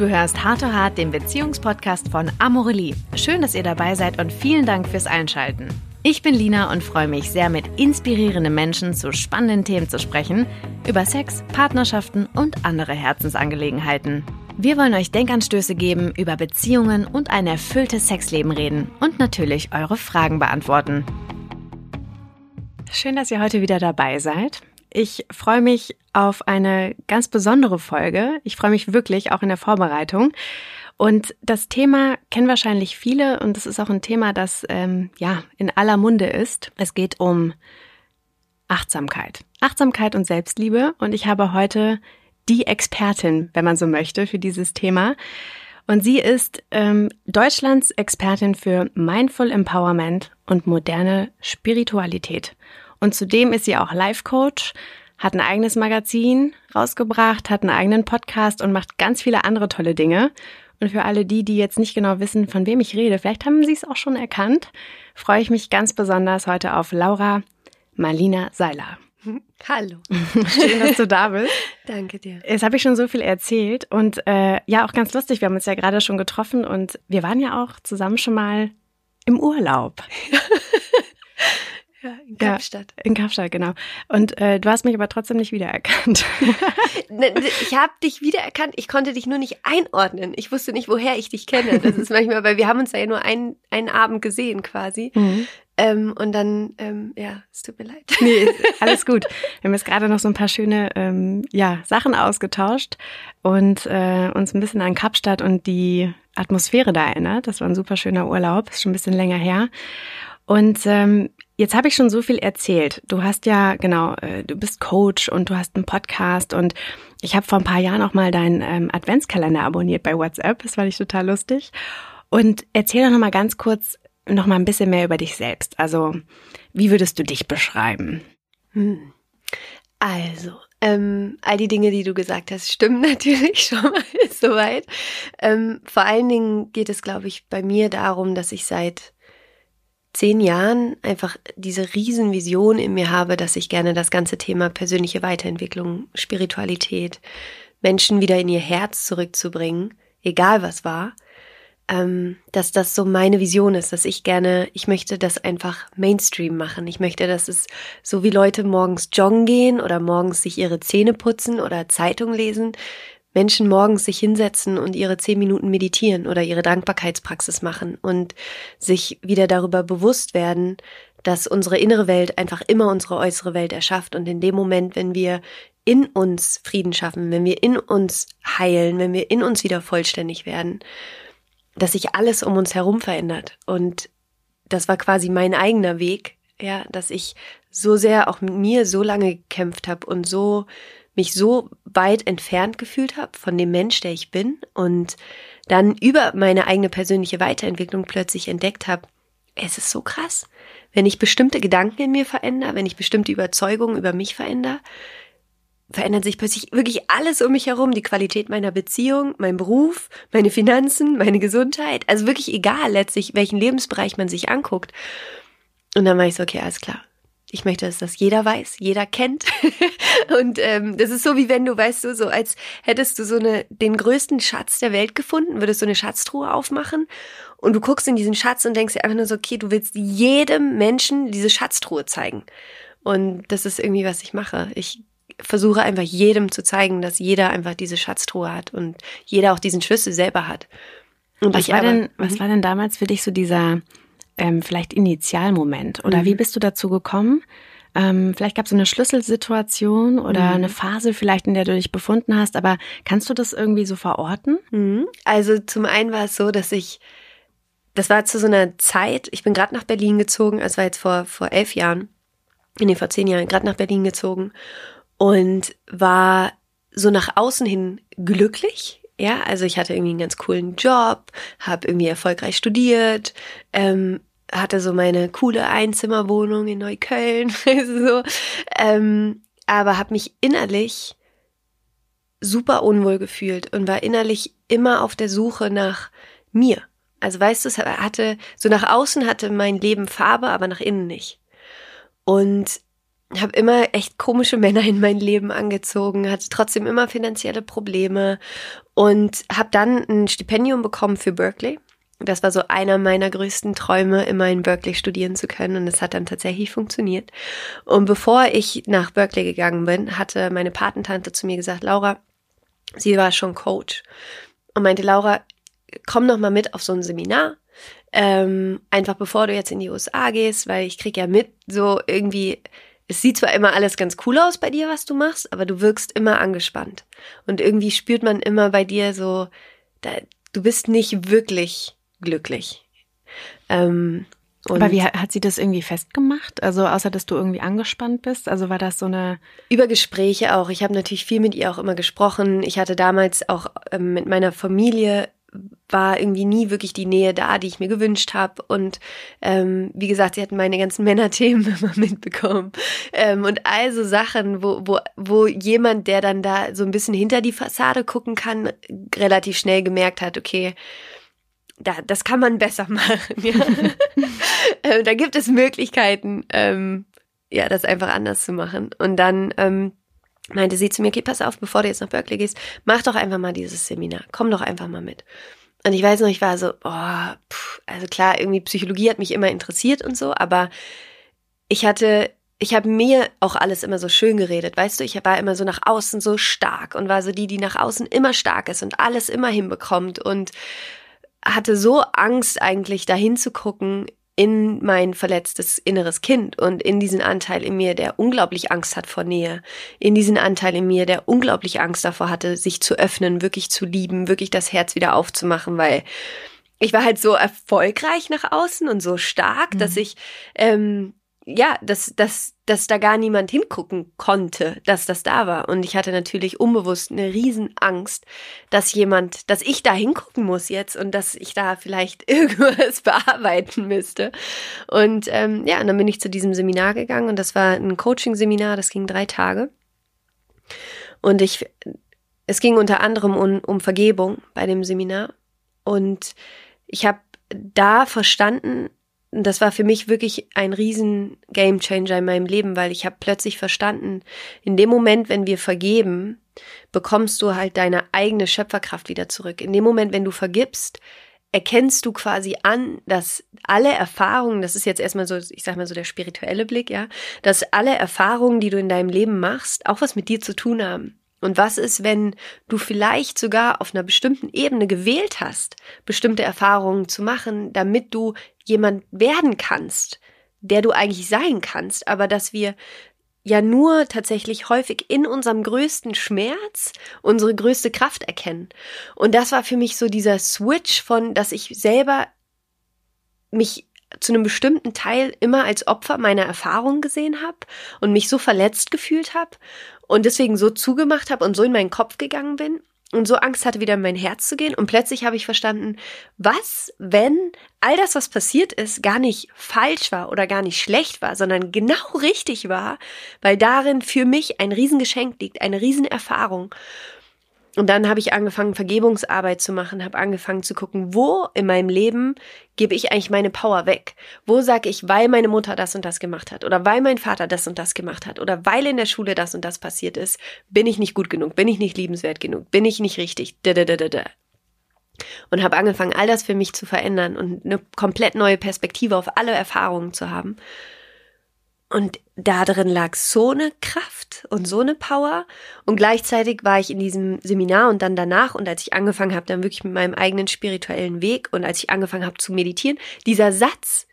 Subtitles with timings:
[0.00, 2.94] Du hörst Hart to Hart, den Beziehungspodcast von Amorelie.
[3.16, 5.68] Schön, dass ihr dabei seid und vielen Dank fürs Einschalten.
[6.02, 10.46] Ich bin Lina und freue mich sehr, mit inspirierenden Menschen zu spannenden Themen zu sprechen,
[10.88, 14.24] über Sex, Partnerschaften und andere Herzensangelegenheiten.
[14.56, 19.98] Wir wollen euch Denkanstöße geben, über Beziehungen und ein erfülltes Sexleben reden und natürlich eure
[19.98, 21.04] Fragen beantworten.
[22.90, 24.62] Schön, dass ihr heute wieder dabei seid.
[24.92, 28.40] Ich freue mich auf eine ganz besondere Folge.
[28.44, 30.32] Ich freue mich wirklich auch in der Vorbereitung.
[30.96, 35.44] Und das Thema kennen wahrscheinlich viele und es ist auch ein Thema, das ähm, ja
[35.56, 36.72] in aller Munde ist.
[36.76, 37.54] Es geht um
[38.68, 39.40] Achtsamkeit.
[39.60, 40.94] Achtsamkeit und Selbstliebe.
[40.98, 42.00] Und ich habe heute
[42.48, 45.16] die Expertin, wenn man so möchte, für dieses Thema.
[45.86, 52.54] Und sie ist ähm, Deutschlands Expertin für Mindful Empowerment und moderne Spiritualität.
[53.00, 54.74] Und zudem ist sie auch Life Coach,
[55.16, 59.94] hat ein eigenes Magazin rausgebracht, hat einen eigenen Podcast und macht ganz viele andere tolle
[59.94, 60.30] Dinge.
[60.80, 63.64] Und für alle die, die jetzt nicht genau wissen, von wem ich rede, vielleicht haben
[63.64, 64.70] Sie es auch schon erkannt,
[65.14, 67.42] freue ich mich ganz besonders heute auf Laura
[67.94, 68.98] Marlina Seiler.
[69.68, 69.98] Hallo.
[70.48, 71.52] Schön, dass du da bist.
[71.86, 72.40] Danke dir.
[72.46, 75.42] Jetzt habe ich schon so viel erzählt und äh, ja, auch ganz lustig.
[75.42, 78.70] Wir haben uns ja gerade schon getroffen und wir waren ja auch zusammen schon mal
[79.26, 80.02] im Urlaub.
[82.02, 82.94] Ja, in Kapstadt.
[82.96, 83.72] Ja, in Kapstadt, genau.
[84.08, 86.24] Und äh, du hast mich aber trotzdem nicht wiedererkannt.
[87.12, 90.32] Ne, ne, ich habe dich wiedererkannt, ich konnte dich nur nicht einordnen.
[90.36, 91.80] Ich wusste nicht, woher ich dich kenne.
[91.80, 95.10] Das ist manchmal, weil wir haben uns ja nur einen, einen Abend gesehen quasi.
[95.14, 95.48] Mhm.
[95.76, 98.04] Ähm, und dann, ähm, ja, es tut mir leid.
[98.20, 98.48] Nee,
[98.80, 99.24] alles gut.
[99.24, 102.96] Wir haben jetzt gerade noch so ein paar schöne ähm, ja, Sachen ausgetauscht
[103.42, 107.46] und äh, uns ein bisschen an Kapstadt und die Atmosphäre da erinnert.
[107.46, 109.68] Das war ein super schöner Urlaub, ist schon ein bisschen länger her.
[110.50, 113.02] Und ähm, jetzt habe ich schon so viel erzählt.
[113.06, 116.74] Du hast ja, genau, äh, du bist Coach und du hast einen Podcast und
[117.22, 120.60] ich habe vor ein paar Jahren auch mal deinen ähm, Adventskalender abonniert bei WhatsApp.
[120.64, 121.70] Das fand ich total lustig.
[122.30, 123.96] Und erzähl doch noch mal ganz kurz
[124.28, 125.78] noch ein bisschen mehr über dich selbst.
[125.78, 126.16] Also,
[126.72, 128.20] wie würdest du dich beschreiben?
[128.72, 129.12] Hm.
[130.00, 134.02] Also, ähm, all die Dinge, die du gesagt hast, stimmen natürlich schon mal
[134.32, 134.84] soweit.
[135.40, 139.12] Ähm, vor allen Dingen geht es, glaube ich, bei mir darum, dass ich seit
[140.12, 145.22] zehn Jahren einfach diese Riesenvision in mir habe, dass ich gerne das ganze Thema persönliche
[145.22, 147.20] Weiterentwicklung, Spiritualität,
[147.80, 151.12] Menschen wieder in ihr Herz zurückzubringen, egal was war,
[151.88, 156.56] ähm, dass das so meine Vision ist, dass ich gerne, ich möchte das einfach Mainstream
[156.56, 156.86] machen.
[156.86, 157.66] Ich möchte, dass es
[158.02, 162.72] so wie Leute morgens joggen gehen oder morgens sich ihre Zähne putzen oder Zeitung lesen,
[163.32, 168.34] Menschen morgens sich hinsetzen und ihre zehn Minuten meditieren oder ihre Dankbarkeitspraxis machen und
[168.78, 170.76] sich wieder darüber bewusst werden,
[171.22, 175.14] dass unsere innere Welt einfach immer unsere äußere Welt erschafft und in dem Moment, wenn
[175.14, 175.42] wir
[175.84, 180.46] in uns Frieden schaffen, wenn wir in uns heilen, wenn wir in uns wieder vollständig
[180.46, 180.80] werden,
[181.76, 183.58] dass sich alles um uns herum verändert.
[183.66, 184.10] Und
[184.68, 187.34] das war quasi mein eigener Weg, ja, dass ich
[187.70, 190.66] so sehr auch mit mir so lange gekämpft habe und so
[191.14, 195.16] mich so weit entfernt gefühlt habe von dem Mensch, der ich bin und
[195.66, 199.02] dann über meine eigene persönliche Weiterentwicklung plötzlich entdeckt habe,
[199.54, 200.48] es ist so krass,
[200.92, 204.80] wenn ich bestimmte Gedanken in mir verändere, wenn ich bestimmte Überzeugungen über mich verändere,
[205.90, 210.50] verändert sich plötzlich wirklich alles um mich herum, die Qualität meiner Beziehung, mein Beruf, meine
[210.50, 214.92] Finanzen, meine Gesundheit, also wirklich egal letztlich, welchen Lebensbereich man sich anguckt.
[215.96, 217.02] Und dann war ich so, okay, alles klar,
[217.52, 219.44] ich möchte, dass das jeder weiß, jeder kennt.
[220.40, 223.36] und ähm, das ist so, wie wenn du, weißt du, so als hättest du so
[223.36, 227.06] eine, den größten Schatz der Welt gefunden, würdest du eine Schatztruhe aufmachen
[227.56, 229.94] und du guckst in diesen Schatz und denkst dir einfach nur so, okay, du willst
[229.94, 232.44] jedem Menschen diese Schatztruhe zeigen.
[233.02, 234.70] Und das ist irgendwie, was ich mache.
[234.74, 235.02] Ich
[235.40, 239.82] versuche einfach jedem zu zeigen, dass jeder einfach diese Schatztruhe hat und jeder auch diesen
[239.82, 240.68] Schlüssel selber hat.
[241.40, 242.40] Und was war aber, denn, was mhm.
[242.40, 243.80] war denn damals für dich so dieser
[244.40, 246.04] ähm, vielleicht Initialmoment?
[246.04, 246.24] Oder mhm.
[246.24, 247.42] wie bist du dazu gekommen?
[247.94, 250.54] Ähm, vielleicht gab es eine Schlüsselsituation oder mhm.
[250.54, 253.96] eine Phase vielleicht, in der du dich befunden hast, aber kannst du das irgendwie so
[253.96, 254.58] verorten?
[254.70, 255.06] Mhm.
[255.24, 257.00] Also zum einen war es so, dass ich,
[257.94, 260.98] das war zu so einer Zeit, ich bin gerade nach Berlin gezogen, also war jetzt
[260.98, 262.08] vor, vor elf Jahren,
[262.78, 264.52] nee, vor zehn Jahren, gerade nach Berlin gezogen
[265.18, 266.52] und war
[266.92, 271.86] so nach außen hin glücklich, ja, also ich hatte irgendwie einen ganz coolen Job, habe
[271.86, 273.34] irgendwie erfolgreich studiert,
[273.72, 274.20] ähm,
[274.52, 278.22] hatte so meine coole Einzimmerwohnung in Neukölln, so,
[278.78, 281.16] ähm, aber habe mich innerlich
[282.40, 286.10] super unwohl gefühlt und war innerlich immer auf der Suche nach
[286.52, 286.82] mir.
[287.20, 291.06] Also weißt du, es hatte so nach außen hatte mein Leben Farbe, aber nach innen
[291.06, 291.38] nicht.
[292.24, 292.80] Und
[293.38, 298.38] habe immer echt komische Männer in mein Leben angezogen, hatte trotzdem immer finanzielle Probleme
[298.94, 301.78] und habe dann ein Stipendium bekommen für Berkeley.
[302.20, 306.02] Das war so einer meiner größten Träume, immer in Berkeley studieren zu können und es
[306.02, 307.30] hat dann tatsächlich funktioniert.
[307.84, 312.20] Und bevor ich nach Berkeley gegangen bin, hatte meine Patentante zu mir gesagt, Laura,
[312.96, 314.02] sie war schon Coach
[314.74, 315.40] und meinte, Laura,
[316.06, 317.56] komm noch mal mit auf so ein Seminar.
[318.12, 322.00] Ähm, einfach bevor du jetzt in die USA gehst, weil ich krieg ja mit, so
[322.06, 322.60] irgendwie
[323.10, 325.80] es sieht zwar immer alles ganz cool aus bei dir, was du machst, aber du
[325.80, 327.04] wirkst immer angespannt.
[327.44, 329.48] Und irgendwie spürt man immer bei dir so,
[330.00, 330.10] da,
[330.52, 332.84] du bist nicht wirklich glücklich.
[333.68, 334.26] Ähm,
[334.68, 336.62] aber wie hat sie das irgendwie festgemacht?
[336.62, 338.48] Also außer dass du irgendwie angespannt bist?
[338.48, 339.38] Also war das so eine
[339.70, 340.68] über Gespräche auch.
[340.68, 342.62] Ich habe natürlich viel mit ihr auch immer gesprochen.
[342.62, 345.28] Ich hatte damals auch ähm, mit meiner Familie
[345.88, 348.62] war irgendwie nie wirklich die Nähe da, die ich mir gewünscht habe.
[348.68, 349.00] Und
[349.42, 352.72] ähm, wie gesagt, sie hatten meine ganzen Männerthemen immer mitbekommen.
[353.12, 357.40] Ähm, und also Sachen, wo, wo, wo jemand, der dann da so ein bisschen hinter
[357.40, 358.72] die Fassade gucken kann,
[359.16, 360.74] relativ schnell gemerkt hat, okay,
[361.80, 363.18] da, das kann man besser machen.
[363.42, 363.54] Ja?
[364.84, 367.06] ähm, da gibt es Möglichkeiten, ähm,
[367.50, 368.90] ja, das einfach anders zu machen.
[368.98, 369.92] Und dann ähm,
[370.52, 373.16] meinte sie zu mir, okay, pass auf, bevor du jetzt nach Berkeley gehst, mach doch
[373.16, 374.24] einfach mal dieses Seminar.
[374.30, 375.24] Komm doch einfach mal mit.
[375.84, 379.32] Und ich weiß noch, ich war so, oh, pff, also klar, irgendwie Psychologie hat mich
[379.32, 380.68] immer interessiert und so, aber
[381.68, 385.38] ich hatte, ich habe mir auch alles immer so schön geredet, weißt du, ich war
[385.38, 388.68] immer so nach außen so stark und war so die, die nach außen immer stark
[388.68, 390.50] ist und alles immer hinbekommt und
[391.44, 394.06] hatte so Angst eigentlich dahin zu gucken
[394.36, 399.06] in mein verletztes inneres Kind und in diesen Anteil in mir, der unglaublich Angst hat
[399.06, 399.62] vor Nähe,
[399.98, 403.84] in diesen Anteil in mir, der unglaublich Angst davor hatte, sich zu öffnen, wirklich zu
[403.84, 406.04] lieben, wirklich das Herz wieder aufzumachen, weil
[406.78, 409.78] ich war halt so erfolgreich nach außen und so stark, mhm.
[409.78, 410.16] dass ich
[410.54, 411.12] ähm,
[411.56, 415.68] ja, dass, dass, dass da gar niemand hingucken konnte, dass das da war.
[415.68, 418.24] Und ich hatte natürlich unbewusst eine Riesenangst,
[418.70, 423.88] dass jemand, dass ich da hingucken muss jetzt und dass ich da vielleicht irgendwas bearbeiten
[423.88, 424.32] müsste.
[424.86, 427.96] Und ähm, ja, und dann bin ich zu diesem Seminar gegangen und das war ein
[427.96, 429.70] Coaching-Seminar, das ging drei Tage.
[431.20, 431.66] Und ich,
[432.46, 435.34] es ging unter anderem um, um Vergebung bei dem Seminar.
[435.84, 436.34] Und
[436.86, 438.90] ich habe da verstanden,
[439.32, 443.58] das war für mich wirklich ein riesen Gamechanger in meinem Leben, weil ich habe plötzlich
[443.58, 444.22] verstanden,
[444.62, 446.40] in dem Moment, wenn wir vergeben,
[446.90, 449.60] bekommst du halt deine eigene Schöpferkraft wieder zurück.
[449.60, 451.00] In dem Moment, wenn du vergibst,
[451.52, 455.86] erkennst du quasi an, dass alle Erfahrungen, das ist jetzt erstmal so, ich sag mal
[455.86, 457.08] so der spirituelle Blick, ja,
[457.42, 460.82] dass alle Erfahrungen, die du in deinem Leben machst, auch was mit dir zu tun
[460.82, 461.19] haben.
[461.40, 462.36] Und was ist, wenn
[462.68, 468.34] du vielleicht sogar auf einer bestimmten Ebene gewählt hast, bestimmte Erfahrungen zu machen, damit du
[468.64, 470.20] jemand werden kannst,
[470.60, 472.74] der du eigentlich sein kannst, aber dass wir
[473.42, 476.92] ja nur tatsächlich häufig in unserem größten Schmerz
[477.22, 478.68] unsere größte Kraft erkennen.
[479.14, 482.26] Und das war für mich so dieser Switch von, dass ich selber
[483.50, 483.86] mich
[484.18, 487.58] zu einem bestimmten Teil immer als Opfer meiner Erfahrung gesehen habe
[488.00, 489.56] und mich so verletzt gefühlt habe
[490.10, 492.80] und deswegen so zugemacht habe und so in meinen Kopf gegangen bin
[493.12, 494.74] und so Angst hatte, wieder in mein Herz zu gehen.
[494.74, 495.98] Und plötzlich habe ich verstanden,
[496.36, 501.22] was, wenn all das, was passiert ist, gar nicht falsch war oder gar nicht schlecht
[501.22, 502.98] war, sondern genau richtig war,
[503.40, 506.74] weil darin für mich ein Riesengeschenk liegt, eine Riesenerfahrung.
[507.80, 511.88] Und dann habe ich angefangen, Vergebungsarbeit zu machen, habe angefangen zu gucken, wo in meinem
[511.88, 512.34] Leben
[512.76, 514.16] gebe ich eigentlich meine Power weg?
[514.44, 517.46] Wo sage ich, weil meine Mutter das und das gemacht hat oder weil mein Vater
[517.46, 520.38] das und das gemacht hat oder weil in der Schule das und das passiert ist,
[520.68, 523.72] bin ich nicht gut genug, bin ich nicht liebenswert genug, bin ich nicht richtig, da,
[523.72, 524.24] da, da, da.
[525.50, 529.38] Und habe angefangen, all das für mich zu verändern und eine komplett neue Perspektive auf
[529.38, 530.56] alle Erfahrungen zu haben.
[531.92, 535.44] Und da drin lag so eine Kraft und so eine Power.
[535.84, 539.46] Und gleichzeitig war ich in diesem Seminar und dann danach und als ich angefangen habe,
[539.46, 543.50] dann wirklich mit meinem eigenen spirituellen Weg und als ich angefangen habe zu meditieren, dieser
[543.50, 544.06] Satz,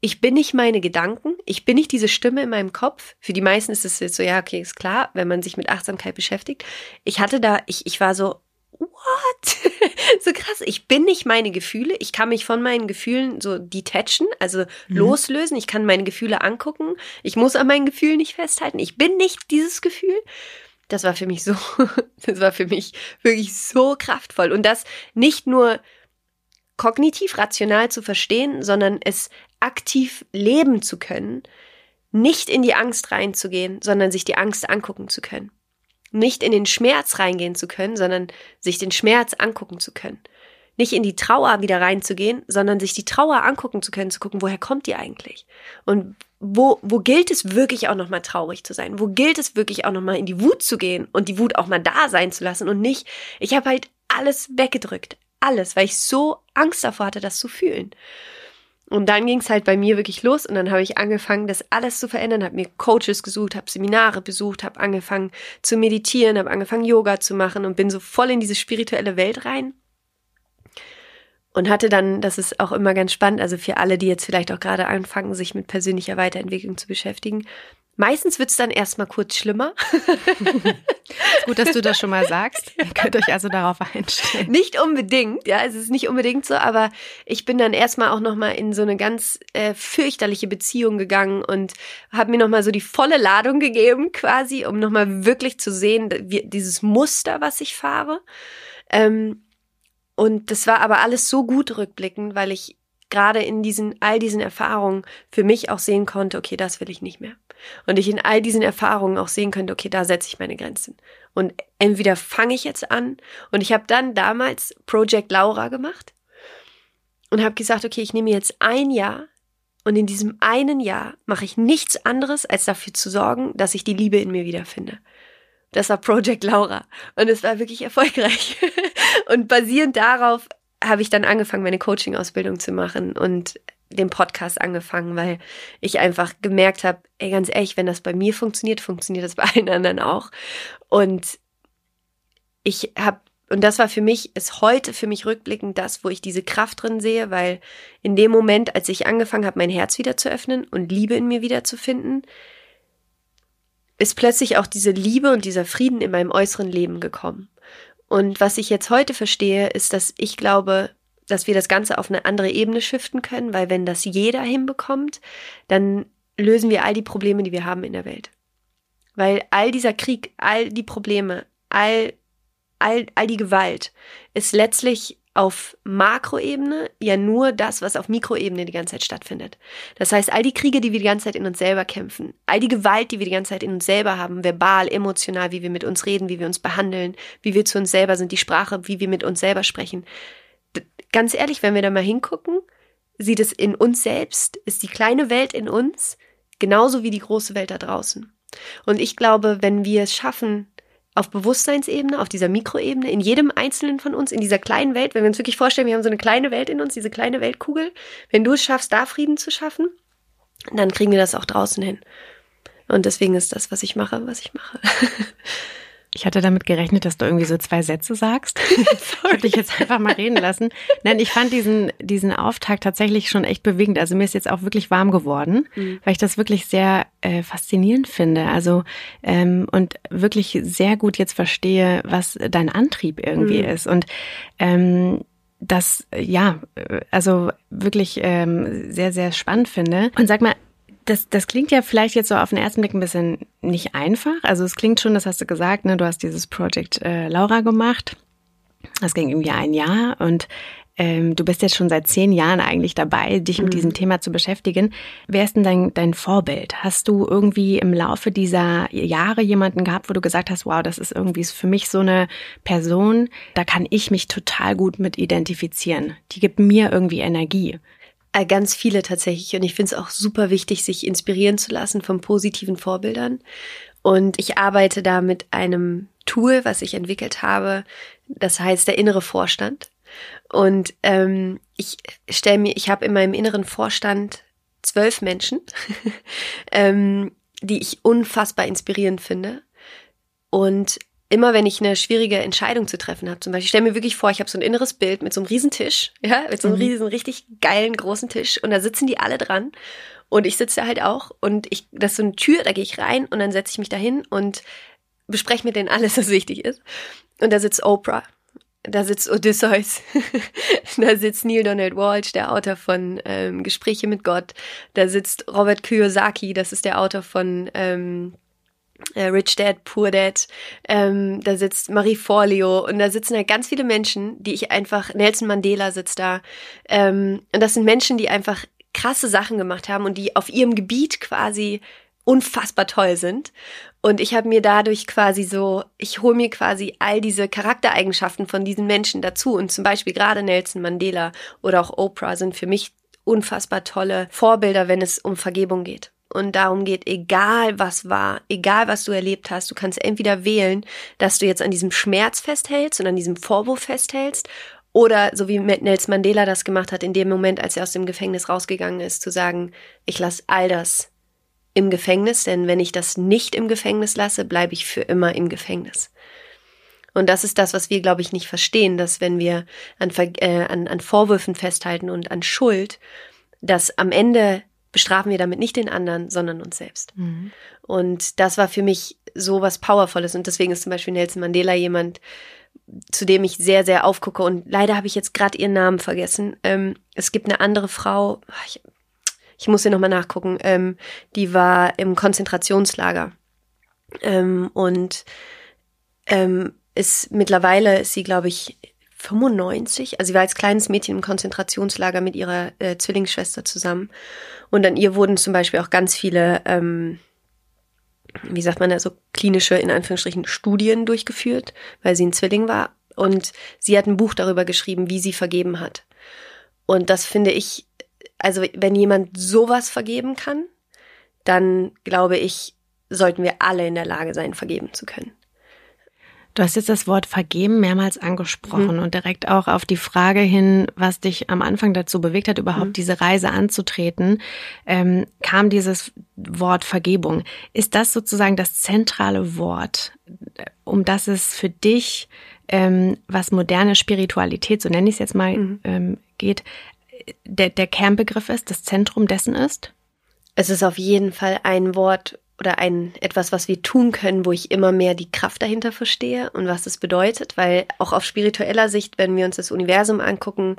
[0.00, 3.16] ich bin nicht meine Gedanken, ich bin nicht diese Stimme in meinem Kopf.
[3.18, 5.70] Für die meisten ist es jetzt so, ja, okay, ist klar, wenn man sich mit
[5.70, 6.64] Achtsamkeit beschäftigt.
[7.04, 8.42] Ich hatte da, ich, ich war so,
[8.78, 9.56] what?
[10.20, 10.62] so krass.
[10.64, 11.96] Ich bin nicht meine Gefühle.
[12.00, 14.96] Ich kann mich von meinen Gefühlen so detachen, also mhm.
[14.96, 15.56] loslösen.
[15.56, 16.96] Ich kann meine Gefühle angucken.
[17.22, 18.78] Ich muss an meinen Gefühlen nicht festhalten.
[18.78, 20.16] Ich bin nicht dieses Gefühl.
[20.88, 21.54] Das war für mich so,
[22.26, 22.92] das war für mich
[23.22, 24.52] wirklich so kraftvoll.
[24.52, 25.80] Und das nicht nur
[26.76, 29.30] kognitiv rational zu verstehen, sondern es
[29.60, 31.42] aktiv leben zu können,
[32.12, 35.50] nicht in die Angst reinzugehen, sondern sich die Angst angucken zu können
[36.12, 38.28] nicht in den Schmerz reingehen zu können, sondern
[38.60, 40.20] sich den Schmerz angucken zu können.
[40.78, 44.42] Nicht in die Trauer wieder reinzugehen, sondern sich die Trauer angucken zu können, zu gucken,
[44.42, 45.46] woher kommt die eigentlich?
[45.84, 48.98] Und wo, wo gilt es wirklich auch nochmal traurig zu sein?
[48.98, 51.66] Wo gilt es wirklich auch nochmal in die Wut zu gehen und die Wut auch
[51.66, 53.06] mal da sein zu lassen und nicht,
[53.40, 55.16] ich habe halt alles weggedrückt.
[55.40, 57.90] Alles, weil ich so Angst davor hatte, das zu fühlen.
[58.88, 61.64] Und dann ging es halt bei mir wirklich los und dann habe ich angefangen, das
[61.70, 66.50] alles zu verändern, habe mir Coaches gesucht, habe Seminare besucht, habe angefangen zu meditieren, habe
[66.50, 69.74] angefangen Yoga zu machen und bin so voll in diese spirituelle Welt rein.
[71.52, 74.52] Und hatte dann, das ist auch immer ganz spannend, also für alle, die jetzt vielleicht
[74.52, 77.46] auch gerade anfangen, sich mit persönlicher Weiterentwicklung zu beschäftigen,
[77.96, 79.74] Meistens wird's dann erstmal kurz schlimmer.
[81.46, 82.72] Gut, dass du das schon mal sagst.
[82.76, 84.50] Ihr könnt euch also darauf einstellen.
[84.50, 86.90] Nicht unbedingt, ja, es ist nicht unbedingt so, aber
[87.24, 91.72] ich bin dann erstmal auch nochmal in so eine ganz äh, fürchterliche Beziehung gegangen und
[92.10, 96.42] habe mir nochmal so die volle Ladung gegeben, quasi, um nochmal wirklich zu sehen, wie,
[96.44, 98.20] dieses Muster, was ich fahre.
[98.90, 99.42] Ähm,
[100.16, 102.76] und das war aber alles so gut rückblickend, weil ich
[103.10, 107.02] gerade in diesen, all diesen Erfahrungen für mich auch sehen konnte, okay, das will ich
[107.02, 107.34] nicht mehr.
[107.86, 110.96] Und ich in all diesen Erfahrungen auch sehen könnte, okay, da setze ich meine Grenzen.
[111.34, 113.16] Und entweder fange ich jetzt an
[113.52, 116.14] und ich habe dann damals Project Laura gemacht
[117.30, 119.26] und habe gesagt, okay, ich nehme jetzt ein Jahr
[119.84, 123.84] und in diesem einen Jahr mache ich nichts anderes, als dafür zu sorgen, dass ich
[123.84, 124.98] die Liebe in mir wiederfinde.
[125.72, 126.86] Das war Project Laura
[127.16, 128.56] und es war wirklich erfolgreich.
[129.28, 130.48] und basierend darauf
[130.82, 135.38] habe ich dann angefangen, meine Coaching-Ausbildung zu machen und den Podcast angefangen, weil
[135.80, 139.44] ich einfach gemerkt habe, ey, ganz ehrlich, wenn das bei mir funktioniert, funktioniert das bei
[139.44, 140.30] allen anderen auch.
[140.88, 141.38] Und
[142.62, 146.20] ich habe, und das war für mich, ist heute für mich rückblickend das, wo ich
[146.20, 147.60] diese Kraft drin sehe, weil
[148.02, 151.28] in dem Moment, als ich angefangen habe, mein Herz wieder zu öffnen und Liebe in
[151.28, 152.22] mir wieder zu finden,
[153.98, 157.48] ist plötzlich auch diese Liebe und dieser Frieden in meinem äußeren Leben gekommen.
[158.08, 160.90] Und was ich jetzt heute verstehe, ist, dass ich glaube,
[161.26, 165.20] dass wir das Ganze auf eine andere Ebene shiften können, weil wenn das jeder hinbekommt,
[165.68, 166.06] dann
[166.38, 168.30] lösen wir all die Probleme, die wir haben in der Welt.
[169.16, 172.12] Weil all dieser Krieg, all die Probleme, all,
[172.78, 173.92] all, all die Gewalt
[174.34, 179.58] ist letztlich auf Makroebene ja nur das, was auf Mikroebene die ganze Zeit stattfindet.
[179.96, 182.60] Das heißt, all die Kriege, die wir die ganze Zeit in uns selber kämpfen, all
[182.60, 185.70] die Gewalt, die wir die ganze Zeit in uns selber haben, verbal, emotional, wie wir
[185.70, 188.88] mit uns reden, wie wir uns behandeln, wie wir zu uns selber sind, die Sprache,
[188.88, 190.04] wie wir mit uns selber sprechen,
[191.12, 192.60] ganz ehrlich, wenn wir da mal hingucken,
[193.18, 196.18] sieht es in uns selbst, ist die kleine Welt in uns
[196.58, 198.32] genauso wie die große Welt da draußen.
[198.84, 200.70] Und ich glaube, wenn wir es schaffen,
[201.16, 205.22] auf Bewusstseinsebene, auf dieser Mikroebene, in jedem Einzelnen von uns, in dieser kleinen Welt, wenn
[205.22, 207.92] wir uns wirklich vorstellen, wir haben so eine kleine Welt in uns, diese kleine Weltkugel,
[208.30, 209.88] wenn du es schaffst, da Frieden zu schaffen,
[210.72, 212.00] dann kriegen wir das auch draußen hin.
[212.88, 214.78] Und deswegen ist das, was ich mache, was ich mache.
[216.16, 218.58] Ich hatte damit gerechnet, dass du irgendwie so zwei Sätze sagst.
[218.70, 220.70] ich habe dich jetzt einfach mal reden lassen.
[221.04, 223.98] Nein, ich fand diesen, diesen Auftakt tatsächlich schon echt bewegend.
[223.98, 226.00] Also mir ist jetzt auch wirklich warm geworden, mhm.
[226.04, 228.46] weil ich das wirklich sehr äh, faszinierend finde.
[228.46, 228.82] Also
[229.22, 233.68] ähm, und wirklich sehr gut jetzt verstehe, was dein Antrieb irgendwie mhm.
[233.68, 233.86] ist.
[233.86, 234.06] Und
[234.58, 235.20] ähm,
[235.60, 236.60] das ja,
[237.10, 240.10] also wirklich ähm, sehr, sehr spannend finde.
[240.18, 240.54] Und sag mal,
[241.06, 244.36] das, das klingt ja vielleicht jetzt so auf den ersten Blick ein bisschen nicht einfach.
[244.42, 247.62] Also es klingt schon, das hast du gesagt, ne, du hast dieses Project äh, Laura
[247.62, 248.16] gemacht.
[249.00, 250.48] Das ging irgendwie ein Jahr und
[250.98, 253.76] ähm, du bist jetzt schon seit zehn Jahren eigentlich dabei, dich mit mhm.
[253.76, 254.94] diesem Thema zu beschäftigen.
[255.28, 256.82] Wer ist denn dein, dein Vorbild?
[256.82, 260.98] Hast du irgendwie im Laufe dieser Jahre jemanden gehabt, wo du gesagt hast, wow, das
[260.98, 262.28] ist irgendwie für mich so eine
[262.64, 266.16] Person, da kann ich mich total gut mit identifizieren.
[266.32, 267.78] Die gibt mir irgendwie Energie.
[268.36, 269.56] Äh, ganz viele tatsächlich.
[269.56, 273.40] Und ich finde es auch super wichtig, sich inspirieren zu lassen von positiven Vorbildern.
[274.02, 277.84] Und ich arbeite da mit einem Tool, was ich entwickelt habe.
[278.28, 279.90] Das heißt der innere Vorstand.
[280.52, 281.96] Und ähm, ich
[282.28, 284.44] stelle mir, ich habe in meinem inneren Vorstand
[284.82, 285.62] zwölf Menschen,
[286.72, 289.62] ähm, die ich unfassbar inspirierend finde.
[290.50, 293.94] Und immer wenn ich eine schwierige Entscheidung zu treffen habe, zum Beispiel, ich stelle mir
[293.94, 296.62] wirklich vor, ich habe so ein inneres Bild mit so einem riesen Tisch, ja, mit
[296.62, 296.82] so einem mhm.
[296.82, 299.72] riesen, richtig geilen, großen Tisch und da sitzen die alle dran
[300.28, 302.84] und ich sitze da halt auch und ich, das ist so eine Tür, da gehe
[302.84, 304.62] ich rein und dann setze ich mich da hin und
[305.26, 306.80] bespreche mit denen alles, was wichtig ist.
[307.40, 308.22] Und da sitzt Oprah,
[308.82, 310.00] da sitzt Odysseus,
[310.96, 314.54] da sitzt Neil Donald Walsh, der Autor von ähm, Gespräche mit Gott,
[314.94, 318.45] da sitzt Robert Kiyosaki, das ist der Autor von ähm, äh,
[319.14, 320.46] Rich Dad, Poor Dad,
[320.88, 325.14] ähm, da sitzt Marie Forleo und da sitzen halt ganz viele Menschen, die ich einfach,
[325.14, 326.40] Nelson Mandela sitzt da,
[326.88, 330.74] ähm, und das sind Menschen, die einfach krasse Sachen gemacht haben und die auf ihrem
[330.74, 331.80] Gebiet quasi
[332.24, 333.52] unfassbar toll sind.
[334.02, 338.64] Und ich habe mir dadurch quasi so, ich hole mir quasi all diese Charaktereigenschaften von
[338.64, 339.54] diesen Menschen dazu.
[339.54, 342.92] Und zum Beispiel gerade Nelson Mandela oder auch Oprah sind für mich
[343.24, 346.12] unfassbar tolle Vorbilder, wenn es um Vergebung geht.
[346.32, 350.84] Und darum geht, egal was war, egal was du erlebt hast, du kannst entweder wählen,
[351.18, 354.48] dass du jetzt an diesem Schmerz festhältst und an diesem Vorwurf festhältst
[354.92, 358.06] oder so wie Nelson Mandela das gemacht hat, in dem Moment, als er aus dem
[358.06, 359.72] Gefängnis rausgegangen ist, zu sagen,
[360.06, 361.10] ich lasse all das
[361.74, 365.50] im Gefängnis, denn wenn ich das nicht im Gefängnis lasse, bleibe ich für immer im
[365.50, 366.10] Gefängnis.
[367.12, 369.66] Und das ist das, was wir, glaube ich, nicht verstehen, dass wenn wir
[369.98, 372.98] an, äh, an, an Vorwürfen festhalten und an Schuld,
[373.60, 374.62] dass am Ende
[374.96, 377.14] bestrafen wir damit nicht den anderen, sondern uns selbst.
[377.18, 377.52] Mhm.
[377.82, 380.34] Und das war für mich so was Powervolles.
[380.34, 382.18] Und deswegen ist zum Beispiel Nelson Mandela jemand,
[383.12, 384.42] zu dem ich sehr, sehr aufgucke.
[384.42, 386.56] Und leider habe ich jetzt gerade ihren Namen vergessen.
[386.62, 388.80] Ähm, es gibt eine andere Frau, ich,
[389.58, 390.96] ich muss sie nochmal nachgucken, ähm,
[391.34, 393.32] die war im Konzentrationslager.
[394.22, 395.26] Ähm, und
[396.24, 398.78] ähm, ist mittlerweile ist sie, glaube ich,
[399.16, 400.20] 95.
[400.20, 404.10] Also sie war als kleines Mädchen im Konzentrationslager mit ihrer äh, Zwillingsschwester zusammen.
[404.70, 407.18] Und an ihr wurden zum Beispiel auch ganz viele, ähm,
[408.42, 412.94] wie sagt man da, so klinische, in Anführungsstrichen, Studien durchgeführt, weil sie ein Zwilling war.
[413.16, 416.04] Und sie hat ein Buch darüber geschrieben, wie sie vergeben hat.
[416.84, 417.86] Und das finde ich,
[418.38, 420.66] also wenn jemand sowas vergeben kann,
[421.44, 422.74] dann glaube ich,
[423.08, 425.32] sollten wir alle in der Lage sein, vergeben zu können.
[426.56, 429.02] Du hast jetzt das Wort vergeben mehrmals angesprochen mhm.
[429.02, 432.86] und direkt auch auf die Frage hin, was dich am Anfang dazu bewegt hat, überhaupt
[432.86, 432.92] mhm.
[432.94, 434.40] diese Reise anzutreten,
[434.86, 437.44] ähm, kam dieses Wort Vergebung.
[437.74, 440.12] Ist das sozusagen das zentrale Wort,
[440.84, 442.26] um das es für dich,
[442.68, 445.80] ähm, was moderne Spiritualität, so nenne ich es jetzt mal, mhm.
[445.84, 446.64] ähm, geht,
[447.44, 449.92] der, der Kernbegriff ist, das Zentrum dessen ist?
[450.54, 454.52] Es ist auf jeden Fall ein Wort, oder ein etwas, was wir tun können, wo
[454.52, 458.88] ich immer mehr die Kraft dahinter verstehe und was das bedeutet, weil auch auf spiritueller
[458.88, 460.76] Sicht, wenn wir uns das Universum angucken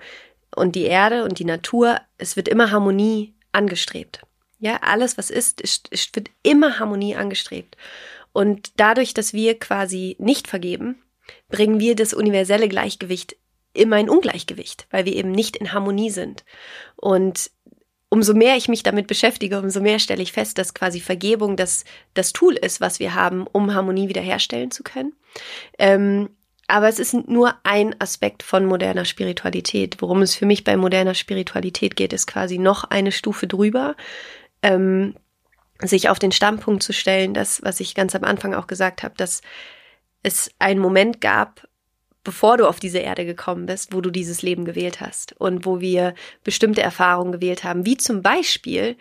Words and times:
und 0.56 0.76
die 0.76 0.86
Erde 0.86 1.24
und 1.24 1.40
die 1.40 1.46
Natur, 1.46 2.00
es 2.18 2.36
wird 2.36 2.48
immer 2.48 2.72
Harmonie 2.72 3.36
angestrebt. 3.52 4.22
Ja, 4.60 4.78
alles, 4.82 5.18
was 5.18 5.30
ist, 5.30 5.62
es 5.64 6.10
wird 6.14 6.30
immer 6.42 6.80
Harmonie 6.80 7.16
angestrebt. 7.16 7.78
Und 8.34 8.72
dadurch, 8.78 9.14
dass 9.14 9.34
wir 9.34 9.60
quasi 9.60 10.16
nicht 10.20 10.48
vergeben, 10.48 11.02
bringen 11.50 11.80
wir 11.80 11.96
das 11.96 12.14
universelle 12.14 12.68
Gleichgewicht 12.68 13.36
immer 13.74 14.00
in 14.00 14.10
Ungleichgewicht, 14.10 14.88
weil 14.90 15.06
wir 15.06 15.16
eben 15.16 15.32
nicht 15.32 15.56
in 15.56 15.72
Harmonie 15.72 16.10
sind. 16.10 16.44
Und 16.96 17.52
umso 18.10 18.34
mehr 18.34 18.56
ich 18.56 18.70
mich 18.70 18.84
damit 18.84 19.08
beschäftige, 19.08 19.60
umso 19.60 19.82
mehr 19.82 20.00
stelle 20.00 20.24
ich 20.24 20.32
fest, 20.32 20.58
dass 20.58 20.74
quasi 20.74 21.00
Vergebung 21.00 21.56
das, 21.56 21.84
das 22.14 22.34
Tool 22.34 22.54
ist, 22.56 22.80
was 22.80 23.00
wir 23.00 23.14
haben, 23.14 23.46
um 23.48 23.74
Harmonie 23.74 24.08
wiederherstellen 24.08 24.72
zu 24.72 24.84
können. 24.84 25.14
Ähm, 25.78 26.30
aber 26.68 26.90
es 26.90 27.00
ist 27.00 27.14
nur 27.14 27.56
ein 27.64 27.96
Aspekt 28.00 28.44
von 28.44 28.66
moderner 28.66 29.06
Spiritualität. 29.06 29.98
Worum 30.02 30.22
es 30.22 30.36
für 30.36 30.46
mich 30.46 30.64
bei 30.64 30.76
moderner 30.76 31.14
Spiritualität 31.14 31.96
geht, 31.96 32.12
ist 32.12 32.28
quasi 32.28 32.58
noch 32.58 32.84
eine 32.84 33.14
Stufe 33.14 33.48
drüber. 33.48 33.96
Ähm, 34.62 35.16
sich 35.82 36.10
auf 36.10 36.20
den 36.20 36.32
Standpunkt 36.32 36.84
zu 36.84 36.92
stellen, 36.92 37.34
das, 37.34 37.62
was 37.64 37.80
ich 37.80 37.94
ganz 37.94 38.16
am 38.16 38.24
Anfang 38.24 38.54
auch 38.54 38.68
gesagt 38.68 39.04
habe, 39.04 39.14
dass 39.16 39.42
es 40.24 40.52
einen 40.60 40.80
Moment 40.80 41.22
gab, 41.22 41.67
bevor 42.28 42.58
du 42.58 42.68
auf 42.68 42.82
diese 42.82 42.98
Erde 42.98 43.26
gekommen 43.26 43.68
bist, 43.68 43.94
wo 43.94 44.02
du 44.02 44.12
dieses 44.12 44.42
Leben 44.42 44.66
gewählt 44.66 45.00
hast 45.00 45.32
und 45.40 45.66
wo 45.66 45.80
wir 45.80 46.14
bestimmte 46.44 46.82
Erfahrungen 46.82 47.32
gewählt 47.32 47.64
haben, 47.64 47.86
wie 47.86 47.96
zum 47.96 48.22
Beispiel, 48.22 48.98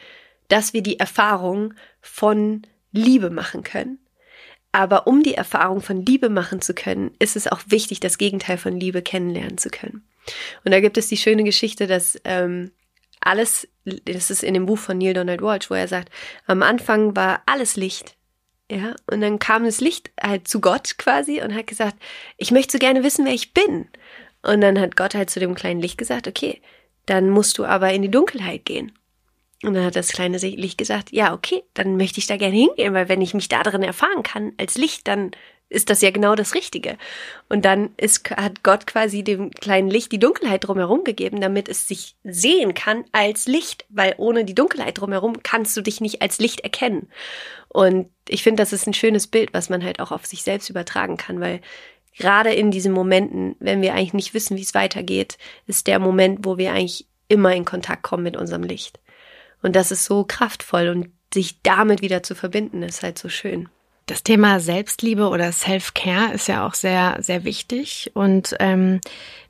dass 0.47 0.73
wir 0.73 0.81
die 0.81 1.01
Erfahrung 1.01 1.75
von 2.01 2.63
Liebe 2.93 3.31
machen 3.31 3.65
können. 3.65 3.99
Aber 4.71 5.09
um 5.09 5.25
die 5.25 5.35
Erfahrung 5.35 5.81
von 5.81 6.07
Liebe 6.07 6.29
machen 6.29 6.61
zu 6.61 6.73
können, 6.73 7.17
ist 7.19 7.35
es 7.35 7.49
auch 7.49 7.63
wichtig, 7.67 7.99
das 7.99 8.17
Gegenteil 8.17 8.59
von 8.59 8.79
Liebe 8.79 9.03
kennenlernen 9.03 9.59
zu 9.59 9.71
können. 9.71 10.07
Und 10.65 10.71
da 10.71 10.79
gibt 10.79 10.97
es 10.97 11.09
die 11.09 11.17
schöne 11.17 11.43
Geschichte, 11.43 11.89
dass 11.89 12.21
ähm, 12.23 12.71
alles, 13.21 13.67
das 14.05 14.31
ist 14.31 14.45
in 14.45 14.55
dem 14.55 14.67
Buch 14.67 14.79
von 14.79 14.99
Neil 14.99 15.15
Donald 15.15 15.43
Walsh, 15.43 15.69
wo 15.69 15.75
er 15.75 15.89
sagt, 15.89 16.13
am 16.47 16.63
Anfang 16.63 17.17
war 17.17 17.43
alles 17.47 17.75
Licht 17.75 18.15
ja, 18.71 18.97
und 19.11 19.21
dann 19.21 19.39
kam 19.39 19.65
das 19.65 19.81
Licht 19.81 20.11
halt 20.21 20.49
zu 20.49 20.61
Gott 20.61 20.99
quasi 20.99 21.41
und 21.41 21.55
hat 21.55 21.67
gesagt, 21.67 21.97
ich 22.37 22.51
möchte 22.51 22.73
so 22.73 22.79
gerne 22.79 23.05
wissen, 23.05 23.25
wer 23.25 23.33
ich 23.33 23.55
bin. 23.55 23.89
Und 24.43 24.61
dann 24.61 24.81
hat 24.81 24.97
Gott 24.97 25.15
halt 25.15 25.31
zu 25.31 25.41
dem 25.41 25.55
kleinen 25.55 25.81
Licht 25.81 25.99
gesagt, 25.99 26.27
okay, 26.27 26.61
dann 27.07 27.31
musst 27.31 27.59
du 27.59 27.65
aber 27.65 27.93
in 27.93 28.03
die 28.03 28.11
Dunkelheit 28.11 28.65
gehen. 28.65 28.93
Und 29.63 29.75
dann 29.75 29.85
hat 29.85 29.97
das 29.97 30.09
kleine 30.09 30.39
Licht 30.39 30.79
gesagt, 30.79 31.13
ja, 31.13 31.33
okay, 31.33 31.63
dann 31.75 31.97
möchte 31.97 32.19
ich 32.19 32.27
da 32.27 32.37
gerne 32.37 32.55
hingehen, 32.55 32.93
weil 32.93 33.09
wenn 33.09 33.23
ich 33.23 33.35
mich 33.35 33.49
da 33.49 33.63
drin 33.63 33.83
erfahren 33.83 34.23
kann 34.23 34.53
als 34.59 34.77
Licht, 34.77 35.09
dann 35.09 35.31
ist 35.69 35.91
das 35.91 36.01
ja 36.01 36.11
genau 36.11 36.35
das 36.35 36.55
Richtige. 36.55 36.97
Und 37.49 37.65
dann 37.65 37.91
ist, 37.97 38.31
hat 38.31 38.63
Gott 38.63 38.87
quasi 38.87 39.25
dem 39.25 39.51
kleinen 39.51 39.91
Licht 39.91 40.13
die 40.13 40.21
Dunkelheit 40.21 40.67
drumherum 40.67 41.03
gegeben, 41.03 41.41
damit 41.41 41.69
es 41.69 41.89
sich 41.89 42.17
sehen 42.23 42.75
kann 42.75 43.05
als 43.13 43.47
Licht, 43.47 43.85
weil 43.89 44.15
ohne 44.19 44.45
die 44.45 44.55
Dunkelheit 44.55 44.99
drumherum 44.99 45.43
kannst 45.43 45.77
du 45.77 45.81
dich 45.81 46.01
nicht 46.01 46.23
als 46.23 46.39
Licht 46.39 46.61
erkennen. 46.61 47.09
Und 47.69 48.09
ich 48.29 48.43
finde, 48.43 48.63
das 48.63 48.73
ist 48.73 48.87
ein 48.87 48.95
schönes 48.95 49.27
Bild, 49.27 49.53
was 49.53 49.69
man 49.69 49.83
halt 49.83 50.01
auch 50.01 50.13
auf 50.13 50.25
sich 50.25 50.45
selbst 50.45 50.71
übertragen 50.71 51.17
kann, 51.17 51.41
weil 51.41 51.61
gerade 52.17 52.53
in 52.53 52.71
diesen 52.71 52.93
Momenten, 52.93 53.57
wenn 53.59 53.83
wir 53.83 53.95
eigentlich 53.95 54.15
nicht 54.15 54.35
wissen, 54.35 54.57
wie 54.57 54.63
es 54.63 54.75
weitergeht, 54.75 55.37
ist 55.67 55.89
der 55.89 55.99
Moment, 55.99 56.41
wo 56.45 56.59
wir 56.59 56.73
eigentlich 56.73 57.07
immer 57.29 57.55
in 57.55 57.65
Kontakt 57.65 58.03
kommen 58.05 58.23
mit 58.23 58.37
unserem 58.37 58.63
Licht. 58.63 59.01
Und 59.63 59.75
das 59.75 59.91
ist 59.91 60.05
so 60.05 60.25
kraftvoll 60.25 60.89
und 60.89 61.11
sich 61.35 61.61
damit 61.63 62.03
wieder 62.03 62.23
zu 62.23 62.37
verbinden, 62.37 62.83
ist 62.83 63.03
halt 63.03 63.19
so 63.19 63.29
schön. 63.29 63.69
Das 64.07 64.23
Thema 64.23 64.61
Selbstliebe 64.61 65.29
oder 65.29 65.51
Self-Care 65.51 66.33
ist 66.33 66.47
ja 66.47 66.65
auch 66.67 66.75
sehr, 66.75 67.17
sehr 67.21 67.43
wichtig. 67.45 68.13
Und 68.15 68.55
ähm, 68.61 69.01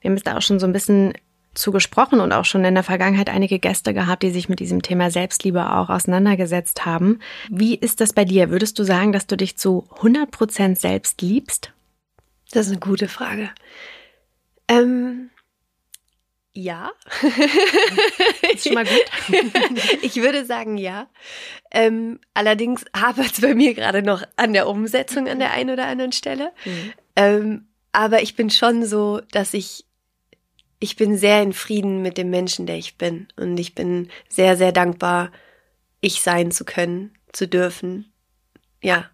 wir 0.00 0.10
haben 0.10 0.16
es 0.16 0.22
da 0.22 0.38
auch 0.38 0.42
schon 0.42 0.58
so 0.58 0.66
ein 0.66 0.72
bisschen 0.72 1.12
zugesprochen 1.52 2.20
und 2.20 2.32
auch 2.32 2.44
schon 2.44 2.64
in 2.64 2.74
der 2.74 2.82
Vergangenheit 2.82 3.28
einige 3.28 3.58
Gäste 3.58 3.92
gehabt, 3.92 4.22
die 4.22 4.30
sich 4.30 4.48
mit 4.48 4.60
diesem 4.60 4.82
Thema 4.82 5.10
Selbstliebe 5.10 5.74
auch 5.74 5.90
auseinandergesetzt 5.90 6.86
haben. 6.86 7.20
Wie 7.50 7.74
ist 7.74 8.00
das 8.00 8.12
bei 8.12 8.24
dir? 8.24 8.50
Würdest 8.50 8.78
du 8.78 8.84
sagen, 8.84 9.12
dass 9.12 9.26
du 9.26 9.36
dich 9.36 9.56
zu 9.56 9.86
100 9.96 10.30
Prozent 10.30 10.78
selbst 10.78 11.20
liebst? 11.20 11.72
Das 12.52 12.66
ist 12.66 12.72
eine 12.72 12.80
gute 12.80 13.08
Frage. 13.08 13.50
Ähm, 14.68 15.30
ja. 16.56 16.92
Ist 18.52 18.64
schon 18.64 18.74
mal 18.74 18.84
gut. 18.84 19.04
ich 20.02 20.16
würde 20.16 20.44
sagen 20.44 20.78
ja. 20.78 21.08
Ähm, 21.70 22.20
allerdings 22.34 22.84
hapert 22.94 23.32
es 23.32 23.40
bei 23.40 23.54
mir 23.54 23.74
gerade 23.74 24.02
noch 24.02 24.22
an 24.36 24.52
der 24.52 24.68
Umsetzung 24.68 25.28
an 25.28 25.38
der 25.38 25.52
einen 25.52 25.70
oder 25.70 25.86
anderen 25.86 26.12
Stelle. 26.12 26.52
Mhm. 26.64 26.92
Ähm, 27.16 27.68
aber 27.92 28.22
ich 28.22 28.36
bin 28.36 28.50
schon 28.50 28.84
so, 28.84 29.20
dass 29.30 29.54
ich, 29.54 29.84
ich 30.80 30.96
bin 30.96 31.16
sehr 31.16 31.42
in 31.42 31.52
Frieden 31.52 32.02
mit 32.02 32.18
dem 32.18 32.30
Menschen, 32.30 32.66
der 32.66 32.76
ich 32.76 32.96
bin. 32.96 33.28
Und 33.36 33.56
ich 33.58 33.74
bin 33.74 34.08
sehr, 34.28 34.56
sehr 34.56 34.72
dankbar, 34.72 35.30
ich 36.00 36.22
sein 36.22 36.50
zu 36.50 36.64
können, 36.64 37.14
zu 37.32 37.46
dürfen. 37.46 38.12
Ja. 38.82 39.10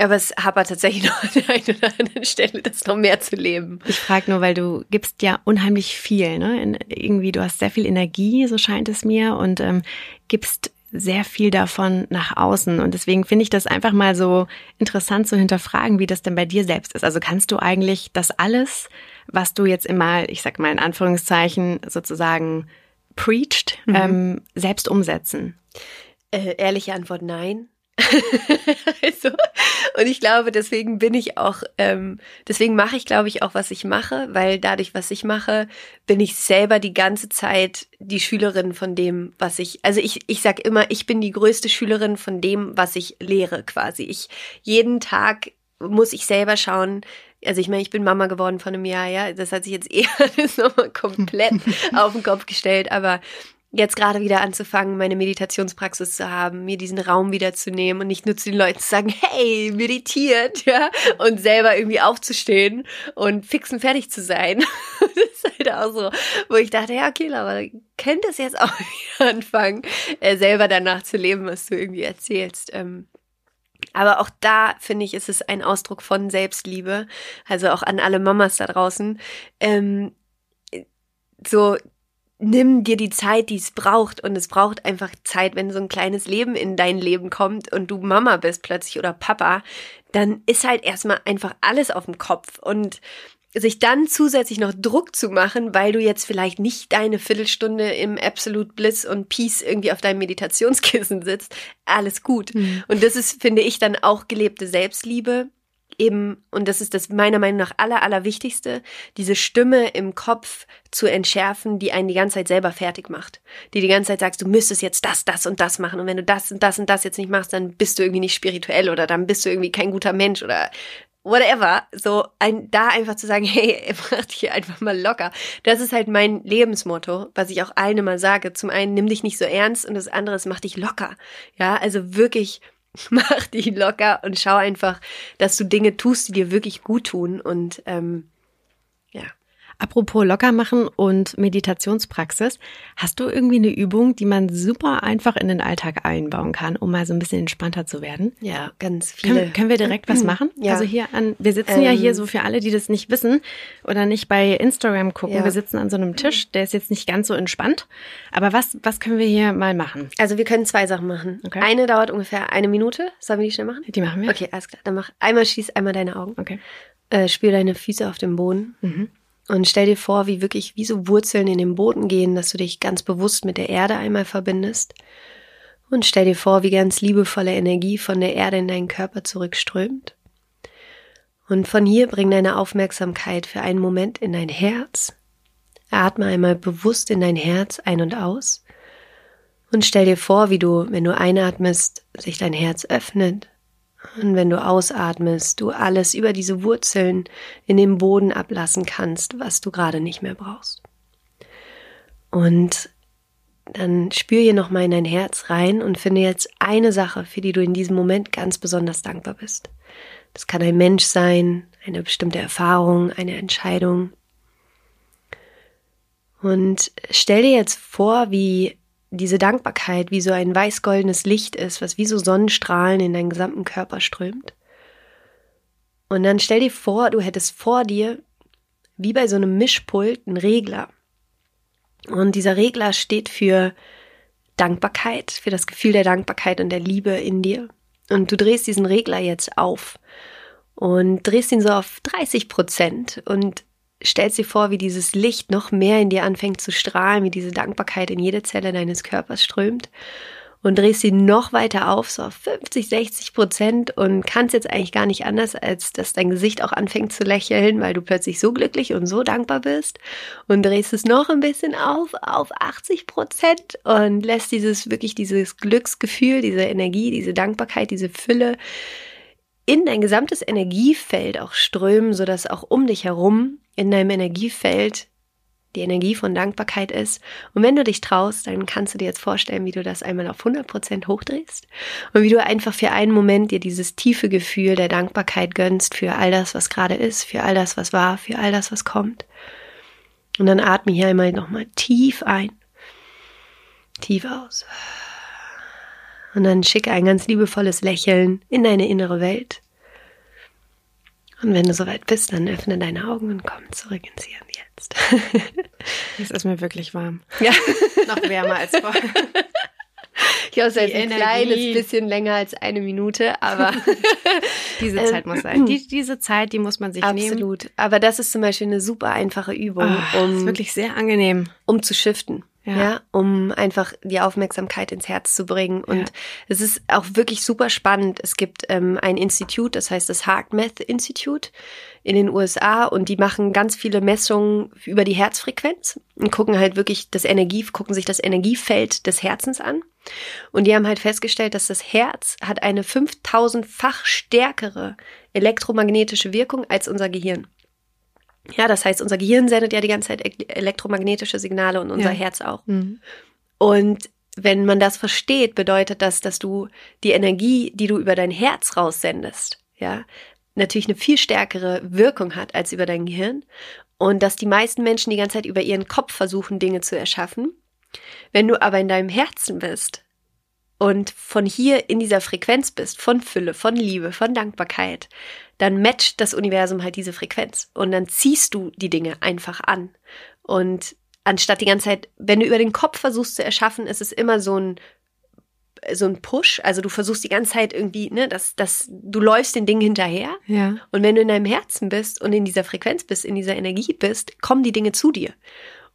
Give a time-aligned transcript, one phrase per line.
[0.00, 3.36] Aber es hapert tatsächlich noch an der einen oder anderen Stelle, das noch mehr zu
[3.36, 3.80] leben.
[3.86, 6.60] Ich frage nur, weil du gibst ja unheimlich viel, ne?
[6.62, 9.82] In, irgendwie, du hast sehr viel Energie, so scheint es mir, und ähm,
[10.28, 12.80] gibst sehr viel davon nach außen.
[12.80, 14.46] Und deswegen finde ich das einfach mal so
[14.78, 17.04] interessant zu hinterfragen, wie das denn bei dir selbst ist.
[17.04, 18.88] Also kannst du eigentlich das alles,
[19.26, 22.66] was du jetzt immer, ich sag mal in Anführungszeichen, sozusagen
[23.14, 23.94] preached, mhm.
[23.94, 25.56] ähm, selbst umsetzen?
[26.32, 27.68] Äh, ehrliche Antwort nein.
[29.02, 29.28] also,
[29.98, 33.70] und ich glaube, deswegen bin ich auch, ähm, deswegen mache ich, glaube ich, auch, was
[33.70, 35.68] ich mache, weil dadurch, was ich mache,
[36.06, 40.42] bin ich selber die ganze Zeit die Schülerin von dem, was ich, also ich, ich
[40.42, 44.04] sag immer, ich bin die größte Schülerin von dem, was ich lehre quasi.
[44.04, 44.28] Ich,
[44.62, 47.02] jeden Tag muss ich selber schauen,
[47.44, 49.90] also ich meine, ich bin Mama geworden von einem Jahr, ja, das hat sich jetzt
[49.92, 50.08] eher
[50.56, 51.54] nochmal komplett
[51.96, 53.20] auf den Kopf gestellt, aber
[53.72, 58.08] jetzt gerade wieder anzufangen, meine Meditationspraxis zu haben, mir diesen Raum wieder zu nehmen und
[58.08, 63.46] nicht nur zu den Leuten zu sagen, hey, meditiert, ja, und selber irgendwie aufzustehen und
[63.46, 64.64] fix und fertig zu sein.
[65.00, 66.10] das ist halt auch so,
[66.48, 67.64] wo ich dachte, ja, okay, aber
[67.96, 68.72] könnt es jetzt auch
[69.18, 69.82] wieder anfangen,
[70.18, 72.70] äh, selber danach zu leben, was du irgendwie erzählst.
[72.72, 73.06] Ähm,
[73.92, 77.06] aber auch da finde ich, ist es ein Ausdruck von Selbstliebe.
[77.48, 79.20] Also auch an alle Mamas da draußen.
[79.58, 80.12] Ähm,
[81.46, 81.76] so
[82.40, 84.22] nimm dir die Zeit, die es braucht.
[84.22, 87.90] Und es braucht einfach Zeit, wenn so ein kleines Leben in dein Leben kommt und
[87.90, 89.62] du Mama bist plötzlich oder Papa,
[90.12, 92.58] dann ist halt erstmal einfach alles auf dem Kopf.
[92.58, 93.00] Und
[93.52, 98.16] sich dann zusätzlich noch Druck zu machen, weil du jetzt vielleicht nicht deine Viertelstunde im
[98.16, 102.54] Absolute Bliss und Peace irgendwie auf deinem Meditationskissen sitzt, alles gut.
[102.54, 102.84] Mhm.
[102.86, 105.48] Und das ist, finde ich, dann auch gelebte Selbstliebe
[105.98, 108.82] eben, und das ist das meiner Meinung nach aller, allerwichtigste,
[109.16, 113.40] diese Stimme im Kopf zu entschärfen, die einen die ganze Zeit selber fertig macht.
[113.74, 116.00] Die die ganze Zeit sagst, du müsstest jetzt das, das und das machen.
[116.00, 118.20] Und wenn du das und das und das jetzt nicht machst, dann bist du irgendwie
[118.20, 120.70] nicht spirituell oder dann bist du irgendwie kein guter Mensch oder
[121.22, 121.86] whatever.
[121.92, 125.30] So, ein, da einfach zu sagen, hey, mach dich einfach mal locker.
[125.62, 128.52] Das ist halt mein Lebensmotto, was ich auch allen immer sage.
[128.52, 131.16] Zum einen, nimm dich nicht so ernst und das andere ist, mach dich locker.
[131.56, 132.60] Ja, also wirklich
[133.10, 135.00] mach die locker und schau einfach,
[135.38, 138.28] dass du Dinge tust, die dir wirklich gut tun und ähm.
[139.80, 142.58] Apropos locker machen und Meditationspraxis,
[142.96, 146.90] hast du irgendwie eine Übung, die man super einfach in den Alltag einbauen kann, um
[146.90, 148.32] mal so ein bisschen entspannter zu werden?
[148.40, 149.34] Ja, ganz viele.
[149.34, 150.50] Können, können wir direkt was machen?
[150.56, 150.74] Ja.
[150.74, 152.14] Also hier an, wir sitzen ähm, ja hier ähm.
[152.14, 153.40] so für alle, die das nicht wissen
[153.82, 155.36] oder nicht bei Instagram gucken.
[155.36, 155.44] Ja.
[155.44, 157.86] Wir sitzen an so einem Tisch, der ist jetzt nicht ganz so entspannt.
[158.32, 160.10] Aber was, was können wir hier mal machen?
[160.18, 161.40] Also wir können zwei Sachen machen.
[161.46, 161.60] Okay.
[161.62, 163.10] Eine dauert ungefähr eine Minute.
[163.18, 163.82] Sollen wir die schnell machen?
[163.88, 164.28] Die machen wir.
[164.28, 164.80] Okay, alles klar.
[164.84, 166.34] Dann mach einmal schließ einmal deine Augen.
[166.36, 166.58] Okay.
[167.08, 168.76] Äh, spür deine Füße auf dem Boden.
[168.82, 169.08] Mhm.
[169.50, 172.56] Und stell dir vor, wie wirklich wie so Wurzeln in den Boden gehen, dass du
[172.56, 174.94] dich ganz bewusst mit der Erde einmal verbindest.
[175.90, 180.14] Und stell dir vor, wie ganz liebevolle Energie von der Erde in deinen Körper zurückströmt.
[181.48, 185.14] Und von hier bring deine Aufmerksamkeit für einen Moment in dein Herz.
[185.90, 188.62] Atme einmal bewusst in dein Herz ein und aus.
[189.72, 193.49] Und stell dir vor, wie du, wenn du einatmest, sich dein Herz öffnet
[194.16, 197.24] und wenn du ausatmest, du alles über diese Wurzeln
[197.66, 200.82] in den Boden ablassen kannst, was du gerade nicht mehr brauchst.
[202.30, 202.90] Und
[203.64, 207.52] dann spür hier nochmal in dein Herz rein und finde jetzt eine Sache, für die
[207.52, 209.70] du in diesem Moment ganz besonders dankbar bist.
[210.32, 214.12] Das kann ein Mensch sein, eine bestimmte Erfahrung, eine Entscheidung.
[216.42, 218.79] Und stell dir jetzt vor, wie
[219.10, 223.64] diese Dankbarkeit wie so ein weiß-goldenes Licht ist, was wie so Sonnenstrahlen in deinen gesamten
[223.64, 224.54] Körper strömt.
[226.08, 228.18] Und dann stell dir vor, du hättest vor dir,
[228.96, 230.88] wie bei so einem Mischpult, einen Regler.
[232.08, 233.74] Und dieser Regler steht für
[234.56, 237.68] Dankbarkeit, für das Gefühl der Dankbarkeit und der Liebe in dir.
[238.10, 239.98] Und du drehst diesen Regler jetzt auf
[240.74, 243.64] und drehst ihn so auf 30 Prozent und
[244.04, 247.52] stellst dir vor, wie dieses Licht noch mehr in dir anfängt zu strahlen, wie diese
[247.52, 249.88] Dankbarkeit in jede Zelle deines Körpers strömt
[250.62, 254.92] und drehst sie noch weiter auf, so auf 50, 60 Prozent und kannst jetzt eigentlich
[254.92, 258.52] gar nicht anders, als dass dein Gesicht auch anfängt zu lächeln, weil du plötzlich so
[258.52, 259.98] glücklich und so dankbar bist
[260.48, 265.56] und drehst es noch ein bisschen auf, auf 80 Prozent und lässt dieses, wirklich dieses
[265.56, 268.58] Glücksgefühl, diese Energie, diese Dankbarkeit, diese Fülle
[269.70, 275.06] in dein gesamtes Energiefeld auch strömen, sodass auch um dich herum in deinem Energiefeld
[275.76, 277.22] die Energie von Dankbarkeit ist.
[277.54, 280.26] Und wenn du dich traust, dann kannst du dir jetzt vorstellen, wie du das einmal
[280.26, 281.68] auf 100% hochdrehst
[282.12, 286.16] und wie du einfach für einen Moment dir dieses tiefe Gefühl der Dankbarkeit gönnst für
[286.16, 289.24] all das, was gerade ist, für all das, was war, für all das, was kommt.
[290.40, 292.50] Und dann atme hier einmal nochmal tief ein,
[294.00, 294.66] tief aus.
[296.34, 299.62] Und dann schicke ein ganz liebevolles Lächeln in deine innere Welt.
[301.42, 304.56] Und wenn du soweit bist, dann öffne deine Augen und komm zurück ins Hier und
[304.56, 304.94] Jetzt.
[306.18, 307.20] Es ist mir wirklich warm.
[307.40, 307.52] Ja.
[308.06, 309.02] Noch wärmer als vorher.
[310.52, 313.72] Ich habe jetzt ein kleines bisschen länger als eine Minute, aber
[314.80, 315.64] diese Zeit muss sein.
[315.70, 317.22] Die, diese Zeit, die muss man sich absolut.
[317.22, 317.32] nehmen.
[317.32, 317.70] Absolut.
[317.76, 321.48] Aber das ist zum Beispiel eine super einfache Übung, oh, um ist wirklich sehr angenehm,
[321.66, 322.44] um zu shiften.
[322.64, 322.76] Ja.
[322.76, 323.00] ja.
[323.10, 325.82] um einfach die Aufmerksamkeit ins Herz zu bringen.
[325.82, 326.14] Und ja.
[326.48, 328.20] es ist auch wirklich super spannend.
[328.22, 331.50] Es gibt ähm, ein Institut, das heißt das HeartMath Institute
[332.02, 336.76] in den USA und die machen ganz viele Messungen über die Herzfrequenz und gucken halt
[336.76, 339.82] wirklich das Energie, gucken sich das Energiefeld des Herzens an.
[340.50, 344.96] Und die haben halt festgestellt, dass das Herz hat eine 5000-fach stärkere
[345.32, 347.46] elektromagnetische Wirkung als unser Gehirn.
[348.56, 352.18] Ja, das heißt, unser Gehirn sendet ja die ganze Zeit elektromagnetische Signale und unser ja.
[352.18, 352.66] Herz auch.
[352.66, 353.00] Mhm.
[353.58, 356.68] Und wenn man das versteht, bedeutet das, dass du
[357.04, 360.04] die Energie, die du über dein Herz raussendest, ja,
[360.54, 363.44] natürlich eine viel stärkere Wirkung hat als über dein Gehirn.
[363.98, 367.52] Und dass die meisten Menschen die ganze Zeit über ihren Kopf versuchen, Dinge zu erschaffen.
[368.32, 370.04] Wenn du aber in deinem Herzen bist
[370.78, 375.08] und von hier in dieser Frequenz bist, von Fülle, von Liebe, von Dankbarkeit,
[375.60, 379.90] dann matcht das Universum halt diese Frequenz und dann ziehst du die Dinge einfach an.
[380.42, 384.10] Und anstatt die ganze Zeit, wenn du über den Kopf versuchst zu erschaffen, ist es
[384.10, 384.80] immer so ein
[385.94, 389.54] so ein Push, also du versuchst die ganze Zeit irgendwie, ne, dass, dass du läufst
[389.54, 390.36] den Dingen hinterher.
[390.46, 390.76] Ja.
[390.92, 393.94] Und wenn du in deinem Herzen bist und in dieser Frequenz bist, in dieser Energie
[393.94, 395.32] bist, kommen die Dinge zu dir.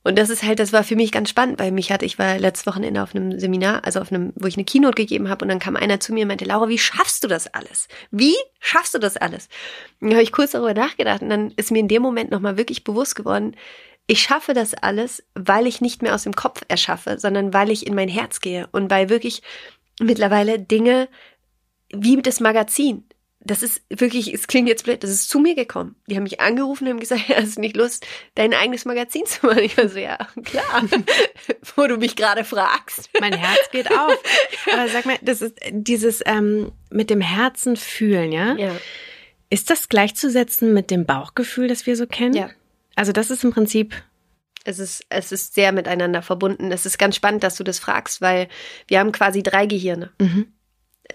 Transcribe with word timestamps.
Und 0.06 0.20
das 0.20 0.30
ist 0.30 0.44
halt, 0.44 0.60
das 0.60 0.72
war 0.72 0.84
für 0.84 0.96
mich 0.96 1.12
ganz 1.12 1.32
spannend, 1.32 1.58
weil 1.58 1.72
mich 1.72 1.92
hatte, 1.92 2.06
ich 2.06 2.20
war 2.20 2.38
letztes 2.38 2.68
Wochenende 2.68 3.02
auf 3.02 3.16
einem 3.16 3.40
Seminar, 3.40 3.84
also 3.86 4.00
auf 4.00 4.12
einem, 4.12 4.34
wo 4.36 4.46
ich 4.46 4.56
eine 4.56 4.64
Keynote 4.64 4.94
gegeben 4.94 5.30
habe 5.30 5.44
und 5.44 5.50
dann 5.50 5.58
kam 5.58 5.76
einer 5.76 6.00
zu 6.00 6.14
mir 6.14 6.22
und 6.22 6.28
meinte, 6.28 6.46
Laura, 6.46 6.70
wie 6.70 6.78
schaffst 6.78 7.24
du 7.24 7.28
das 7.28 7.48
alles? 7.48 7.88
Wie 8.12 8.36
schaffst 8.60 8.94
du 8.94 9.00
das 9.00 9.18
alles? 9.18 9.50
Und 10.00 10.10
dann 10.10 10.18
habe 10.18 10.24
ich 10.24 10.32
kurz 10.32 10.52
darüber 10.52 10.76
nachgedacht 10.76 11.24
und 11.24 11.30
dann 11.30 11.52
ist 11.56 11.72
mir 11.72 11.80
in 11.80 11.88
dem 11.88 12.04
Moment 12.04 12.30
nochmal 12.30 12.56
wirklich 12.56 12.84
bewusst 12.84 13.16
geworden, 13.16 13.56
ich 14.06 14.22
schaffe 14.22 14.54
das 14.54 14.76
alles, 14.76 15.24
weil 15.34 15.66
ich 15.66 15.82
nicht 15.82 16.04
mehr 16.04 16.14
aus 16.14 16.22
dem 16.22 16.36
Kopf 16.36 16.62
erschaffe, 16.68 17.18
sondern 17.18 17.52
weil 17.52 17.72
ich 17.72 17.88
in 17.88 17.96
mein 17.96 18.08
Herz 18.08 18.42
gehe 18.42 18.70
und 18.72 18.92
weil 18.92 19.10
wirklich 19.10 19.42
mittlerweile 20.00 20.60
Dinge 20.60 21.10
wie 21.92 22.22
das 22.22 22.40
Magazin 22.40 23.05
das 23.46 23.62
ist 23.62 23.84
wirklich, 23.90 24.34
es 24.34 24.48
klingt 24.48 24.68
jetzt 24.68 24.86
blöd, 24.86 25.04
das 25.04 25.12
ist 25.12 25.30
zu 25.30 25.40
mir 25.40 25.54
gekommen. 25.54 25.96
Die 26.08 26.16
haben 26.16 26.24
mich 26.24 26.42
angerufen 26.42 26.86
und 26.86 26.90
haben 26.94 27.00
gesagt, 27.00 27.22
ja, 27.30 27.38
hast 27.38 27.58
du 27.58 27.62
nicht 27.62 27.78
Lust, 27.78 28.06
dein 28.34 28.54
eigenes 28.54 28.86
Magazin 28.86 29.26
zu 29.26 29.46
machen? 29.46 29.60
Ich 29.60 29.78
war 29.78 29.88
so, 29.88 30.00
ja, 30.00 30.18
klar, 30.44 30.84
wo 31.76 31.86
du 31.86 31.98
mich 31.98 32.16
gerade 32.16 32.44
fragst. 32.44 33.10
Mein 33.20 33.34
Herz 33.34 33.70
geht 33.72 33.92
auf. 33.92 34.18
Aber 34.74 34.88
sag 34.90 35.06
mal, 35.06 35.18
das 35.22 35.42
ist 35.42 35.58
dieses 35.70 36.22
ähm, 36.26 36.72
mit 36.90 37.10
dem 37.12 37.22
Herzen 37.22 37.78
fühlen, 37.78 38.32
ja? 38.32 38.56
Ja. 38.56 38.76
Ist 39.52 39.70
das 39.70 39.90
gleichzusetzen 39.90 40.74
mit 40.74 40.90
dem 40.90 41.06
Bauchgefühl, 41.06 41.68
das 41.68 41.86
wir 41.86 41.96
so 41.96 42.08
kennen? 42.08 42.36
Ja. 42.36 42.50
Also 42.96 43.12
das 43.12 43.30
ist 43.30 43.44
im 43.44 43.52
Prinzip 43.52 43.94
es 44.68 44.80
ist, 44.80 45.06
es 45.10 45.32
ist 45.32 45.54
sehr 45.54 45.72
miteinander 45.72 46.24
verbunden. 46.24 46.72
Es 46.72 46.88
ist 46.88 46.98
ganz 46.98 47.16
spannend, 47.16 47.44
dass 47.44 47.56
du 47.56 47.64
das 47.64 47.78
fragst, 47.78 48.20
weil 48.22 48.48
wir 48.88 49.00
haben 49.00 49.12
quasi 49.12 49.44
drei 49.44 49.68
Gehirne. 49.68 50.12
Mhm 50.20 50.48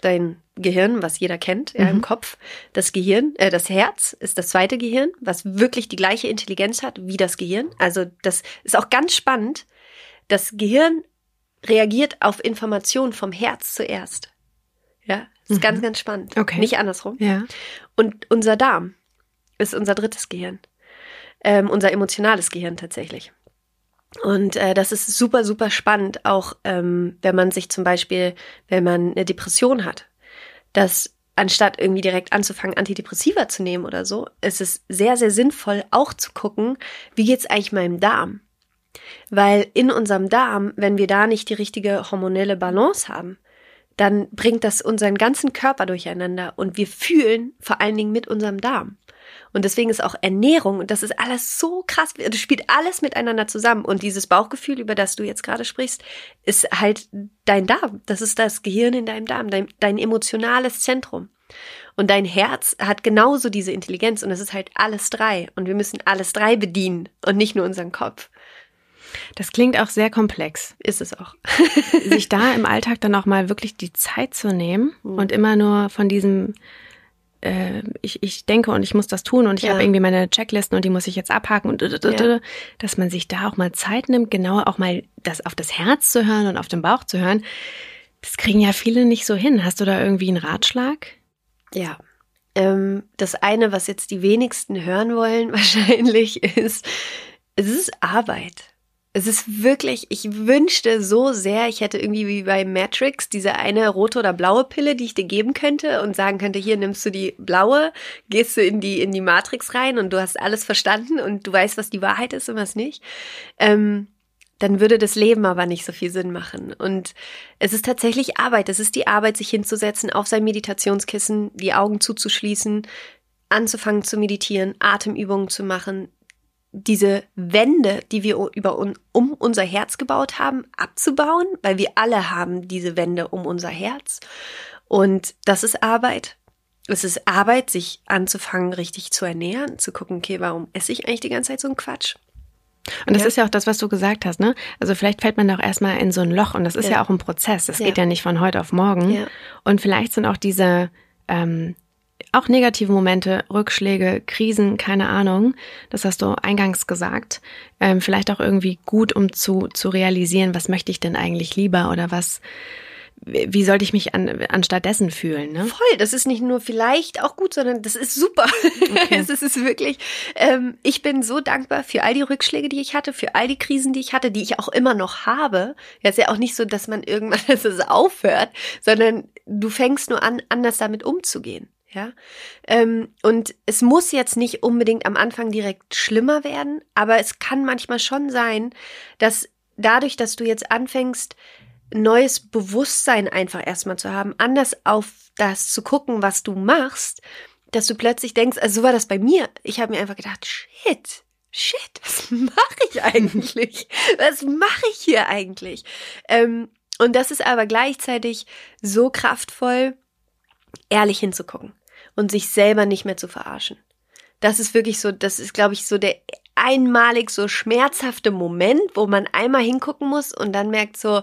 dein 0.00 0.36
Gehirn, 0.60 1.02
was 1.02 1.18
jeder 1.18 1.38
kennt, 1.38 1.72
ja, 1.74 1.84
mhm. 1.84 1.90
im 1.90 2.00
Kopf. 2.00 2.36
Das 2.72 2.92
Gehirn, 2.92 3.34
äh, 3.36 3.50
das 3.50 3.68
Herz 3.68 4.12
ist 4.18 4.38
das 4.38 4.48
zweite 4.48 4.78
Gehirn, 4.78 5.10
was 5.20 5.44
wirklich 5.44 5.88
die 5.88 5.96
gleiche 5.96 6.28
Intelligenz 6.28 6.82
hat 6.82 6.98
wie 7.02 7.16
das 7.16 7.36
Gehirn. 7.36 7.70
Also 7.78 8.06
das 8.22 8.42
ist 8.64 8.76
auch 8.76 8.90
ganz 8.90 9.14
spannend. 9.14 9.66
Das 10.28 10.52
Gehirn 10.54 11.02
reagiert 11.66 12.16
auf 12.20 12.42
Informationen 12.44 13.12
vom 13.12 13.32
Herz 13.32 13.74
zuerst. 13.74 14.32
Ja, 15.04 15.26
das 15.42 15.50
ist 15.50 15.56
mhm. 15.56 15.60
ganz, 15.60 15.82
ganz 15.82 15.98
spannend. 15.98 16.36
Okay. 16.36 16.60
Nicht 16.60 16.78
andersrum. 16.78 17.16
Ja. 17.18 17.44
Und 17.96 18.30
unser 18.30 18.56
Darm 18.56 18.94
ist 19.58 19.74
unser 19.74 19.94
drittes 19.94 20.28
Gehirn. 20.28 20.58
Ähm, 21.42 21.70
unser 21.70 21.90
emotionales 21.90 22.50
Gehirn 22.50 22.76
tatsächlich. 22.76 23.32
Und 24.22 24.56
äh, 24.56 24.74
das 24.74 24.92
ist 24.92 25.06
super, 25.06 25.44
super 25.44 25.70
spannend, 25.70 26.24
auch 26.24 26.54
ähm, 26.64 27.18
wenn 27.22 27.36
man 27.36 27.50
sich 27.52 27.68
zum 27.68 27.84
Beispiel, 27.84 28.34
wenn 28.68 28.82
man 28.82 29.12
eine 29.12 29.24
Depression 29.24 29.84
hat, 29.84 30.06
dass 30.72 31.14
anstatt 31.36 31.80
irgendwie 31.80 32.02
direkt 32.02 32.32
anzufangen, 32.32 32.76
Antidepressiva 32.76 33.48
zu 33.48 33.62
nehmen 33.62 33.84
oder 33.84 34.04
so, 34.04 34.26
ist 34.42 34.60
es 34.60 34.84
sehr, 34.88 35.16
sehr 35.16 35.30
sinnvoll, 35.30 35.84
auch 35.90 36.12
zu 36.12 36.32
gucken, 36.32 36.76
wie 37.14 37.24
geht's 37.24 37.46
eigentlich 37.46 37.72
meinem 37.72 37.98
Darm? 37.98 38.40
Weil 39.30 39.68
in 39.72 39.90
unserem 39.90 40.28
Darm, 40.28 40.72
wenn 40.76 40.98
wir 40.98 41.06
da 41.06 41.26
nicht 41.26 41.48
die 41.48 41.54
richtige 41.54 42.10
hormonelle 42.10 42.56
Balance 42.56 43.08
haben, 43.08 43.38
dann 43.96 44.28
bringt 44.30 44.64
das 44.64 44.80
unseren 44.80 45.16
ganzen 45.16 45.52
Körper 45.52 45.86
durcheinander 45.86 46.54
und 46.56 46.76
wir 46.76 46.86
fühlen 46.86 47.52
vor 47.60 47.80
allen 47.80 47.96
Dingen 47.96 48.12
mit 48.12 48.28
unserem 48.28 48.60
Darm. 48.60 48.96
Und 49.52 49.64
deswegen 49.64 49.90
ist 49.90 50.02
auch 50.02 50.14
Ernährung, 50.20 50.78
und 50.78 50.90
das 50.90 51.02
ist 51.02 51.18
alles 51.18 51.58
so 51.58 51.82
krass, 51.86 52.14
das 52.16 52.38
spielt 52.38 52.68
alles 52.68 53.02
miteinander 53.02 53.46
zusammen. 53.46 53.84
Und 53.84 54.02
dieses 54.02 54.26
Bauchgefühl, 54.26 54.78
über 54.78 54.94
das 54.94 55.16
du 55.16 55.24
jetzt 55.24 55.42
gerade 55.42 55.64
sprichst, 55.64 56.02
ist 56.44 56.68
halt 56.70 57.08
dein 57.44 57.66
Darm. 57.66 58.00
Das 58.06 58.20
ist 58.20 58.38
das 58.38 58.62
Gehirn 58.62 58.94
in 58.94 59.06
deinem 59.06 59.26
Darm, 59.26 59.50
dein, 59.50 59.68
dein 59.80 59.98
emotionales 59.98 60.80
Zentrum. 60.80 61.28
Und 61.96 62.08
dein 62.10 62.24
Herz 62.24 62.76
hat 62.80 63.02
genauso 63.02 63.50
diese 63.50 63.72
Intelligenz 63.72 64.22
und 64.22 64.30
es 64.30 64.40
ist 64.40 64.52
halt 64.52 64.70
alles 64.74 65.10
drei. 65.10 65.48
Und 65.56 65.66
wir 65.66 65.74
müssen 65.74 65.98
alles 66.04 66.32
drei 66.32 66.56
bedienen 66.56 67.08
und 67.26 67.36
nicht 67.36 67.56
nur 67.56 67.64
unseren 67.64 67.92
Kopf. 67.92 68.30
Das 69.34 69.52
klingt 69.52 69.78
auch 69.78 69.88
sehr 69.88 70.10
komplex. 70.10 70.76
Ist 70.78 71.00
es 71.00 71.14
auch. 71.14 71.34
Sich 72.06 72.28
da 72.28 72.52
im 72.54 72.64
Alltag 72.64 73.00
dann 73.00 73.14
auch 73.14 73.26
mal 73.26 73.48
wirklich 73.48 73.76
die 73.76 73.92
Zeit 73.92 74.34
zu 74.34 74.54
nehmen 74.54 74.94
mhm. 75.02 75.18
und 75.18 75.32
immer 75.32 75.56
nur 75.56 75.90
von 75.90 76.08
diesem 76.08 76.54
äh, 77.40 77.82
ich, 78.02 78.22
ich 78.22 78.46
denke 78.46 78.70
und 78.70 78.82
ich 78.82 78.94
muss 78.94 79.06
das 79.06 79.22
tun 79.22 79.46
und 79.46 79.58
ich 79.58 79.64
ja. 79.64 79.72
habe 79.72 79.82
irgendwie 79.82 80.00
meine 80.00 80.28
Checklisten 80.28 80.76
und 80.76 80.84
die 80.84 80.90
muss 80.90 81.06
ich 81.06 81.16
jetzt 81.16 81.30
abhaken 81.30 81.70
und 81.70 81.82
ja. 81.82 82.40
dass 82.78 82.98
man 82.98 83.10
sich 83.10 83.28
da 83.28 83.48
auch 83.48 83.56
mal 83.56 83.72
Zeit 83.72 84.08
nimmt, 84.08 84.30
genau 84.30 84.60
auch 84.60 84.78
mal 84.78 85.02
das 85.22 85.44
auf 85.44 85.54
das 85.54 85.78
Herz 85.78 86.12
zu 86.12 86.26
hören 86.26 86.46
und 86.46 86.56
auf 86.56 86.68
den 86.68 86.82
Bauch 86.82 87.04
zu 87.04 87.18
hören. 87.18 87.44
Das 88.20 88.36
kriegen 88.36 88.60
ja 88.60 88.72
viele 88.72 89.04
nicht 89.04 89.26
so 89.26 89.34
hin. 89.34 89.64
Hast 89.64 89.80
du 89.80 89.84
da 89.84 90.02
irgendwie 90.02 90.28
einen 90.28 90.36
Ratschlag? 90.36 91.06
Ja. 91.72 91.98
Ähm, 92.54 93.04
das 93.16 93.34
eine, 93.34 93.72
was 93.72 93.86
jetzt 93.86 94.10
die 94.10 94.22
wenigsten 94.22 94.84
hören 94.84 95.14
wollen, 95.14 95.52
wahrscheinlich 95.52 96.42
ist, 96.42 96.86
es 97.56 97.68
ist 97.68 97.90
Arbeit. 98.00 98.64
Es 99.12 99.26
ist 99.26 99.62
wirklich, 99.64 100.06
ich 100.10 100.46
wünschte 100.46 101.02
so 101.02 101.32
sehr, 101.32 101.66
ich 101.68 101.80
hätte 101.80 101.98
irgendwie 101.98 102.28
wie 102.28 102.44
bei 102.44 102.64
Matrix 102.64 103.28
diese 103.28 103.56
eine 103.56 103.88
rote 103.88 104.20
oder 104.20 104.32
blaue 104.32 104.62
Pille, 104.62 104.94
die 104.94 105.06
ich 105.06 105.14
dir 105.14 105.24
geben 105.24 105.52
könnte 105.52 106.02
und 106.02 106.14
sagen 106.14 106.38
könnte, 106.38 106.60
hier 106.60 106.76
nimmst 106.76 107.04
du 107.04 107.10
die 107.10 107.34
blaue, 107.36 107.92
gehst 108.28 108.56
du 108.56 108.64
in 108.64 108.80
die, 108.80 109.00
in 109.02 109.10
die 109.10 109.20
Matrix 109.20 109.74
rein 109.74 109.98
und 109.98 110.12
du 110.12 110.20
hast 110.20 110.40
alles 110.40 110.64
verstanden 110.64 111.18
und 111.18 111.44
du 111.44 111.52
weißt, 111.52 111.76
was 111.76 111.90
die 111.90 112.02
Wahrheit 112.02 112.32
ist 112.32 112.48
und 112.48 112.54
was 112.54 112.76
nicht. 112.76 113.02
Ähm, 113.58 114.06
dann 114.60 114.78
würde 114.78 114.98
das 114.98 115.16
Leben 115.16 115.44
aber 115.44 115.66
nicht 115.66 115.84
so 115.84 115.92
viel 115.92 116.10
Sinn 116.10 116.30
machen. 116.30 116.72
Und 116.72 117.14
es 117.58 117.72
ist 117.72 117.86
tatsächlich 117.86 118.38
Arbeit. 118.38 118.68
Es 118.68 118.78
ist 118.78 118.94
die 118.94 119.08
Arbeit, 119.08 119.38
sich 119.38 119.48
hinzusetzen, 119.48 120.10
auf 120.10 120.28
sein 120.28 120.44
Meditationskissen, 120.44 121.50
die 121.54 121.72
Augen 121.72 122.00
zuzuschließen, 122.00 122.86
anzufangen 123.48 124.04
zu 124.04 124.18
meditieren, 124.18 124.74
Atemübungen 124.78 125.48
zu 125.48 125.64
machen, 125.64 126.08
diese 126.72 127.24
Wände, 127.34 128.00
die 128.12 128.22
wir 128.22 128.36
über 128.54 128.78
um 128.78 129.32
unser 129.34 129.62
Herz 129.62 129.98
gebaut 129.98 130.38
haben, 130.38 130.64
abzubauen, 130.76 131.46
weil 131.62 131.78
wir 131.78 131.92
alle 131.96 132.30
haben 132.30 132.68
diese 132.68 132.96
Wände 132.96 133.28
um 133.28 133.46
unser 133.46 133.68
Herz. 133.68 134.20
Und 134.86 135.34
das 135.44 135.64
ist 135.64 135.82
Arbeit. 135.82 136.36
Es 136.86 137.04
ist 137.04 137.26
Arbeit, 137.26 137.70
sich 137.70 138.00
anzufangen, 138.06 138.72
richtig 138.72 139.10
zu 139.10 139.24
ernähren, 139.24 139.78
zu 139.78 139.92
gucken, 139.92 140.18
okay, 140.18 140.40
warum 140.40 140.68
esse 140.72 140.92
ich 140.92 141.06
eigentlich 141.06 141.20
die 141.20 141.28
ganze 141.28 141.52
Zeit 141.52 141.60
so 141.60 141.68
einen 141.68 141.76
Quatsch? 141.76 142.16
Und 143.06 143.14
das 143.14 143.22
ja. 143.22 143.28
ist 143.28 143.36
ja 143.36 143.44
auch 143.44 143.50
das, 143.50 143.66
was 143.66 143.78
du 143.78 143.88
gesagt 143.88 144.24
hast, 144.24 144.40
ne? 144.40 144.54
Also 144.80 144.94
vielleicht 144.94 145.20
fällt 145.20 145.36
man 145.36 145.46
doch 145.46 145.60
erstmal 145.60 145.98
in 145.98 146.12
so 146.12 146.22
ein 146.22 146.30
Loch 146.30 146.54
und 146.54 146.64
das 146.64 146.76
ist 146.76 146.86
ja, 146.86 146.92
ja 146.92 147.04
auch 147.04 147.10
ein 147.10 147.18
Prozess. 147.18 147.66
Das 147.66 147.78
ja. 147.78 147.86
geht 147.86 147.98
ja 147.98 148.06
nicht 148.06 148.22
von 148.22 148.40
heute 148.40 148.60
auf 148.60 148.72
morgen. 148.72 149.26
Und 149.64 149.80
vielleicht 149.80 150.14
sind 150.14 150.26
auch 150.26 150.36
diese 150.36 150.90
ähm, 151.28 151.76
auch 152.32 152.48
negative 152.48 152.92
Momente, 152.92 153.44
Rückschläge, 153.50 154.22
Krisen, 154.24 154.76
keine 154.76 155.08
Ahnung. 155.08 155.54
Das 155.90 156.04
hast 156.04 156.22
du 156.22 156.34
eingangs 156.42 156.86
gesagt. 156.86 157.40
Ähm, 157.80 158.00
vielleicht 158.00 158.30
auch 158.30 158.40
irgendwie 158.40 158.78
gut, 158.86 159.14
um 159.14 159.32
zu, 159.32 159.68
zu 159.72 159.88
realisieren, 159.88 160.54
was 160.54 160.68
möchte 160.68 160.92
ich 160.92 161.00
denn 161.00 161.16
eigentlich 161.16 161.56
lieber 161.56 161.90
oder 161.90 162.10
was, 162.10 162.40
wie 163.22 163.64
sollte 163.64 163.84
ich 163.84 163.92
mich 163.92 164.14
an, 164.14 164.44
anstatt 164.48 164.84
dessen 164.84 165.10
fühlen? 165.10 165.52
Ne? 165.52 165.66
Voll, 165.66 165.96
das 165.98 166.12
ist 166.12 166.26
nicht 166.26 166.40
nur 166.40 166.60
vielleicht 166.60 167.22
auch 167.22 167.36
gut, 167.36 167.52
sondern 167.52 167.82
das 167.82 167.96
ist 167.96 168.14
super. 168.14 168.46
Okay. 168.80 169.18
es 169.28 169.28
ist 169.28 169.62
wirklich, 169.64 169.98
ähm, 170.36 170.78
ich 170.82 171.02
bin 171.02 171.22
so 171.22 171.40
dankbar 171.40 171.84
für 171.84 172.02
all 172.02 172.14
die 172.14 172.22
Rückschläge, 172.22 172.68
die 172.68 172.80
ich 172.80 172.94
hatte, 172.94 173.12
für 173.12 173.34
all 173.34 173.46
die 173.46 173.58
Krisen, 173.58 173.92
die 173.92 174.00
ich 174.00 174.12
hatte, 174.14 174.30
die 174.30 174.42
ich 174.42 174.58
auch 174.58 174.68
immer 174.68 174.94
noch 174.94 175.26
habe. 175.26 175.74
Ja, 176.02 176.10
ist 176.10 176.18
ja 176.18 176.28
auch 176.28 176.38
nicht 176.38 176.56
so, 176.56 176.64
dass 176.64 176.88
man 176.88 177.02
irgendwann 177.02 177.40
dass 177.46 177.64
es 177.64 177.80
aufhört, 177.80 178.50
sondern 178.80 179.28
du 179.46 179.68
fängst 179.68 180.10
nur 180.10 180.22
an, 180.22 180.40
anders 180.48 180.78
damit 180.78 181.02
umzugehen. 181.02 181.68
Ja, 181.92 182.12
ähm, 182.68 183.12
und 183.22 183.54
es 183.66 183.82
muss 183.82 184.12
jetzt 184.12 184.36
nicht 184.36 184.62
unbedingt 184.62 185.06
am 185.06 185.16
Anfang 185.16 185.50
direkt 185.50 185.96
schlimmer 185.96 186.44
werden, 186.44 186.82
aber 186.94 187.18
es 187.18 187.40
kann 187.40 187.64
manchmal 187.64 187.98
schon 187.98 188.30
sein, 188.30 188.72
dass 189.18 189.48
dadurch, 189.76 190.14
dass 190.14 190.36
du 190.36 190.44
jetzt 190.44 190.70
anfängst, 190.70 191.34
neues 191.92 192.38
Bewusstsein 192.38 193.26
einfach 193.26 193.66
erstmal 193.66 193.98
zu 193.98 194.12
haben, 194.12 194.36
anders 194.38 194.76
auf 194.84 195.08
das 195.36 195.72
zu 195.72 195.82
gucken, 195.82 196.22
was 196.22 196.44
du 196.44 196.52
machst, 196.52 197.22
dass 197.72 197.88
du 197.88 197.96
plötzlich 197.96 198.34
denkst, 198.34 198.58
also 198.58 198.80
so 198.80 198.82
war 198.84 198.92
das 198.92 199.06
bei 199.06 199.18
mir. 199.18 199.48
Ich 199.64 199.80
habe 199.80 199.92
mir 199.92 200.00
einfach 200.00 200.16
gedacht, 200.16 200.46
shit, 200.46 201.24
shit, 201.50 202.00
was 202.04 202.30
mache 202.30 202.88
ich 202.88 203.02
eigentlich? 203.02 203.88
Was 204.18 204.42
mache 204.42 204.86
ich 204.92 204.98
hier 204.98 205.26
eigentlich? 205.26 205.84
Ähm, 206.28 206.68
und 207.00 207.16
das 207.16 207.32
ist 207.32 207.44
aber 207.44 207.66
gleichzeitig 207.66 208.46
so 208.80 209.10
kraftvoll, 209.10 209.96
ehrlich 210.88 211.18
hinzugucken 211.18 211.72
und 212.16 212.30
sich 212.30 212.48
selber 212.48 212.86
nicht 212.86 213.04
mehr 213.04 213.16
zu 213.16 213.28
verarschen. 213.28 213.78
Das 214.40 214.58
ist 214.58 214.74
wirklich 214.74 215.00
so, 215.00 215.12
das 215.12 215.38
ist, 215.38 215.52
glaube 215.52 215.74
ich, 215.74 215.86
so 215.86 215.98
der 215.98 216.16
einmalig 216.54 217.30
so 217.30 217.48
schmerzhafte 217.48 218.30
Moment, 218.30 218.82
wo 218.94 219.06
man 219.06 219.26
einmal 219.32 219.62
hingucken 219.62 220.08
muss 220.08 220.32
und 220.32 220.52
dann 220.52 220.70
merkt 220.70 220.96
so, 220.96 221.22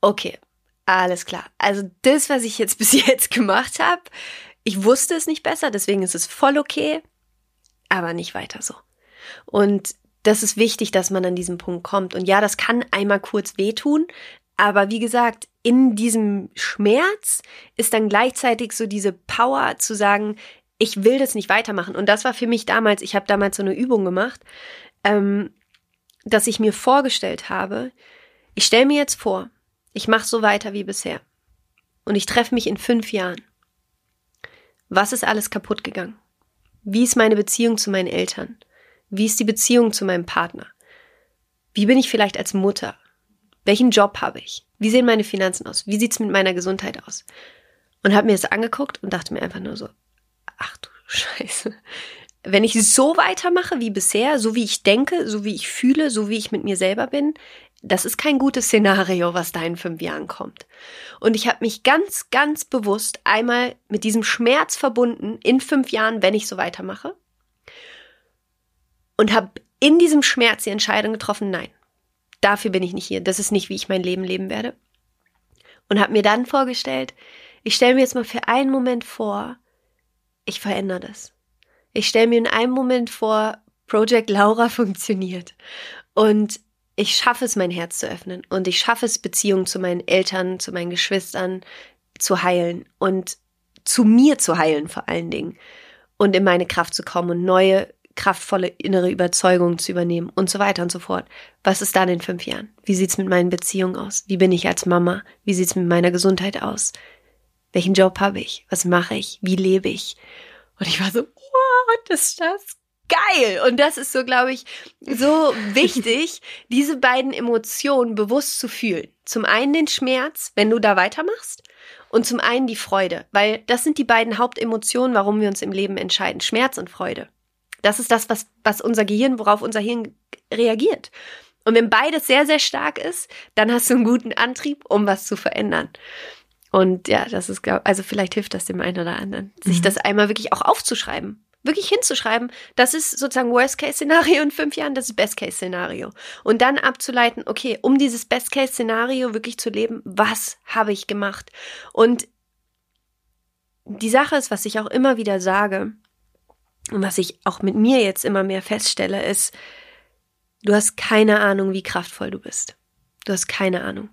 okay, 0.00 0.38
alles 0.86 1.24
klar. 1.24 1.44
Also 1.58 1.90
das, 2.02 2.28
was 2.28 2.42
ich 2.42 2.58
jetzt 2.58 2.78
bis 2.78 2.92
jetzt 2.92 3.30
gemacht 3.30 3.78
habe, 3.78 4.02
ich 4.64 4.84
wusste 4.84 5.14
es 5.14 5.26
nicht 5.26 5.42
besser, 5.42 5.70
deswegen 5.70 6.02
ist 6.02 6.14
es 6.14 6.26
voll 6.26 6.58
okay, 6.58 7.02
aber 7.88 8.12
nicht 8.12 8.34
weiter 8.34 8.62
so. 8.62 8.74
Und 9.46 9.94
das 10.22 10.42
ist 10.42 10.56
wichtig, 10.56 10.92
dass 10.92 11.10
man 11.10 11.24
an 11.24 11.34
diesen 11.34 11.58
Punkt 11.58 11.82
kommt. 11.82 12.14
Und 12.14 12.26
ja, 12.26 12.40
das 12.40 12.56
kann 12.56 12.84
einmal 12.92 13.20
kurz 13.20 13.58
wehtun, 13.58 14.06
aber 14.62 14.90
wie 14.90 15.00
gesagt, 15.00 15.48
in 15.64 15.96
diesem 15.96 16.48
Schmerz 16.54 17.42
ist 17.76 17.92
dann 17.92 18.08
gleichzeitig 18.08 18.70
so 18.74 18.86
diese 18.86 19.12
Power 19.12 19.76
zu 19.78 19.96
sagen, 19.96 20.36
ich 20.78 21.02
will 21.02 21.18
das 21.18 21.34
nicht 21.34 21.48
weitermachen. 21.48 21.96
Und 21.96 22.08
das 22.08 22.24
war 22.24 22.32
für 22.32 22.46
mich 22.46 22.64
damals, 22.64 23.02
ich 23.02 23.16
habe 23.16 23.26
damals 23.26 23.56
so 23.56 23.64
eine 23.64 23.74
Übung 23.74 24.04
gemacht, 24.04 24.40
ähm, 25.02 25.50
dass 26.24 26.46
ich 26.46 26.60
mir 26.60 26.72
vorgestellt 26.72 27.48
habe, 27.48 27.90
ich 28.54 28.64
stelle 28.64 28.86
mir 28.86 28.98
jetzt 28.98 29.16
vor, 29.16 29.50
ich 29.94 30.06
mache 30.06 30.28
so 30.28 30.42
weiter 30.42 30.72
wie 30.72 30.84
bisher. 30.84 31.20
Und 32.04 32.14
ich 32.14 32.26
treffe 32.26 32.54
mich 32.54 32.68
in 32.68 32.76
fünf 32.76 33.10
Jahren. 33.10 33.40
Was 34.88 35.12
ist 35.12 35.24
alles 35.24 35.50
kaputt 35.50 35.82
gegangen? 35.82 36.16
Wie 36.84 37.02
ist 37.02 37.16
meine 37.16 37.34
Beziehung 37.34 37.78
zu 37.78 37.90
meinen 37.90 38.06
Eltern? 38.06 38.58
Wie 39.10 39.26
ist 39.26 39.40
die 39.40 39.44
Beziehung 39.44 39.92
zu 39.92 40.04
meinem 40.04 40.24
Partner? 40.24 40.68
Wie 41.74 41.86
bin 41.86 41.98
ich 41.98 42.08
vielleicht 42.08 42.38
als 42.38 42.54
Mutter? 42.54 42.96
Welchen 43.64 43.90
Job 43.90 44.20
habe 44.20 44.40
ich? 44.40 44.66
Wie 44.78 44.90
sehen 44.90 45.06
meine 45.06 45.24
Finanzen 45.24 45.66
aus? 45.66 45.86
Wie 45.86 45.98
sieht's 45.98 46.18
mit 46.18 46.30
meiner 46.30 46.54
Gesundheit 46.54 47.06
aus? 47.06 47.24
Und 48.02 48.14
habe 48.14 48.26
mir 48.26 48.32
das 48.32 48.46
angeguckt 48.46 49.02
und 49.02 49.12
dachte 49.12 49.32
mir 49.32 49.42
einfach 49.42 49.60
nur 49.60 49.76
so, 49.76 49.88
ach 50.58 50.76
du 50.78 50.88
Scheiße. 51.06 51.74
Wenn 52.44 52.64
ich 52.64 52.72
so 52.92 53.16
weitermache 53.16 53.78
wie 53.78 53.90
bisher, 53.90 54.40
so 54.40 54.56
wie 54.56 54.64
ich 54.64 54.82
denke, 54.82 55.28
so 55.28 55.44
wie 55.44 55.54
ich 55.54 55.68
fühle, 55.68 56.10
so 56.10 56.28
wie 56.28 56.38
ich 56.38 56.50
mit 56.50 56.64
mir 56.64 56.76
selber 56.76 57.06
bin, 57.06 57.34
das 57.82 58.04
ist 58.04 58.16
kein 58.16 58.38
gutes 58.38 58.66
Szenario, 58.66 59.34
was 59.34 59.52
da 59.52 59.62
in 59.62 59.76
fünf 59.76 60.00
Jahren 60.00 60.28
kommt. 60.28 60.66
Und 61.20 61.34
ich 61.34 61.48
habe 61.48 61.58
mich 61.60 61.82
ganz, 61.82 62.30
ganz 62.30 62.64
bewusst 62.64 63.20
einmal 63.24 63.74
mit 63.88 64.04
diesem 64.04 64.22
Schmerz 64.22 64.76
verbunden 64.76 65.38
in 65.42 65.60
fünf 65.60 65.90
Jahren, 65.90 66.22
wenn 66.22 66.34
ich 66.34 66.46
so 66.48 66.56
weitermache. 66.56 67.16
Und 69.16 69.32
habe 69.32 69.50
in 69.78 69.98
diesem 69.98 70.22
Schmerz 70.22 70.64
die 70.64 70.70
Entscheidung 70.70 71.12
getroffen, 71.12 71.50
nein, 71.50 71.68
dafür 72.42 72.70
bin 72.70 72.82
ich 72.82 72.92
nicht 72.92 73.06
hier. 73.06 73.22
Das 73.22 73.38
ist 73.38 73.52
nicht, 73.52 73.70
wie 73.70 73.74
ich 73.74 73.88
mein 73.88 74.02
Leben 74.02 74.24
leben 74.24 74.50
werde. 74.50 74.74
Und 75.88 75.98
habe 75.98 76.12
mir 76.12 76.22
dann 76.22 76.46
vorgestellt, 76.46 77.14
ich 77.62 77.74
stelle 77.74 77.94
mir 77.94 78.00
jetzt 78.00 78.14
mal 78.14 78.24
für 78.24 78.48
einen 78.48 78.70
Moment 78.70 79.04
vor, 79.04 79.56
ich 80.44 80.60
verändere 80.60 81.00
das. 81.00 81.32
Ich 81.92 82.08
stelle 82.08 82.26
mir 82.26 82.38
in 82.38 82.46
einem 82.46 82.72
Moment 82.72 83.10
vor, 83.10 83.58
Project 83.86 84.30
Laura 84.30 84.68
funktioniert. 84.70 85.54
Und 86.14 86.60
ich 86.96 87.16
schaffe 87.16 87.44
es, 87.44 87.56
mein 87.56 87.70
Herz 87.70 87.98
zu 87.98 88.08
öffnen 88.08 88.42
und 88.50 88.68
ich 88.68 88.78
schaffe 88.78 89.06
es, 89.06 89.18
Beziehungen 89.18 89.66
zu 89.66 89.78
meinen 89.78 90.06
Eltern, 90.06 90.60
zu 90.60 90.72
meinen 90.72 90.90
Geschwistern 90.90 91.62
zu 92.18 92.42
heilen 92.42 92.86
und 92.98 93.38
zu 93.84 94.04
mir 94.04 94.38
zu 94.38 94.58
heilen 94.58 94.88
vor 94.88 95.08
allen 95.08 95.30
Dingen 95.30 95.58
und 96.18 96.36
in 96.36 96.44
meine 96.44 96.66
Kraft 96.66 96.94
zu 96.94 97.02
kommen 97.02 97.30
und 97.30 97.44
neue 97.44 97.88
kraftvolle 98.14 98.68
innere 98.68 99.10
Überzeugungen 99.10 99.78
zu 99.78 99.92
übernehmen 99.92 100.30
und 100.34 100.50
so 100.50 100.58
weiter 100.58 100.82
und 100.82 100.92
so 100.92 100.98
fort. 100.98 101.26
Was 101.64 101.82
ist 101.82 101.96
dann 101.96 102.08
in 102.08 102.20
fünf 102.20 102.46
Jahren? 102.46 102.72
Wie 102.84 102.94
sieht's 102.94 103.18
mit 103.18 103.28
meinen 103.28 103.50
Beziehungen 103.50 103.96
aus? 103.96 104.24
Wie 104.26 104.36
bin 104.36 104.52
ich 104.52 104.66
als 104.66 104.86
Mama? 104.86 105.22
Wie 105.44 105.54
sieht's 105.54 105.76
mit 105.76 105.86
meiner 105.86 106.10
Gesundheit 106.10 106.62
aus? 106.62 106.92
Welchen 107.72 107.94
Job 107.94 108.20
habe 108.20 108.40
ich? 108.40 108.66
Was 108.70 108.84
mache 108.84 109.14
ich? 109.14 109.38
Wie 109.42 109.56
lebe 109.56 109.88
ich? 109.88 110.16
Und 110.78 110.86
ich 110.88 111.00
war 111.00 111.10
so, 111.10 111.20
what 111.20 112.10
ist 112.10 112.40
das 112.40 112.76
geil. 113.12 113.60
Und 113.66 113.78
das 113.78 113.98
ist 113.98 114.12
so, 114.12 114.24
glaube 114.24 114.52
ich, 114.52 114.64
so 115.00 115.54
wichtig, 115.74 116.40
diese 116.68 116.96
beiden 116.96 117.32
Emotionen 117.32 118.14
bewusst 118.14 118.58
zu 118.58 118.68
fühlen. 118.68 119.08
Zum 119.24 119.44
einen 119.44 119.72
den 119.72 119.86
Schmerz, 119.86 120.52
wenn 120.54 120.70
du 120.70 120.78
da 120.78 120.96
weitermachst, 120.96 121.62
und 122.10 122.26
zum 122.26 122.40
einen 122.40 122.66
die 122.66 122.76
Freude, 122.76 123.26
weil 123.32 123.62
das 123.66 123.84
sind 123.84 123.96
die 123.96 124.04
beiden 124.04 124.36
Hauptemotionen, 124.36 125.14
warum 125.14 125.40
wir 125.40 125.48
uns 125.48 125.62
im 125.62 125.72
Leben 125.72 125.96
entscheiden. 125.96 126.42
Schmerz 126.42 126.76
und 126.76 126.90
Freude. 126.90 127.28
Das 127.82 127.98
ist 127.98 128.10
das, 128.10 128.28
was, 128.28 128.46
was 128.64 128.80
unser 128.80 129.04
Gehirn, 129.04 129.38
worauf 129.38 129.62
unser 129.62 129.80
Hirn 129.80 130.14
reagiert. 130.52 131.10
Und 131.64 131.74
wenn 131.74 131.90
beides 131.90 132.26
sehr, 132.26 132.46
sehr 132.46 132.58
stark 132.58 132.98
ist, 132.98 133.30
dann 133.54 133.72
hast 133.72 133.88
du 133.88 133.94
einen 133.94 134.04
guten 134.04 134.32
Antrieb, 134.32 134.84
um 134.88 135.06
was 135.06 135.26
zu 135.26 135.36
verändern. 135.36 135.90
Und 136.72 137.06
ja, 137.06 137.26
das 137.26 137.48
ist, 137.48 137.66
also 137.68 138.02
vielleicht 138.02 138.34
hilft 138.34 138.54
das 138.54 138.64
dem 138.64 138.80
einen 138.80 139.00
oder 139.00 139.16
anderen, 139.16 139.52
sich 139.62 139.78
mhm. 139.78 139.82
das 139.82 139.98
einmal 139.98 140.28
wirklich 140.28 140.52
auch 140.52 140.62
aufzuschreiben 140.62 141.44
wirklich 141.62 141.88
hinzuschreiben, 141.88 142.50
das 142.76 142.94
ist 142.94 143.18
sozusagen 143.18 143.52
Worst-Case-Szenario 143.52 144.42
in 144.42 144.50
fünf 144.50 144.76
Jahren, 144.76 144.94
das 144.94 145.08
ist 145.08 145.16
Best-Case-Szenario. 145.16 146.10
Und 146.44 146.60
dann 146.60 146.78
abzuleiten, 146.78 147.44
okay, 147.46 147.78
um 147.82 147.98
dieses 147.98 148.24
Best-Case-Szenario 148.24 149.34
wirklich 149.34 149.58
zu 149.58 149.70
leben, 149.70 150.02
was 150.04 150.58
habe 150.66 150.92
ich 150.92 151.06
gemacht? 151.06 151.50
Und 151.92 152.28
die 153.84 154.10
Sache 154.10 154.36
ist, 154.36 154.50
was 154.50 154.64
ich 154.64 154.78
auch 154.80 154.86
immer 154.86 155.16
wieder 155.16 155.40
sage 155.40 155.92
und 156.90 157.02
was 157.02 157.18
ich 157.18 157.38
auch 157.44 157.62
mit 157.62 157.74
mir 157.74 158.02
jetzt 158.02 158.24
immer 158.24 158.42
mehr 158.42 158.62
feststelle, 158.62 159.24
ist, 159.24 159.54
du 160.62 160.74
hast 160.74 160.96
keine 160.96 161.40
Ahnung, 161.40 161.72
wie 161.72 161.82
kraftvoll 161.82 162.30
du 162.30 162.38
bist. 162.38 162.76
Du 163.24 163.32
hast 163.32 163.46
keine 163.46 163.82
Ahnung. 163.82 164.08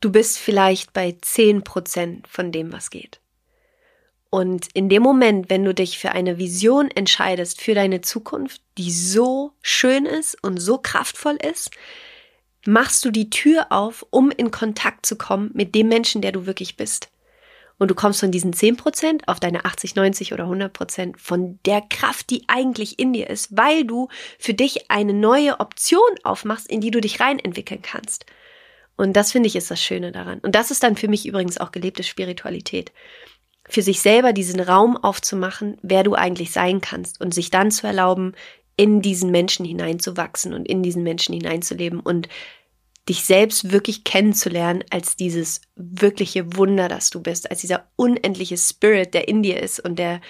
Du 0.00 0.12
bist 0.12 0.38
vielleicht 0.38 0.92
bei 0.92 1.16
zehn 1.22 1.64
Prozent 1.64 2.28
von 2.28 2.52
dem, 2.52 2.72
was 2.72 2.90
geht. 2.90 3.20
Und 4.28 4.68
in 4.74 4.88
dem 4.88 5.02
Moment, 5.02 5.48
wenn 5.48 5.64
du 5.64 5.72
dich 5.72 5.98
für 5.98 6.12
eine 6.12 6.36
Vision 6.36 6.90
entscheidest 6.90 7.60
für 7.60 7.74
deine 7.74 8.02
Zukunft, 8.02 8.60
die 8.76 8.92
so 8.92 9.52
schön 9.62 10.04
ist 10.04 10.42
und 10.42 10.58
so 10.58 10.78
kraftvoll 10.78 11.36
ist, 11.36 11.70
machst 12.66 13.04
du 13.04 13.10
die 13.10 13.30
Tür 13.30 13.68
auf, 13.70 14.04
um 14.10 14.30
in 14.30 14.50
Kontakt 14.50 15.06
zu 15.06 15.16
kommen 15.16 15.50
mit 15.54 15.74
dem 15.74 15.88
Menschen, 15.88 16.20
der 16.20 16.32
du 16.32 16.44
wirklich 16.44 16.76
bist. 16.76 17.08
Und 17.78 17.90
du 17.90 17.94
kommst 17.94 18.20
von 18.20 18.30
diesen 18.30 18.54
10% 18.54 19.22
auf 19.26 19.38
deine 19.38 19.64
80, 19.64 19.96
90 19.96 20.32
oder 20.32 20.44
100% 20.44 21.18
von 21.18 21.58
der 21.66 21.82
Kraft, 21.82 22.30
die 22.30 22.44
eigentlich 22.48 22.98
in 22.98 23.12
dir 23.12 23.28
ist, 23.28 23.54
weil 23.56 23.84
du 23.84 24.08
für 24.38 24.54
dich 24.54 24.90
eine 24.90 25.12
neue 25.12 25.60
Option 25.60 26.00
aufmachst, 26.24 26.70
in 26.70 26.80
die 26.80 26.90
du 26.90 27.00
dich 27.00 27.20
rein 27.20 27.38
entwickeln 27.38 27.82
kannst. 27.82 28.24
Und 28.96 29.14
das 29.14 29.32
finde 29.32 29.48
ich 29.48 29.56
ist 29.56 29.70
das 29.70 29.82
Schöne 29.82 30.10
daran. 30.10 30.38
Und 30.38 30.54
das 30.54 30.70
ist 30.70 30.82
dann 30.82 30.96
für 30.96 31.08
mich 31.08 31.26
übrigens 31.26 31.58
auch 31.58 31.70
gelebte 31.70 32.02
Spiritualität 32.02 32.92
für 33.68 33.82
sich 33.82 34.00
selber 34.00 34.32
diesen 34.32 34.60
Raum 34.60 34.96
aufzumachen, 34.96 35.76
wer 35.82 36.02
du 36.02 36.14
eigentlich 36.14 36.52
sein 36.52 36.80
kannst 36.80 37.20
und 37.20 37.34
sich 37.34 37.50
dann 37.50 37.70
zu 37.70 37.86
erlauben, 37.86 38.32
in 38.76 39.00
diesen 39.00 39.30
Menschen 39.30 39.64
hineinzuwachsen 39.64 40.52
und 40.52 40.68
in 40.68 40.82
diesen 40.82 41.02
Menschen 41.02 41.34
hineinzuleben 41.34 42.00
und 42.00 42.28
dich 43.08 43.24
selbst 43.24 43.72
wirklich 43.72 44.04
kennenzulernen 44.04 44.82
als 44.90 45.16
dieses 45.16 45.60
wirkliche 45.76 46.56
Wunder, 46.56 46.88
das 46.88 47.10
du 47.10 47.20
bist, 47.20 47.50
als 47.50 47.60
dieser 47.60 47.86
unendliche 47.96 48.56
Spirit, 48.56 49.14
der 49.14 49.28
in 49.28 49.42
dir 49.42 49.62
ist 49.62 49.78
und 49.80 49.98
der 49.98 50.20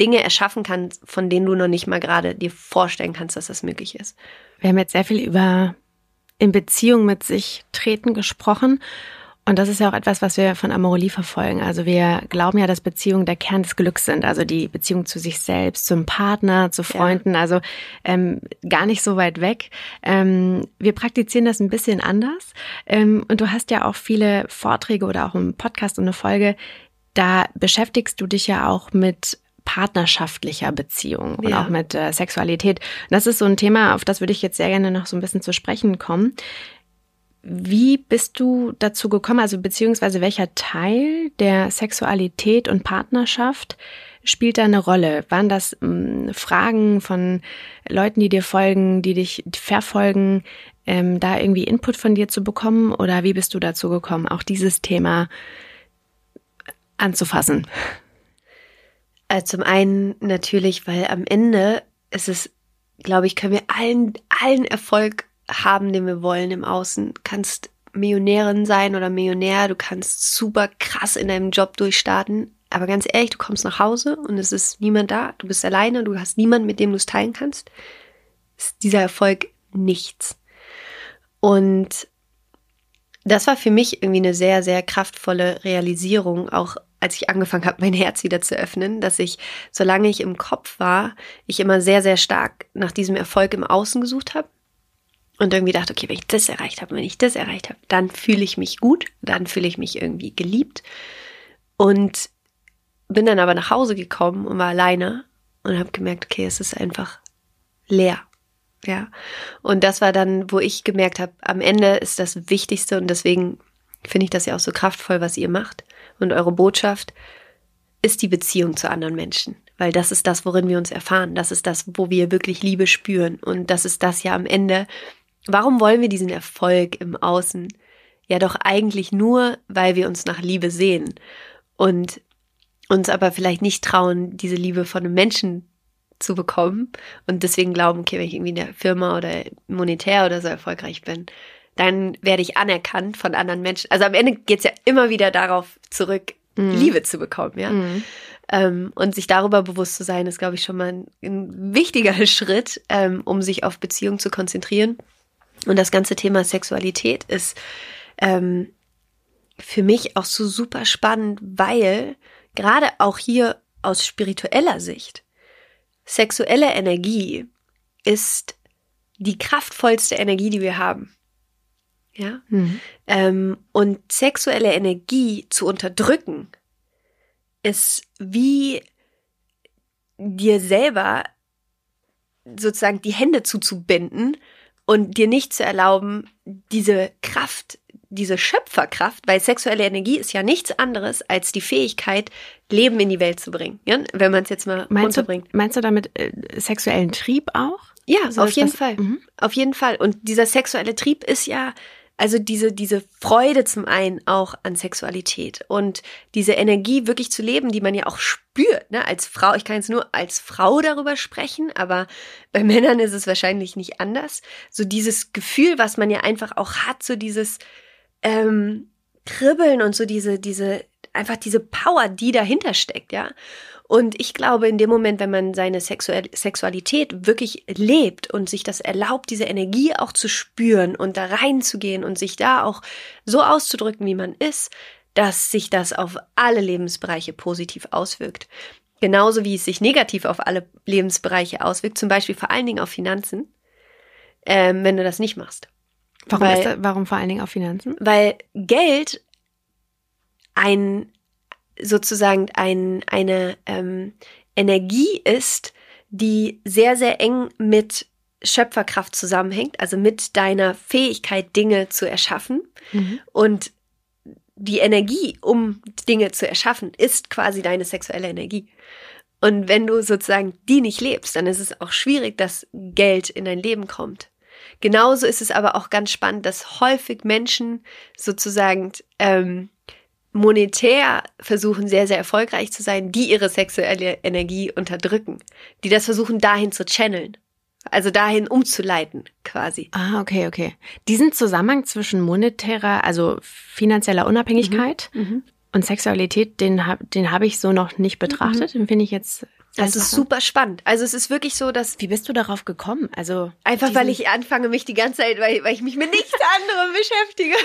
Dinge 0.00 0.22
erschaffen 0.22 0.62
kann, 0.62 0.90
von 1.04 1.30
denen 1.30 1.46
du 1.46 1.54
noch 1.54 1.68
nicht 1.68 1.86
mal 1.86 2.00
gerade 2.00 2.34
dir 2.34 2.50
vorstellen 2.50 3.12
kannst, 3.12 3.36
dass 3.36 3.46
das 3.46 3.62
möglich 3.62 3.98
ist. 3.98 4.16
Wir 4.58 4.70
haben 4.70 4.78
jetzt 4.78 4.92
sehr 4.92 5.04
viel 5.04 5.20
über 5.20 5.74
in 6.38 6.52
Beziehung 6.52 7.06
mit 7.06 7.22
sich 7.22 7.64
treten 7.72 8.12
gesprochen 8.12 8.80
Und 9.48 9.60
das 9.60 9.68
ist 9.68 9.78
ja 9.78 9.88
auch 9.88 9.94
etwas, 9.94 10.22
was 10.22 10.36
wir 10.36 10.56
von 10.56 10.72
Amorelie 10.72 11.08
verfolgen. 11.08 11.62
Also 11.62 11.86
wir 11.86 12.22
glauben 12.28 12.58
ja, 12.58 12.66
dass 12.66 12.80
Beziehungen 12.80 13.26
der 13.26 13.36
Kern 13.36 13.62
des 13.62 13.76
Glücks 13.76 14.04
sind. 14.04 14.24
Also 14.24 14.44
die 14.44 14.66
Beziehung 14.66 15.06
zu 15.06 15.20
sich 15.20 15.38
selbst, 15.38 15.86
zum 15.86 16.04
Partner, 16.04 16.72
zu 16.72 16.82
Freunden. 16.82 17.34
Ja. 17.34 17.40
Also 17.40 17.60
ähm, 18.04 18.40
gar 18.68 18.86
nicht 18.86 19.02
so 19.02 19.16
weit 19.16 19.40
weg. 19.40 19.70
Ähm, 20.02 20.66
wir 20.80 20.92
praktizieren 20.92 21.44
das 21.44 21.60
ein 21.60 21.70
bisschen 21.70 22.00
anders. 22.00 22.54
Ähm, 22.86 23.24
und 23.28 23.40
du 23.40 23.52
hast 23.52 23.70
ja 23.70 23.84
auch 23.84 23.94
viele 23.94 24.46
Vorträge 24.48 25.06
oder 25.06 25.26
auch 25.26 25.36
einen 25.36 25.54
Podcast 25.54 25.98
und 25.98 26.04
eine 26.04 26.12
Folge. 26.12 26.56
Da 27.14 27.44
beschäftigst 27.54 28.20
du 28.20 28.26
dich 28.26 28.48
ja 28.48 28.68
auch 28.68 28.92
mit 28.92 29.38
partnerschaftlicher 29.64 30.72
Beziehung 30.72 31.36
und 31.36 31.50
ja. 31.50 31.62
auch 31.62 31.68
mit 31.68 31.94
äh, 31.94 32.12
Sexualität. 32.12 32.80
Und 32.80 33.12
das 33.12 33.26
ist 33.26 33.38
so 33.38 33.44
ein 33.44 33.56
Thema, 33.56 33.94
auf 33.94 34.04
das 34.04 34.20
würde 34.20 34.32
ich 34.32 34.40
jetzt 34.40 34.56
sehr 34.56 34.68
gerne 34.68 34.90
noch 34.90 35.06
so 35.06 35.16
ein 35.16 35.20
bisschen 35.20 35.42
zu 35.42 35.52
sprechen 35.52 35.98
kommen. 35.98 36.34
Wie 37.48 37.96
bist 37.96 38.40
du 38.40 38.72
dazu 38.80 39.08
gekommen, 39.08 39.38
also 39.38 39.58
beziehungsweise 39.58 40.20
welcher 40.20 40.52
Teil 40.56 41.30
der 41.38 41.70
Sexualität 41.70 42.66
und 42.66 42.82
Partnerschaft 42.82 43.76
spielt 44.24 44.58
da 44.58 44.64
eine 44.64 44.80
Rolle? 44.80 45.24
Waren 45.28 45.48
das 45.48 45.76
ähm, 45.80 46.30
Fragen 46.34 47.00
von 47.00 47.42
Leuten, 47.88 48.18
die 48.18 48.28
dir 48.28 48.42
folgen, 48.42 49.00
die 49.00 49.14
dich 49.14 49.44
verfolgen, 49.54 50.42
ähm, 50.86 51.20
da 51.20 51.38
irgendwie 51.38 51.62
Input 51.62 51.96
von 51.96 52.16
dir 52.16 52.26
zu 52.26 52.42
bekommen? 52.42 52.92
Oder 52.92 53.22
wie 53.22 53.34
bist 53.34 53.54
du 53.54 53.60
dazu 53.60 53.90
gekommen, 53.90 54.26
auch 54.26 54.42
dieses 54.42 54.82
Thema 54.82 55.28
anzufassen? 56.96 57.68
Also 59.28 59.46
zum 59.46 59.62
einen 59.62 60.16
natürlich, 60.18 60.88
weil 60.88 61.06
am 61.06 61.22
Ende 61.24 61.84
ist 62.10 62.28
es, 62.28 62.50
glaube 63.04 63.28
ich, 63.28 63.36
können 63.36 63.52
wir 63.52 63.62
allen, 63.68 64.14
allen 64.42 64.64
Erfolg 64.64 65.26
haben, 65.50 65.92
den 65.92 66.06
wir 66.06 66.22
wollen 66.22 66.50
im 66.50 66.64
Außen. 66.64 67.14
Du 67.14 67.20
kannst 67.24 67.70
Millionärin 67.92 68.66
sein 68.66 68.94
oder 68.94 69.10
Millionär, 69.10 69.68
du 69.68 69.74
kannst 69.74 70.34
super 70.34 70.68
krass 70.78 71.16
in 71.16 71.28
deinem 71.28 71.50
Job 71.50 71.76
durchstarten. 71.76 72.52
Aber 72.70 72.86
ganz 72.86 73.06
ehrlich, 73.10 73.30
du 73.30 73.38
kommst 73.38 73.64
nach 73.64 73.78
Hause 73.78 74.16
und 74.16 74.38
es 74.38 74.52
ist 74.52 74.80
niemand 74.80 75.10
da, 75.10 75.34
du 75.38 75.46
bist 75.46 75.64
alleine, 75.64 76.04
du 76.04 76.18
hast 76.18 76.36
niemanden, 76.36 76.66
mit 76.66 76.80
dem 76.80 76.90
du 76.90 76.96
es 76.96 77.06
teilen 77.06 77.32
kannst. 77.32 77.70
Ist 78.56 78.82
dieser 78.82 79.00
Erfolg 79.00 79.48
nichts. 79.72 80.36
Und 81.40 82.08
das 83.24 83.46
war 83.46 83.56
für 83.56 83.70
mich 83.70 84.02
irgendwie 84.02 84.18
eine 84.18 84.34
sehr, 84.34 84.62
sehr 84.62 84.82
kraftvolle 84.82 85.64
Realisierung, 85.64 86.48
auch 86.48 86.76
als 86.98 87.16
ich 87.16 87.28
angefangen 87.28 87.66
habe, 87.66 87.80
mein 87.80 87.92
Herz 87.92 88.24
wieder 88.24 88.40
zu 88.40 88.56
öffnen, 88.56 89.00
dass 89.00 89.18
ich, 89.18 89.38
solange 89.70 90.08
ich 90.08 90.20
im 90.20 90.38
Kopf 90.38 90.80
war, 90.80 91.14
ich 91.46 91.60
immer 91.60 91.80
sehr, 91.80 92.02
sehr 92.02 92.16
stark 92.16 92.66
nach 92.72 92.90
diesem 92.90 93.16
Erfolg 93.16 93.54
im 93.54 93.64
Außen 93.64 94.00
gesucht 94.00 94.34
habe 94.34 94.48
und 95.38 95.52
irgendwie 95.52 95.72
dachte, 95.72 95.92
okay, 95.92 96.08
wenn 96.08 96.16
ich 96.16 96.26
das 96.26 96.48
erreicht 96.48 96.80
habe, 96.80 96.94
wenn 96.94 97.04
ich 97.04 97.18
das 97.18 97.36
erreicht 97.36 97.68
habe, 97.68 97.78
dann 97.88 98.10
fühle 98.10 98.42
ich 98.42 98.56
mich 98.56 98.78
gut, 98.78 99.04
dann 99.22 99.46
fühle 99.46 99.68
ich 99.68 99.78
mich 99.78 100.00
irgendwie 100.00 100.34
geliebt. 100.34 100.82
Und 101.76 102.30
bin 103.08 103.26
dann 103.26 103.38
aber 103.38 103.54
nach 103.54 103.70
Hause 103.70 103.94
gekommen 103.94 104.46
und 104.46 104.58
war 104.58 104.68
alleine 104.68 105.24
und 105.62 105.78
habe 105.78 105.92
gemerkt, 105.92 106.26
okay, 106.26 106.46
es 106.46 106.60
ist 106.60 106.76
einfach 106.76 107.18
leer. 107.86 108.20
Ja. 108.84 109.08
Und 109.62 109.84
das 109.84 110.00
war 110.00 110.12
dann, 110.12 110.50
wo 110.50 110.58
ich 110.58 110.84
gemerkt 110.84 111.18
habe, 111.18 111.32
am 111.42 111.60
Ende 111.60 111.96
ist 111.96 112.18
das 112.18 112.48
Wichtigste 112.48 112.98
und 112.98 113.08
deswegen 113.08 113.58
finde 114.04 114.24
ich 114.24 114.30
das 114.30 114.46
ja 114.46 114.54
auch 114.54 114.60
so 114.60 114.72
kraftvoll, 114.72 115.20
was 115.20 115.36
ihr 115.36 115.48
macht. 115.48 115.84
Und 116.18 116.32
eure 116.32 116.52
Botschaft 116.52 117.12
ist 118.02 118.22
die 118.22 118.28
Beziehung 118.28 118.76
zu 118.76 118.90
anderen 118.90 119.14
Menschen. 119.14 119.56
Weil 119.78 119.92
das 119.92 120.12
ist 120.12 120.26
das, 120.26 120.46
worin 120.46 120.68
wir 120.68 120.78
uns 120.78 120.90
erfahren. 120.90 121.34
Das 121.34 121.52
ist 121.52 121.66
das, 121.66 121.84
wo 121.94 122.08
wir 122.08 122.30
wirklich 122.30 122.62
Liebe 122.62 122.86
spüren. 122.86 123.36
Und 123.36 123.70
das 123.70 123.84
ist 123.84 124.02
das 124.02 124.22
ja 124.22 124.34
am 124.34 124.46
Ende, 124.46 124.86
Warum 125.46 125.80
wollen 125.80 126.00
wir 126.00 126.08
diesen 126.08 126.28
Erfolg 126.28 127.00
im 127.00 127.16
Außen? 127.16 127.68
Ja, 128.28 128.38
doch 128.38 128.56
eigentlich 128.56 129.12
nur, 129.12 129.58
weil 129.68 129.94
wir 129.94 130.08
uns 130.08 130.24
nach 130.26 130.40
Liebe 130.40 130.70
sehen 130.70 131.14
und 131.76 132.20
uns 132.88 133.08
aber 133.08 133.32
vielleicht 133.32 133.62
nicht 133.62 133.84
trauen, 133.84 134.36
diese 134.36 134.56
Liebe 134.56 134.84
von 134.84 135.04
einem 135.04 135.14
Menschen 135.14 135.68
zu 136.18 136.34
bekommen 136.34 136.92
und 137.26 137.42
deswegen 137.42 137.74
glauben, 137.74 138.00
okay, 138.00 138.18
wenn 138.18 138.26
ich 138.26 138.34
irgendwie 138.34 138.50
in 138.50 138.56
der 138.56 138.74
Firma 138.74 139.16
oder 139.16 139.44
monetär 139.68 140.26
oder 140.26 140.40
so 140.40 140.48
erfolgreich 140.48 141.02
bin, 141.02 141.26
dann 141.76 142.16
werde 142.22 142.42
ich 142.42 142.56
anerkannt 142.56 143.16
von 143.16 143.34
anderen 143.34 143.60
Menschen. 143.60 143.90
Also 143.90 144.04
am 144.06 144.14
Ende 144.14 144.32
geht 144.32 144.60
es 144.60 144.64
ja 144.64 144.70
immer 144.84 145.10
wieder 145.10 145.30
darauf 145.30 145.78
zurück, 145.90 146.34
mhm. 146.56 146.72
Liebe 146.72 147.02
zu 147.02 147.18
bekommen, 147.18 147.58
ja. 147.58 147.70
Mhm. 147.70 148.04
Ähm, 148.50 148.92
und 148.94 149.14
sich 149.14 149.26
darüber 149.26 149.62
bewusst 149.62 149.96
zu 149.96 150.04
sein, 150.04 150.26
ist, 150.26 150.38
glaube 150.38 150.54
ich, 150.54 150.62
schon 150.62 150.76
mal 150.76 150.88
ein, 150.88 151.06
ein 151.22 151.74
wichtiger 151.74 152.14
Schritt, 152.26 152.80
ähm, 152.88 153.22
um 153.24 153.42
sich 153.42 153.64
auf 153.64 153.78
Beziehung 153.78 154.18
zu 154.18 154.30
konzentrieren. 154.30 154.96
Und 155.64 155.76
das 155.76 155.90
ganze 155.90 156.16
Thema 156.16 156.44
Sexualität 156.44 157.24
ist 157.24 157.56
ähm, 158.18 158.72
für 159.58 159.82
mich 159.82 160.16
auch 160.16 160.24
so 160.24 160.46
super 160.46 160.84
spannend, 160.84 161.40
weil 161.42 162.16
gerade 162.54 162.88
auch 162.98 163.18
hier 163.18 163.60
aus 163.82 164.04
spiritueller 164.04 164.80
Sicht 164.80 165.24
sexuelle 166.06 166.72
Energie 166.72 167.46
ist 168.04 168.56
die 169.18 169.38
kraftvollste 169.38 170.14
Energie, 170.14 170.50
die 170.50 170.60
wir 170.60 170.78
haben. 170.78 171.14
Ja. 172.14 172.40
Mhm. 172.48 172.80
Ähm, 173.06 173.58
und 173.72 174.00
sexuelle 174.10 174.72
Energie 174.72 175.46
zu 175.50 175.66
unterdrücken 175.66 176.48
ist 177.62 178.02
wie 178.18 178.82
dir 180.16 180.60
selber 180.60 181.24
sozusagen 182.44 183.02
die 183.02 183.12
Hände 183.12 183.42
zuzubinden 183.42 184.36
und 184.86 185.18
dir 185.18 185.26
nicht 185.26 185.52
zu 185.52 185.64
erlauben, 185.64 186.30
diese 186.72 187.10
Kraft, 187.22 187.78
diese 188.08 188.38
Schöpferkraft, 188.38 189.24
weil 189.26 189.40
sexuelle 189.40 189.84
Energie 189.84 190.16
ist 190.18 190.32
ja 190.32 190.42
nichts 190.42 190.78
anderes 190.78 191.22
als 191.22 191.52
die 191.52 191.60
Fähigkeit, 191.60 192.30
Leben 192.70 192.98
in 193.00 193.08
die 193.08 193.20
Welt 193.20 193.40
zu 193.40 193.50
bringen. 193.50 193.80
Ja? 193.84 193.98
Wenn 194.12 194.32
man 194.32 194.44
es 194.44 194.48
jetzt 194.48 194.66
mal 194.66 194.86
meinst 194.88 195.18
runterbringt. 195.18 195.52
Du, 195.52 195.56
meinst 195.56 195.76
du 195.76 195.80
damit 195.80 196.10
äh, 196.18 196.32
sexuellen 196.56 197.12
Trieb 197.12 197.50
auch? 197.54 197.80
Ja, 198.06 198.30
so 198.30 198.42
auf 198.42 198.50
jeden 198.50 198.70
das, 198.70 198.78
Fall. 198.78 198.96
Mhm. 198.96 199.20
Auf 199.36 199.52
jeden 199.54 199.74
Fall. 199.74 199.96
Und 199.96 200.16
dieser 200.22 200.46
sexuelle 200.46 200.94
Trieb 200.94 201.24
ist 201.24 201.46
ja 201.46 201.74
also 202.16 202.38
diese, 202.38 202.72
diese 202.72 203.02
Freude 203.20 203.64
zum 203.64 203.84
einen 203.84 204.26
auch 204.26 204.54
an 204.62 204.74
Sexualität 204.74 205.64
und 205.68 206.02
diese 206.34 206.52
Energie 206.52 207.06
wirklich 207.06 207.30
zu 207.30 207.42
leben, 207.42 207.70
die 207.70 207.82
man 207.82 207.94
ja 207.94 208.06
auch 208.06 208.18
spürt, 208.18 208.90
ne? 208.90 209.06
Als 209.06 209.26
Frau, 209.26 209.54
ich 209.54 209.64
kann 209.64 209.76
jetzt 209.76 209.90
nur 209.90 210.14
als 210.14 210.38
Frau 210.38 210.80
darüber 210.80 211.16
sprechen, 211.16 211.72
aber 211.74 212.06
bei 212.52 212.64
Männern 212.64 213.00
ist 213.00 213.12
es 213.12 213.26
wahrscheinlich 213.26 213.76
nicht 213.76 214.00
anders. 214.00 214.40
So 214.70 214.84
dieses 214.84 215.32
Gefühl, 215.32 215.78
was 215.78 215.98
man 215.98 216.10
ja 216.10 216.20
einfach 216.20 216.56
auch 216.56 216.72
hat, 216.74 217.02
so 217.02 217.16
dieses 217.16 217.58
ähm, 218.22 218.90
Kribbeln 219.26 219.82
und 219.82 219.94
so 219.94 220.06
diese, 220.06 220.38
diese, 220.38 220.84
einfach 221.16 221.36
diese 221.36 221.60
Power, 221.60 222.08
die 222.08 222.32
dahinter 222.32 222.74
steckt, 222.74 223.12
ja. 223.12 223.30
Und 223.88 224.20
ich 224.20 224.34
glaube, 224.34 224.68
in 224.68 224.78
dem 224.78 224.90
Moment, 224.90 225.20
wenn 225.20 225.30
man 225.30 225.54
seine 225.54 225.80
Sexualität 225.80 227.26
wirklich 227.26 227.64
lebt 227.68 228.32
und 228.32 228.50
sich 228.50 228.64
das 228.64 228.80
erlaubt, 228.80 229.30
diese 229.30 229.44
Energie 229.44 229.94
auch 229.94 230.12
zu 230.12 230.28
spüren 230.28 230.96
und 230.96 231.16
da 231.16 231.26
reinzugehen 231.26 232.02
und 232.02 232.18
sich 232.18 232.34
da 232.34 232.64
auch 232.64 232.82
so 233.24 233.42
auszudrücken, 233.42 234.04
wie 234.04 234.16
man 234.16 234.34
ist, 234.34 234.72
dass 235.14 235.52
sich 235.52 235.70
das 235.70 235.92
auf 235.92 236.16
alle 236.34 236.60
Lebensbereiche 236.60 237.32
positiv 237.32 237.86
auswirkt. 237.92 238.48
Genauso 239.00 239.44
wie 239.44 239.54
es 239.54 239.64
sich 239.64 239.80
negativ 239.80 240.24
auf 240.24 240.44
alle 240.44 240.68
Lebensbereiche 240.84 241.60
auswirkt, 241.64 241.98
zum 241.98 242.08
Beispiel 242.08 242.34
vor 242.34 242.50
allen 242.50 242.66
Dingen 242.66 242.80
auf 242.80 242.88
Finanzen, 242.88 243.52
ähm, 244.46 244.82
wenn 244.84 244.96
du 244.96 245.04
das 245.04 245.20
nicht 245.20 245.36
machst. 245.36 245.68
Warum, 246.28 246.46
weil, 246.46 246.64
das, 246.64 246.76
warum 246.80 247.06
vor 247.06 247.18
allen 247.18 247.28
Dingen 247.28 247.40
auf 247.40 247.50
Finanzen? 247.50 247.94
Weil 248.00 248.36
Geld 248.54 249.22
ein 250.56 251.12
sozusagen 251.80 252.48
ein, 252.54 253.04
eine 253.06 253.56
ähm, 253.66 254.14
Energie 254.56 255.20
ist, 255.24 255.72
die 256.08 256.60
sehr, 256.64 256.96
sehr 256.96 257.20
eng 257.20 257.50
mit 257.58 258.06
Schöpferkraft 258.42 259.14
zusammenhängt, 259.14 259.78
also 259.80 259.96
mit 259.96 260.36
deiner 260.36 260.74
Fähigkeit, 260.74 261.54
Dinge 261.54 261.88
zu 261.88 262.08
erschaffen. 262.08 262.62
Mhm. 262.92 263.20
Und 263.32 263.72
die 264.56 264.78
Energie, 264.78 265.36
um 265.42 265.82
Dinge 266.08 266.32
zu 266.32 266.48
erschaffen, 266.48 266.92
ist 266.96 267.28
quasi 267.28 267.60
deine 267.62 267.84
sexuelle 267.84 268.28
Energie. 268.28 268.68
Und 269.40 269.68
wenn 269.68 269.86
du 269.86 270.02
sozusagen 270.02 270.54
die 270.68 270.80
nicht 270.80 271.00
lebst, 271.00 271.36
dann 271.36 271.46
ist 271.46 271.60
es 271.60 271.78
auch 271.80 271.92
schwierig, 271.92 272.38
dass 272.38 272.66
Geld 272.72 273.28
in 273.28 273.44
dein 273.44 273.58
Leben 273.58 273.86
kommt. 273.86 274.30
Genauso 274.80 275.26
ist 275.26 275.42
es 275.42 275.50
aber 275.50 275.76
auch 275.76 275.90
ganz 275.90 276.10
spannend, 276.10 276.46
dass 276.46 276.80
häufig 276.80 277.24
Menschen 277.24 277.84
sozusagen 278.16 278.92
ähm, 279.18 279.68
monetär 280.36 281.22
versuchen, 281.40 281.88
sehr, 281.88 282.06
sehr 282.06 282.18
erfolgreich 282.18 282.72
zu 282.72 282.82
sein, 282.82 283.12
die 283.12 283.30
ihre 283.30 283.48
sexuelle 283.48 284.18
Energie 284.22 284.72
unterdrücken, 284.72 285.38
die 285.84 285.88
das 285.88 286.04
versuchen, 286.04 286.38
dahin 286.38 286.72
zu 286.72 286.84
channeln. 286.84 287.36
Also 287.90 288.10
dahin 288.10 288.48
umzuleiten, 288.48 289.24
quasi. 289.44 289.90
Ah, 289.92 290.20
okay, 290.20 290.48
okay. 290.48 290.74
Diesen 291.06 291.32
Zusammenhang 291.32 291.84
zwischen 291.84 292.20
monetärer, 292.20 293.04
also 293.04 293.38
finanzieller 293.42 294.26
Unabhängigkeit 294.26 295.08
mhm, 295.12 295.20
mhm. 295.20 295.42
und 295.72 295.84
Sexualität, 295.84 296.60
den 296.60 296.86
habe 296.86 297.04
den 297.06 297.30
hab 297.30 297.42
ich 297.42 297.60
so 297.60 297.72
noch 297.72 297.96
nicht 297.98 298.18
betrachtet. 298.18 298.74
Mhm. 298.74 298.80
Den 298.80 298.88
finde 298.88 299.04
ich 299.04 299.12
jetzt 299.12 299.46
Das 299.76 299.94
ist 299.94 300.10
super 300.10 300.40
spannend. 300.40 300.80
Also 300.84 301.04
es 301.04 301.12
ist 301.12 301.28
wirklich 301.28 301.54
so, 301.54 301.70
dass. 301.70 301.96
Wie 301.98 302.06
bist 302.06 302.28
du 302.28 302.32
darauf 302.32 302.64
gekommen? 302.64 303.10
Also 303.14 303.52
einfach, 303.64 303.94
weil 303.94 304.08
ich 304.08 304.28
anfange, 304.28 304.68
mich 304.68 304.84
die 304.84 304.94
ganze 304.94 305.22
Zeit, 305.22 305.38
weil, 305.38 305.62
weil 305.64 305.74
ich 305.74 305.82
mich 305.82 305.96
mit 305.96 306.10
nichts 306.10 306.32
anderem 306.56 306.92
beschäftige. 306.94 307.56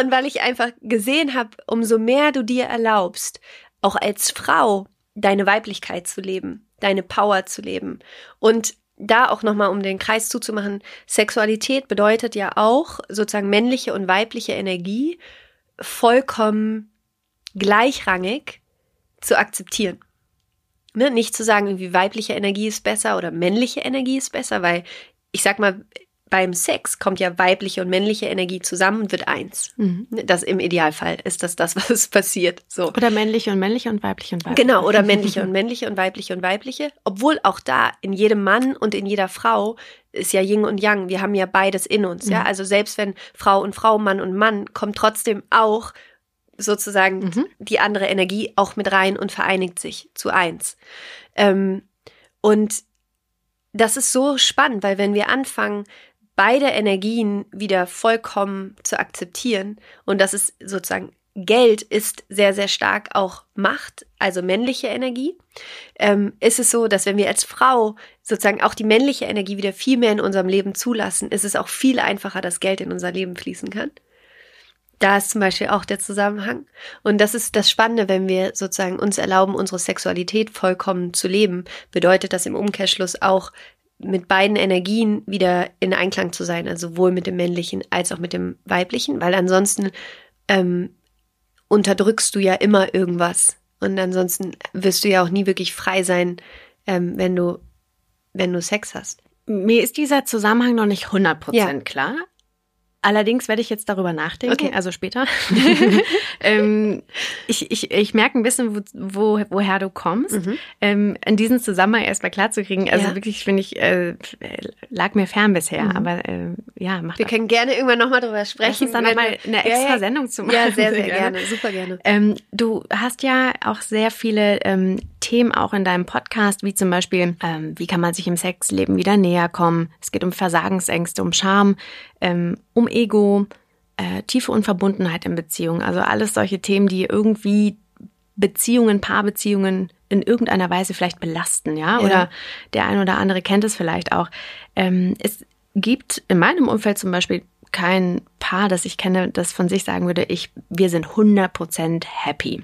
und 0.00 0.10
weil 0.10 0.26
ich 0.26 0.40
einfach 0.40 0.70
gesehen 0.80 1.34
habe, 1.34 1.50
umso 1.66 1.98
mehr 1.98 2.32
du 2.32 2.44
dir 2.44 2.64
erlaubst, 2.64 3.40
auch 3.80 3.96
als 3.96 4.30
Frau 4.30 4.86
deine 5.14 5.46
Weiblichkeit 5.46 6.06
zu 6.06 6.20
leben, 6.20 6.68
deine 6.80 7.02
Power 7.02 7.44
zu 7.46 7.60
leben. 7.60 7.98
Und 8.38 8.74
da 8.96 9.28
auch 9.28 9.42
nochmal, 9.42 9.70
um 9.70 9.82
den 9.82 9.98
Kreis 9.98 10.28
zuzumachen, 10.28 10.82
Sexualität 11.06 11.88
bedeutet 11.88 12.34
ja 12.34 12.52
auch 12.56 13.00
sozusagen 13.08 13.50
männliche 13.50 13.94
und 13.94 14.06
weibliche 14.06 14.52
Energie 14.52 15.18
vollkommen 15.80 16.92
gleichrangig 17.54 18.60
zu 19.20 19.38
akzeptieren. 19.38 19.98
Ne? 20.94 21.10
Nicht 21.10 21.34
zu 21.34 21.44
sagen, 21.44 21.66
irgendwie 21.66 21.94
weibliche 21.94 22.34
Energie 22.34 22.68
ist 22.68 22.84
besser 22.84 23.16
oder 23.16 23.30
männliche 23.30 23.80
Energie 23.80 24.18
ist 24.18 24.32
besser, 24.32 24.62
weil 24.62 24.84
ich 25.32 25.42
sag 25.42 25.58
mal, 25.58 25.84
beim 26.32 26.54
Sex 26.54 26.98
kommt 26.98 27.20
ja 27.20 27.38
weibliche 27.38 27.82
und 27.82 27.90
männliche 27.90 28.24
Energie 28.24 28.60
zusammen 28.60 29.02
und 29.02 29.12
wird 29.12 29.28
eins. 29.28 29.74
Mhm. 29.76 30.06
Das 30.24 30.42
im 30.42 30.60
Idealfall 30.60 31.18
ist 31.24 31.42
das 31.42 31.56
das, 31.56 31.76
was 31.90 32.08
passiert. 32.08 32.62
So. 32.68 32.88
Oder 32.88 33.10
männliche 33.10 33.50
und 33.52 33.58
männliche 33.58 33.90
und 33.90 34.02
weibliche 34.02 34.36
und 34.36 34.46
weibliche. 34.46 34.66
Genau, 34.66 34.86
oder 34.88 35.02
männliche 35.02 35.42
und 35.42 35.52
männliche 35.52 35.90
und 35.90 35.98
weibliche 35.98 36.34
und 36.34 36.42
weibliche. 36.42 36.90
Obwohl 37.04 37.38
auch 37.42 37.60
da 37.60 37.92
in 38.00 38.14
jedem 38.14 38.42
Mann 38.42 38.74
und 38.74 38.94
in 38.94 39.04
jeder 39.04 39.28
Frau 39.28 39.76
ist 40.10 40.32
ja 40.32 40.40
Yin 40.40 40.64
und 40.64 40.80
Yang. 40.80 41.10
Wir 41.10 41.20
haben 41.20 41.34
ja 41.34 41.44
beides 41.44 41.84
in 41.84 42.06
uns. 42.06 42.24
Mhm. 42.24 42.32
Ja, 42.32 42.42
also 42.44 42.64
selbst 42.64 42.96
wenn 42.96 43.14
Frau 43.34 43.60
und 43.60 43.74
Frau, 43.74 43.98
Mann 43.98 44.18
und 44.18 44.34
Mann, 44.34 44.72
kommt 44.72 44.96
trotzdem 44.96 45.42
auch 45.50 45.92
sozusagen 46.58 47.20
mhm. 47.20 47.46
die 47.58 47.80
andere 47.80 48.06
Energie 48.06 48.52
auch 48.56 48.76
mit 48.76 48.92
rein 48.92 49.16
und 49.16 49.32
vereinigt 49.32 49.78
sich 49.78 50.10
zu 50.14 50.30
eins. 50.30 50.76
Ähm, 51.34 51.82
und 52.40 52.82
das 53.72 53.96
ist 53.96 54.12
so 54.12 54.36
spannend, 54.38 54.82
weil 54.82 54.98
wenn 54.98 55.14
wir 55.14 55.28
anfangen, 55.28 55.84
beide 56.36 56.66
Energien 56.66 57.44
wieder 57.52 57.86
vollkommen 57.86 58.76
zu 58.82 58.98
akzeptieren 58.98 59.78
und 60.04 60.20
das 60.20 60.34
ist 60.34 60.54
sozusagen 60.60 61.12
Geld 61.34 61.80
ist 61.80 62.24
sehr, 62.28 62.52
sehr 62.52 62.68
stark 62.68 63.08
auch 63.14 63.44
Macht, 63.54 64.06
also 64.18 64.42
männliche 64.42 64.88
Energie, 64.88 65.38
ähm, 65.98 66.34
ist 66.40 66.58
es 66.58 66.70
so, 66.70 66.88
dass 66.88 67.06
wenn 67.06 67.16
wir 67.16 67.28
als 67.28 67.42
Frau 67.42 67.96
sozusagen 68.22 68.60
auch 68.60 68.74
die 68.74 68.84
männliche 68.84 69.24
Energie 69.24 69.56
wieder 69.56 69.72
viel 69.72 69.96
mehr 69.96 70.12
in 70.12 70.20
unserem 70.20 70.46
Leben 70.46 70.74
zulassen, 70.74 71.30
ist 71.30 71.44
es 71.44 71.56
auch 71.56 71.68
viel 71.68 72.00
einfacher, 72.00 72.42
dass 72.42 72.60
Geld 72.60 72.82
in 72.82 72.92
unser 72.92 73.12
Leben 73.12 73.34
fließen 73.34 73.70
kann. 73.70 73.90
Da 75.02 75.16
ist 75.16 75.30
zum 75.30 75.40
Beispiel 75.40 75.66
auch 75.66 75.84
der 75.84 75.98
Zusammenhang. 75.98 76.66
Und 77.02 77.20
das 77.20 77.34
ist 77.34 77.56
das 77.56 77.68
Spannende, 77.68 78.08
wenn 78.08 78.28
wir 78.28 78.52
sozusagen 78.54 79.00
uns 79.00 79.18
erlauben, 79.18 79.56
unsere 79.56 79.80
Sexualität 79.80 80.50
vollkommen 80.50 81.12
zu 81.12 81.26
leben, 81.26 81.64
bedeutet 81.90 82.32
das 82.32 82.46
im 82.46 82.54
Umkehrschluss 82.54 83.20
auch, 83.20 83.50
mit 83.98 84.28
beiden 84.28 84.56
Energien 84.56 85.22
wieder 85.26 85.70
in 85.80 85.92
Einklang 85.92 86.32
zu 86.32 86.44
sein, 86.44 86.68
also 86.68 86.88
sowohl 86.90 87.10
mit 87.10 87.26
dem 87.26 87.34
männlichen 87.34 87.82
als 87.90 88.12
auch 88.12 88.18
mit 88.18 88.32
dem 88.32 88.58
weiblichen, 88.64 89.20
weil 89.20 89.34
ansonsten 89.34 89.90
ähm, 90.46 90.90
unterdrückst 91.66 92.34
du 92.34 92.38
ja 92.38 92.54
immer 92.54 92.94
irgendwas 92.94 93.56
und 93.80 93.98
ansonsten 93.98 94.56
wirst 94.72 95.04
du 95.04 95.08
ja 95.08 95.22
auch 95.22 95.30
nie 95.30 95.46
wirklich 95.46 95.74
frei 95.74 96.02
sein, 96.02 96.36
ähm, 96.86 97.14
wenn 97.16 97.34
du 97.34 97.58
wenn 98.32 98.52
du 98.52 98.62
Sex 98.62 98.94
hast. 98.94 99.22
Mir 99.46 99.82
ist 99.82 99.96
dieser 99.96 100.24
Zusammenhang 100.24 100.74
noch 100.74 100.86
nicht 100.86 101.06
100% 101.06 101.54
ja. 101.54 101.72
klar, 101.80 102.14
Allerdings 103.02 103.48
werde 103.48 103.60
ich 103.60 103.68
jetzt 103.68 103.88
darüber 103.88 104.12
nachdenken, 104.12 104.66
okay. 104.66 104.74
also 104.74 104.92
später. 104.92 105.26
ähm, 106.40 107.02
ich, 107.48 107.70
ich, 107.72 107.90
ich 107.90 108.14
merke 108.14 108.38
ein 108.38 108.44
bisschen, 108.44 108.76
wo, 108.76 108.80
wo, 108.94 109.44
woher 109.50 109.80
du 109.80 109.90
kommst. 109.90 110.46
Mhm. 110.46 110.58
Ähm, 110.80 111.16
in 111.26 111.36
diesen 111.36 111.58
Zusammenhang 111.58 112.04
erstmal 112.04 112.30
klarzukriegen. 112.30 112.88
Also 112.88 113.08
ja. 113.08 113.14
wirklich, 113.16 113.42
finde 113.42 113.60
ich, 113.60 113.76
äh, 113.76 114.14
lag 114.88 115.14
mir 115.14 115.26
fern 115.26 115.52
bisher. 115.52 115.82
Mhm. 115.82 115.96
Aber 115.96 116.28
äh, 116.28 116.54
ja, 116.78 117.02
macht 117.02 117.18
Wir 117.18 117.26
können 117.26 117.48
gerne 117.48 117.74
irgendwann 117.74 117.98
nochmal 117.98 118.20
drüber 118.20 118.44
sprechen. 118.44 118.70
Lass 118.70 118.82
uns 118.82 118.92
dann 118.92 119.04
nochmal 119.04 119.36
eine 119.44 119.64
extra 119.64 119.82
ja, 119.82 119.88
ja. 119.88 119.98
Sendung 119.98 120.28
zu 120.28 120.44
machen. 120.44 120.54
Ja, 120.54 120.70
sehr, 120.70 120.94
sehr 120.94 121.02
gerne. 121.06 121.40
Super 121.46 121.72
gerne. 121.72 121.98
Ähm, 122.04 122.36
du 122.52 122.84
hast 122.88 123.24
ja 123.24 123.52
auch 123.64 123.80
sehr 123.80 124.12
viele 124.12 124.60
ähm, 124.64 125.00
Themen 125.22 125.52
auch 125.52 125.72
in 125.72 125.84
deinem 125.84 126.04
Podcast, 126.04 126.62
wie 126.62 126.74
zum 126.74 126.90
Beispiel, 126.90 127.36
ähm, 127.42 127.72
wie 127.78 127.86
kann 127.86 128.00
man 128.00 128.12
sich 128.12 128.26
im 128.26 128.36
Sexleben 128.36 128.96
wieder 128.96 129.16
näher 129.16 129.48
kommen. 129.48 129.88
Es 130.02 130.12
geht 130.12 130.24
um 130.24 130.32
Versagensängste, 130.32 131.22
um 131.22 131.32
Scham, 131.32 131.76
ähm, 132.20 132.58
um 132.74 132.88
Ego, 132.88 133.46
äh, 133.96 134.22
tiefe 134.24 134.52
Unverbundenheit 134.52 135.24
in 135.24 135.34
Beziehungen. 135.34 135.80
Also 135.80 136.00
alles 136.00 136.34
solche 136.34 136.60
Themen, 136.60 136.88
die 136.88 137.04
irgendwie 137.04 137.78
Beziehungen, 138.36 139.00
Paarbeziehungen 139.00 139.92
in 140.08 140.22
irgendeiner 140.22 140.68
Weise 140.68 140.92
vielleicht 140.92 141.20
belasten, 141.20 141.76
ja? 141.76 141.98
ja. 141.98 142.04
Oder 142.04 142.30
der 142.74 142.86
ein 142.86 142.98
oder 142.98 143.16
andere 143.16 143.40
kennt 143.40 143.64
es 143.64 143.76
vielleicht 143.76 144.12
auch. 144.12 144.28
Ähm, 144.76 145.14
es 145.20 145.46
gibt 145.74 146.22
in 146.28 146.38
meinem 146.38 146.68
Umfeld 146.68 146.98
zum 146.98 147.10
Beispiel 147.10 147.42
kein 147.70 148.20
Paar, 148.38 148.68
das 148.68 148.84
ich 148.84 148.98
kenne, 148.98 149.30
das 149.30 149.52
von 149.52 149.68
sich 149.68 149.84
sagen 149.84 150.06
würde, 150.06 150.24
ich, 150.24 150.50
wir 150.68 150.90
sind 150.90 151.06
100% 151.06 152.04
happy. 152.06 152.62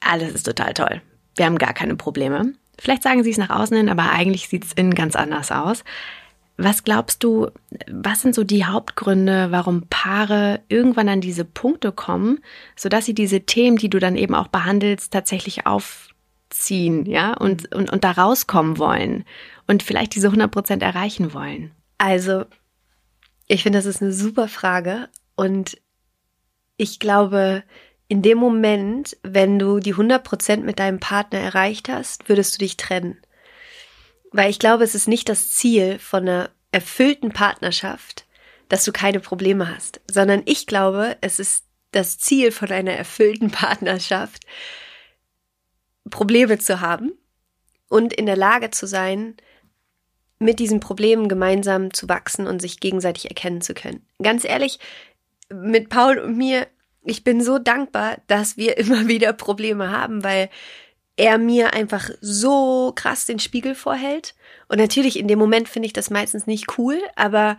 Alles 0.00 0.34
ist 0.34 0.42
total 0.42 0.74
toll. 0.74 1.00
Wir 1.36 1.46
haben 1.46 1.58
gar 1.58 1.72
keine 1.72 1.96
Probleme. 1.96 2.54
Vielleicht 2.78 3.02
sagen 3.02 3.22
sie 3.22 3.30
es 3.30 3.38
nach 3.38 3.50
außen 3.50 3.76
hin, 3.76 3.88
aber 3.88 4.10
eigentlich 4.10 4.48
sieht 4.48 4.64
es 4.64 4.72
innen 4.72 4.94
ganz 4.94 5.14
anders 5.14 5.52
aus. 5.52 5.84
Was 6.56 6.84
glaubst 6.84 7.24
du, 7.24 7.48
was 7.90 8.20
sind 8.20 8.34
so 8.34 8.44
die 8.44 8.66
Hauptgründe, 8.66 9.50
warum 9.50 9.86
Paare 9.88 10.60
irgendwann 10.68 11.08
an 11.08 11.20
diese 11.20 11.44
Punkte 11.44 11.90
kommen, 11.90 12.40
sodass 12.76 13.06
sie 13.06 13.14
diese 13.14 13.40
Themen, 13.40 13.76
die 13.76 13.88
du 13.88 13.98
dann 13.98 14.16
eben 14.16 14.34
auch 14.34 14.48
behandelst, 14.48 15.12
tatsächlich 15.12 15.66
aufziehen, 15.66 17.06
ja, 17.06 17.32
und, 17.34 17.74
und, 17.74 17.90
und 17.90 18.04
da 18.04 18.10
rauskommen 18.10 18.78
wollen 18.78 19.24
und 19.66 19.82
vielleicht 19.82 20.14
diese 20.14 20.26
100 20.26 20.50
Prozent 20.50 20.82
erreichen 20.82 21.32
wollen? 21.32 21.70
Also, 21.96 22.44
ich 23.46 23.62
finde, 23.62 23.78
das 23.78 23.86
ist 23.86 24.02
eine 24.02 24.12
super 24.12 24.46
Frage 24.46 25.08
und 25.36 25.80
ich 26.76 26.98
glaube, 26.98 27.62
in 28.10 28.22
dem 28.22 28.38
Moment, 28.38 29.16
wenn 29.22 29.60
du 29.60 29.78
die 29.78 29.92
100 29.92 30.24
Prozent 30.24 30.64
mit 30.64 30.80
deinem 30.80 30.98
Partner 30.98 31.38
erreicht 31.38 31.88
hast, 31.88 32.28
würdest 32.28 32.52
du 32.54 32.58
dich 32.58 32.76
trennen. 32.76 33.22
Weil 34.32 34.50
ich 34.50 34.58
glaube, 34.58 34.82
es 34.82 34.96
ist 34.96 35.06
nicht 35.06 35.28
das 35.28 35.52
Ziel 35.52 36.00
von 36.00 36.28
einer 36.28 36.50
erfüllten 36.72 37.30
Partnerschaft, 37.30 38.26
dass 38.68 38.84
du 38.84 38.90
keine 38.90 39.20
Probleme 39.20 39.72
hast, 39.72 40.00
sondern 40.10 40.42
ich 40.44 40.66
glaube, 40.66 41.18
es 41.20 41.38
ist 41.38 41.66
das 41.92 42.18
Ziel 42.18 42.50
von 42.50 42.72
einer 42.72 42.94
erfüllten 42.94 43.50
Partnerschaft, 43.52 44.42
Probleme 46.10 46.58
zu 46.58 46.80
haben 46.80 47.12
und 47.88 48.12
in 48.12 48.26
der 48.26 48.36
Lage 48.36 48.72
zu 48.72 48.88
sein, 48.88 49.36
mit 50.40 50.58
diesen 50.58 50.80
Problemen 50.80 51.28
gemeinsam 51.28 51.94
zu 51.94 52.08
wachsen 52.08 52.48
und 52.48 52.60
sich 52.60 52.80
gegenseitig 52.80 53.28
erkennen 53.28 53.60
zu 53.60 53.72
können. 53.72 54.04
Ganz 54.20 54.44
ehrlich, 54.44 54.80
mit 55.48 55.90
Paul 55.90 56.18
und 56.18 56.36
mir, 56.36 56.66
ich 57.04 57.24
bin 57.24 57.42
so 57.42 57.58
dankbar, 57.58 58.18
dass 58.26 58.56
wir 58.56 58.76
immer 58.78 59.08
wieder 59.08 59.32
Probleme 59.32 59.90
haben, 59.90 60.24
weil 60.24 60.50
er 61.16 61.38
mir 61.38 61.74
einfach 61.74 62.10
so 62.20 62.92
krass 62.94 63.26
den 63.26 63.38
Spiegel 63.38 63.74
vorhält. 63.74 64.34
Und 64.68 64.78
natürlich, 64.78 65.18
in 65.18 65.28
dem 65.28 65.38
Moment 65.38 65.68
finde 65.68 65.86
ich 65.86 65.92
das 65.92 66.08
meistens 66.08 66.46
nicht 66.46 66.78
cool, 66.78 66.98
aber 67.14 67.58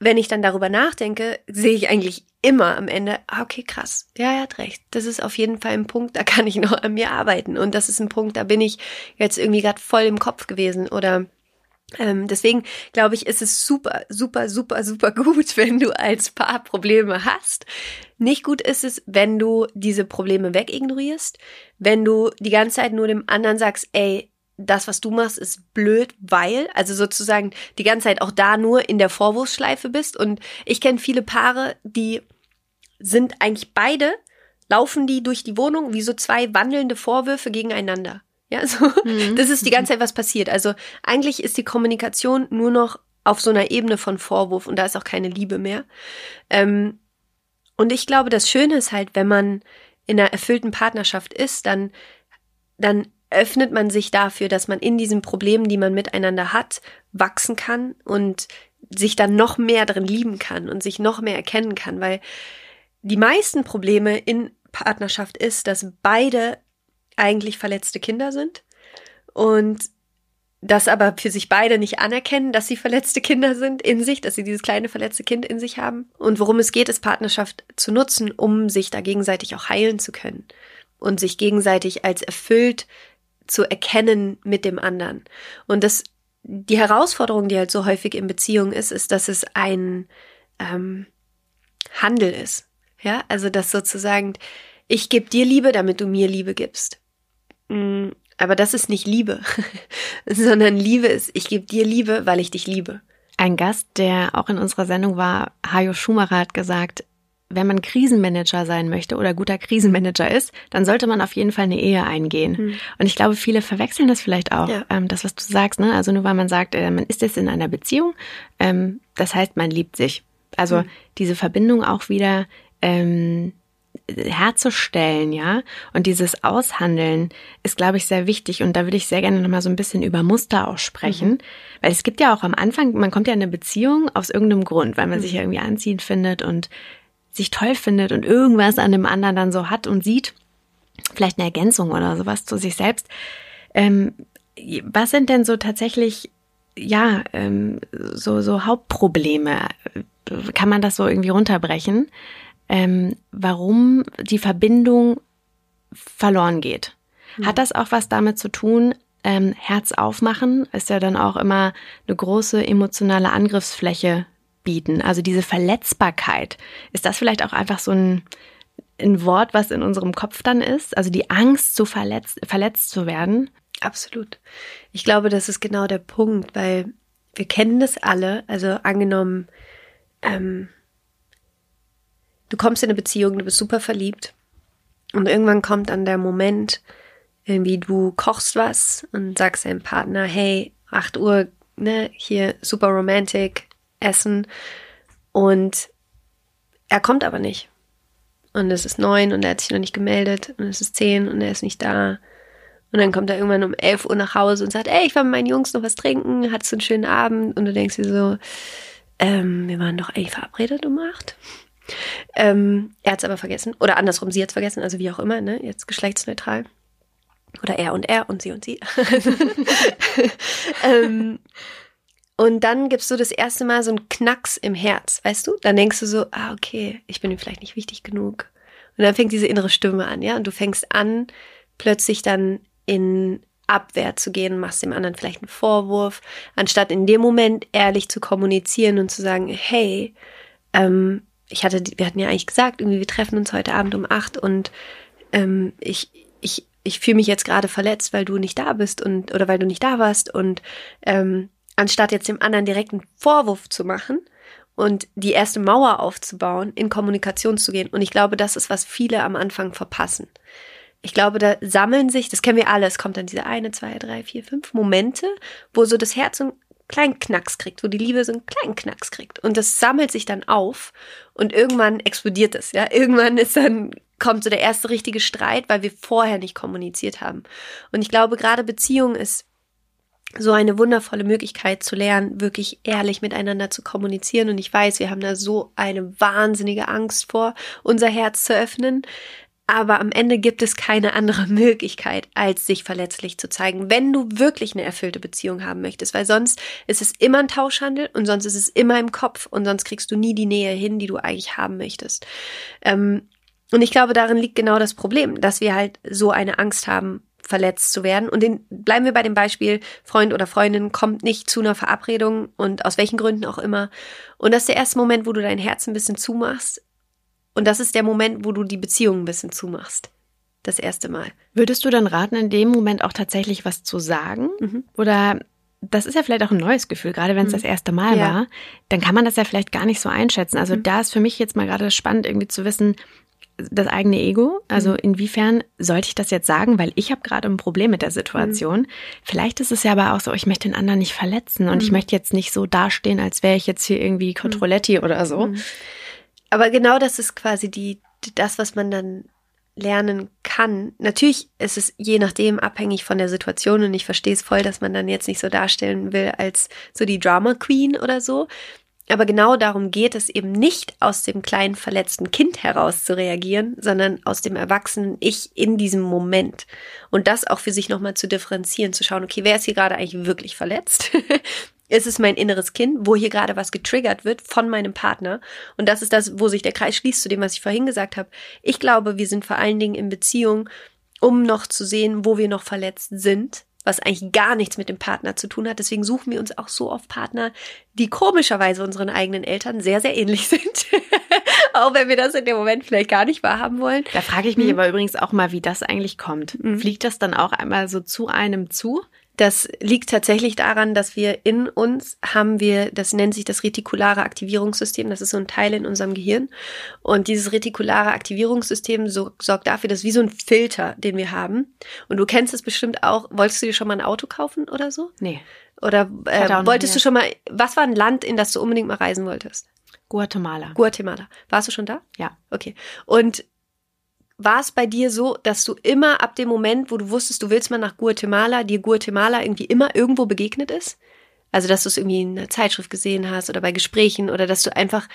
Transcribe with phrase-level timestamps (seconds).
[0.00, 4.32] wenn ich dann darüber nachdenke, sehe ich eigentlich immer am Ende, ah, okay, krass, ja,
[4.32, 4.82] er hat recht.
[4.90, 7.56] Das ist auf jeden Fall ein Punkt, da kann ich noch an mir arbeiten.
[7.56, 8.78] Und das ist ein Punkt, da bin ich
[9.16, 11.26] jetzt irgendwie gerade voll im Kopf gewesen oder
[11.96, 16.62] ähm, deswegen glaube ich, ist es super, super, super, super gut, wenn du als Paar
[16.62, 17.64] Probleme hast.
[18.18, 21.38] Nicht gut ist es, wenn du diese Probleme wegignorierst,
[21.78, 25.72] wenn du die ganze Zeit nur dem anderen sagst, ey, das, was du machst, ist
[25.72, 30.16] blöd, weil, also sozusagen die ganze Zeit auch da nur in der Vorwurfsschleife bist.
[30.16, 32.22] Und ich kenne viele Paare, die
[32.98, 34.12] sind eigentlich beide,
[34.68, 38.22] laufen die durch die Wohnung wie so zwei wandelnde Vorwürfe gegeneinander.
[38.50, 39.36] Ja, so, mhm.
[39.36, 40.48] das ist die ganze Zeit was passiert.
[40.48, 44.86] Also eigentlich ist die Kommunikation nur noch auf so einer Ebene von Vorwurf und da
[44.86, 45.84] ist auch keine Liebe mehr.
[46.48, 46.98] Ähm,
[47.76, 49.62] und ich glaube, das Schöne ist halt, wenn man
[50.06, 51.92] in einer erfüllten Partnerschaft ist, dann,
[52.78, 56.80] dann öffnet man sich dafür, dass man in diesen Problemen, die man miteinander hat,
[57.12, 58.48] wachsen kann und
[58.96, 62.20] sich dann noch mehr drin lieben kann und sich noch mehr erkennen kann, weil
[63.02, 66.58] die meisten Probleme in Partnerschaft ist, dass beide
[67.18, 68.62] eigentlich verletzte Kinder sind
[69.32, 69.90] und
[70.60, 74.34] das aber für sich beide nicht anerkennen, dass sie verletzte Kinder sind in sich, dass
[74.34, 76.10] sie dieses kleine verletzte Kind in sich haben.
[76.18, 80.10] Und worum es geht, ist Partnerschaft zu nutzen, um sich da gegenseitig auch heilen zu
[80.10, 80.46] können
[80.98, 82.88] und sich gegenseitig als erfüllt
[83.46, 85.24] zu erkennen mit dem anderen.
[85.68, 86.02] Und das,
[86.42, 90.08] die Herausforderung, die halt so häufig in Beziehungen ist, ist, dass es ein
[90.58, 91.06] ähm,
[91.92, 92.66] Handel ist.
[93.00, 94.34] Ja, also dass sozusagen
[94.88, 96.98] ich gebe dir Liebe, damit du mir Liebe gibst.
[97.68, 99.40] Mm, aber das ist nicht Liebe,
[100.26, 103.00] sondern Liebe ist, ich gebe dir Liebe, weil ich dich liebe.
[103.36, 107.04] Ein Gast, der auch in unserer Sendung war, Hajo Schumacher, hat gesagt,
[107.50, 111.64] wenn man Krisenmanager sein möchte oder guter Krisenmanager ist, dann sollte man auf jeden Fall
[111.64, 112.56] eine Ehe eingehen.
[112.58, 112.74] Mhm.
[112.98, 114.84] Und ich glaube, viele verwechseln das vielleicht auch, ja.
[114.90, 115.80] ähm, das, was du sagst.
[115.80, 115.94] Ne?
[115.94, 118.14] Also nur weil man sagt, äh, man ist jetzt in einer Beziehung,
[118.58, 120.24] ähm, das heißt, man liebt sich.
[120.56, 120.90] Also mhm.
[121.16, 122.46] diese Verbindung auch wieder
[122.82, 123.52] ähm,
[124.16, 127.28] herzustellen, ja, und dieses Aushandeln
[127.62, 128.62] ist, glaube ich, sehr wichtig.
[128.62, 131.38] Und da würde ich sehr gerne nochmal so ein bisschen über Muster aussprechen, mhm.
[131.82, 134.64] weil es gibt ja auch am Anfang, man kommt ja in eine Beziehung aus irgendeinem
[134.64, 135.22] Grund, weil man mhm.
[135.22, 136.70] sich ja irgendwie anziehend findet und
[137.32, 140.34] sich toll findet und irgendwas an dem anderen dann so hat und sieht,
[141.14, 143.08] vielleicht eine Ergänzung oder sowas zu sich selbst.
[143.74, 144.14] Ähm,
[144.82, 146.30] was sind denn so tatsächlich,
[146.76, 149.68] ja, ähm, so, so Hauptprobleme?
[150.54, 152.08] Kann man das so irgendwie runterbrechen?
[152.68, 155.20] Ähm, warum die Verbindung
[155.92, 156.96] verloren geht.
[157.36, 157.46] Mhm.
[157.46, 158.94] Hat das auch was damit zu tun,
[159.24, 161.72] ähm, Herz aufmachen ist ja dann auch immer
[162.06, 164.26] eine große emotionale Angriffsfläche
[164.62, 165.02] bieten.
[165.02, 166.56] Also diese Verletzbarkeit.
[166.92, 168.22] Ist das vielleicht auch einfach so ein,
[169.00, 170.96] ein Wort, was in unserem Kopf dann ist?
[170.96, 173.50] Also die Angst, zu verletzt, verletzt zu werden?
[173.80, 174.40] Absolut.
[174.92, 176.92] Ich glaube, das ist genau der Punkt, weil
[177.34, 178.44] wir kennen das alle.
[178.46, 179.48] Also angenommen,
[180.22, 180.68] ähm,
[182.48, 184.34] du kommst in eine Beziehung, du bist super verliebt
[185.12, 186.82] und irgendwann kommt dann der Moment,
[187.44, 193.68] irgendwie du kochst was und sagst deinem Partner, hey, 8 Uhr, ne, hier super romantic,
[194.00, 194.46] essen
[195.32, 195.88] und
[196.88, 197.68] er kommt aber nicht.
[198.54, 201.28] Und es ist neun und er hat sich noch nicht gemeldet und es ist zehn
[201.28, 202.18] und er ist nicht da.
[202.90, 205.22] Und dann kommt er irgendwann um 11 Uhr nach Hause und sagt, ey, ich war
[205.22, 207.56] mit meinen Jungs noch was trinken, hattest du einen schönen Abend?
[207.56, 208.38] Und du denkst dir so,
[209.18, 211.36] ähm, wir waren doch eigentlich verabredet um acht.
[212.36, 213.74] Ähm, er hat es aber vergessen.
[213.80, 215.62] Oder andersrum, sie hat es vergessen, also wie auch immer, ne?
[215.64, 216.64] Jetzt geschlechtsneutral.
[217.62, 218.80] Oder er und er und sie und sie.
[220.84, 221.38] ähm,
[222.36, 225.56] und dann gibst du das erste Mal so einen Knacks im Herz, weißt du?
[225.62, 228.46] Dann denkst du so, ah, okay, ich bin ihm vielleicht nicht wichtig genug.
[228.96, 230.36] Und dann fängt diese innere Stimme an, ja?
[230.36, 231.26] Und du fängst an,
[231.78, 236.20] plötzlich dann in Abwehr zu gehen, machst dem anderen vielleicht einen Vorwurf,
[236.56, 240.14] anstatt in dem Moment ehrlich zu kommunizieren und zu sagen, hey,
[240.72, 244.06] ähm, ich hatte, wir hatten ja eigentlich gesagt, irgendwie wir treffen uns heute Abend um
[244.08, 244.70] acht und
[245.32, 249.34] ähm, ich, ich, ich fühle mich jetzt gerade verletzt, weil du nicht da bist und
[249.34, 250.62] oder weil du nicht da warst und
[251.04, 254.20] ähm, anstatt jetzt dem anderen direkt einen Vorwurf zu machen
[254.74, 257.88] und die erste Mauer aufzubauen, in Kommunikation zu gehen.
[257.88, 260.28] Und ich glaube, das ist, was viele am Anfang verpassen.
[261.02, 263.98] Ich glaube, da sammeln sich, das kennen wir alle, es kommt dann diese eine, zwei,
[263.98, 265.26] drei, vier, fünf Momente,
[265.72, 266.54] wo so das Herz und
[266.88, 269.38] kleinen Knacks kriegt, wo die Liebe so einen kleinen Knacks kriegt.
[269.40, 270.92] Und das sammelt sich dann auf
[271.34, 272.90] und irgendwann explodiert es, ja.
[272.90, 277.44] Irgendwann ist dann, kommt so der erste richtige Streit, weil wir vorher nicht kommuniziert haben.
[277.92, 279.44] Und ich glaube, gerade Beziehung ist
[280.36, 284.50] so eine wundervolle Möglichkeit zu lernen, wirklich ehrlich miteinander zu kommunizieren.
[284.50, 289.02] Und ich weiß, wir haben da so eine wahnsinnige Angst vor, unser Herz zu öffnen.
[289.68, 294.26] Aber am Ende gibt es keine andere Möglichkeit, als sich verletzlich zu zeigen, wenn du
[294.32, 298.46] wirklich eine erfüllte Beziehung haben möchtest, weil sonst ist es immer ein Tauschhandel und sonst
[298.46, 301.18] ist es immer im Kopf und sonst kriegst du nie die Nähe hin, die du
[301.18, 302.26] eigentlich haben möchtest.
[302.82, 303.28] Ähm,
[303.70, 307.22] und ich glaube, darin liegt genau das Problem, dass wir halt so eine Angst haben,
[307.42, 308.30] verletzt zu werden.
[308.30, 312.48] Und den, bleiben wir bei dem Beispiel, Freund oder Freundin kommt nicht zu einer Verabredung
[312.56, 313.90] und aus welchen Gründen auch immer.
[314.38, 316.82] Und das ist der erste Moment, wo du dein Herz ein bisschen zumachst
[317.58, 320.10] und das ist der Moment, wo du die Beziehung ein bisschen zumachst.
[320.62, 321.26] Das erste Mal.
[321.54, 324.50] Würdest du dann raten, in dem Moment auch tatsächlich was zu sagen?
[324.60, 324.84] Mhm.
[324.96, 325.40] Oder
[325.80, 327.56] das ist ja vielleicht auch ein neues Gefühl, gerade wenn es mhm.
[327.56, 328.34] das erste Mal ja.
[328.34, 328.46] war,
[328.88, 330.56] dann kann man das ja vielleicht gar nicht so einschätzen.
[330.56, 330.84] Also mhm.
[330.84, 332.94] da ist für mich jetzt mal gerade spannend, irgendwie zu wissen,
[333.56, 334.98] das eigene Ego, also mhm.
[335.02, 338.82] inwiefern sollte ich das jetzt sagen, weil ich habe gerade ein Problem mit der Situation.
[338.82, 338.86] Mhm.
[339.24, 341.90] Vielleicht ist es ja aber auch so, ich möchte den anderen nicht verletzen und ich
[341.90, 341.96] mhm.
[341.96, 345.52] möchte jetzt nicht so dastehen, als wäre ich jetzt hier irgendwie Controletti oder so.
[346.50, 348.00] Aber genau das ist quasi die,
[348.34, 349.24] das, was man dann
[349.76, 350.92] lernen kann.
[350.98, 354.80] Natürlich ist es je nachdem abhängig von der Situation und ich verstehe es voll, dass
[354.80, 358.48] man dann jetzt nicht so darstellen will als so die Drama Queen oder so.
[359.10, 363.74] Aber genau darum geht es eben nicht aus dem kleinen verletzten Kind heraus zu reagieren,
[363.78, 366.66] sondern aus dem erwachsenen Ich in diesem Moment.
[367.10, 369.94] Und das auch für sich nochmal zu differenzieren, zu schauen, okay, wer ist hier gerade
[369.94, 371.10] eigentlich wirklich verletzt?
[371.88, 375.40] ist es mein inneres Kind, wo hier gerade was getriggert wird von meinem Partner?
[375.76, 378.16] Und das ist das, wo sich der Kreis schließt zu dem, was ich vorhin gesagt
[378.16, 378.28] habe.
[378.62, 380.68] Ich glaube, wir sind vor allen Dingen in Beziehung,
[381.20, 384.98] um noch zu sehen, wo wir noch verletzt sind was eigentlich gar nichts mit dem
[384.98, 385.78] Partner zu tun hat.
[385.78, 387.52] Deswegen suchen wir uns auch so oft Partner,
[387.94, 390.86] die komischerweise unseren eigenen Eltern sehr, sehr ähnlich sind.
[391.72, 394.04] auch wenn wir das in dem Moment vielleicht gar nicht wahrhaben wollen.
[394.12, 394.78] Da frage ich mich hm.
[394.78, 396.52] aber übrigens auch mal, wie das eigentlich kommt.
[396.60, 396.78] Hm.
[396.78, 399.02] Fliegt das dann auch einmal so zu einem zu?
[399.38, 404.22] Das liegt tatsächlich daran, dass wir in uns haben wir, das nennt sich das retikulare
[404.22, 406.48] Aktivierungssystem, das ist so ein Teil in unserem Gehirn.
[407.02, 411.72] Und dieses retikulare Aktivierungssystem so, sorgt dafür, dass wie so ein Filter, den wir haben.
[412.08, 413.28] Und du kennst es bestimmt auch.
[413.30, 415.12] Wolltest du dir schon mal ein Auto kaufen oder so?
[415.20, 415.40] Nee.
[415.80, 418.94] Oder äh, wolltest du schon mal, was war ein Land, in das du unbedingt mal
[418.94, 419.68] reisen wolltest?
[420.08, 420.72] Guatemala.
[420.74, 421.28] Guatemala.
[421.48, 422.00] Warst du schon da?
[422.16, 422.36] Ja.
[422.50, 422.74] Okay.
[423.06, 423.44] Und
[424.38, 427.50] war es bei dir so, dass du immer ab dem Moment, wo du wusstest, du
[427.50, 430.98] willst mal nach Guatemala, dir Guatemala irgendwie immer irgendwo begegnet ist?
[431.50, 434.62] Also, dass du es irgendwie in einer Zeitschrift gesehen hast oder bei Gesprächen oder dass
[434.62, 435.08] du einfach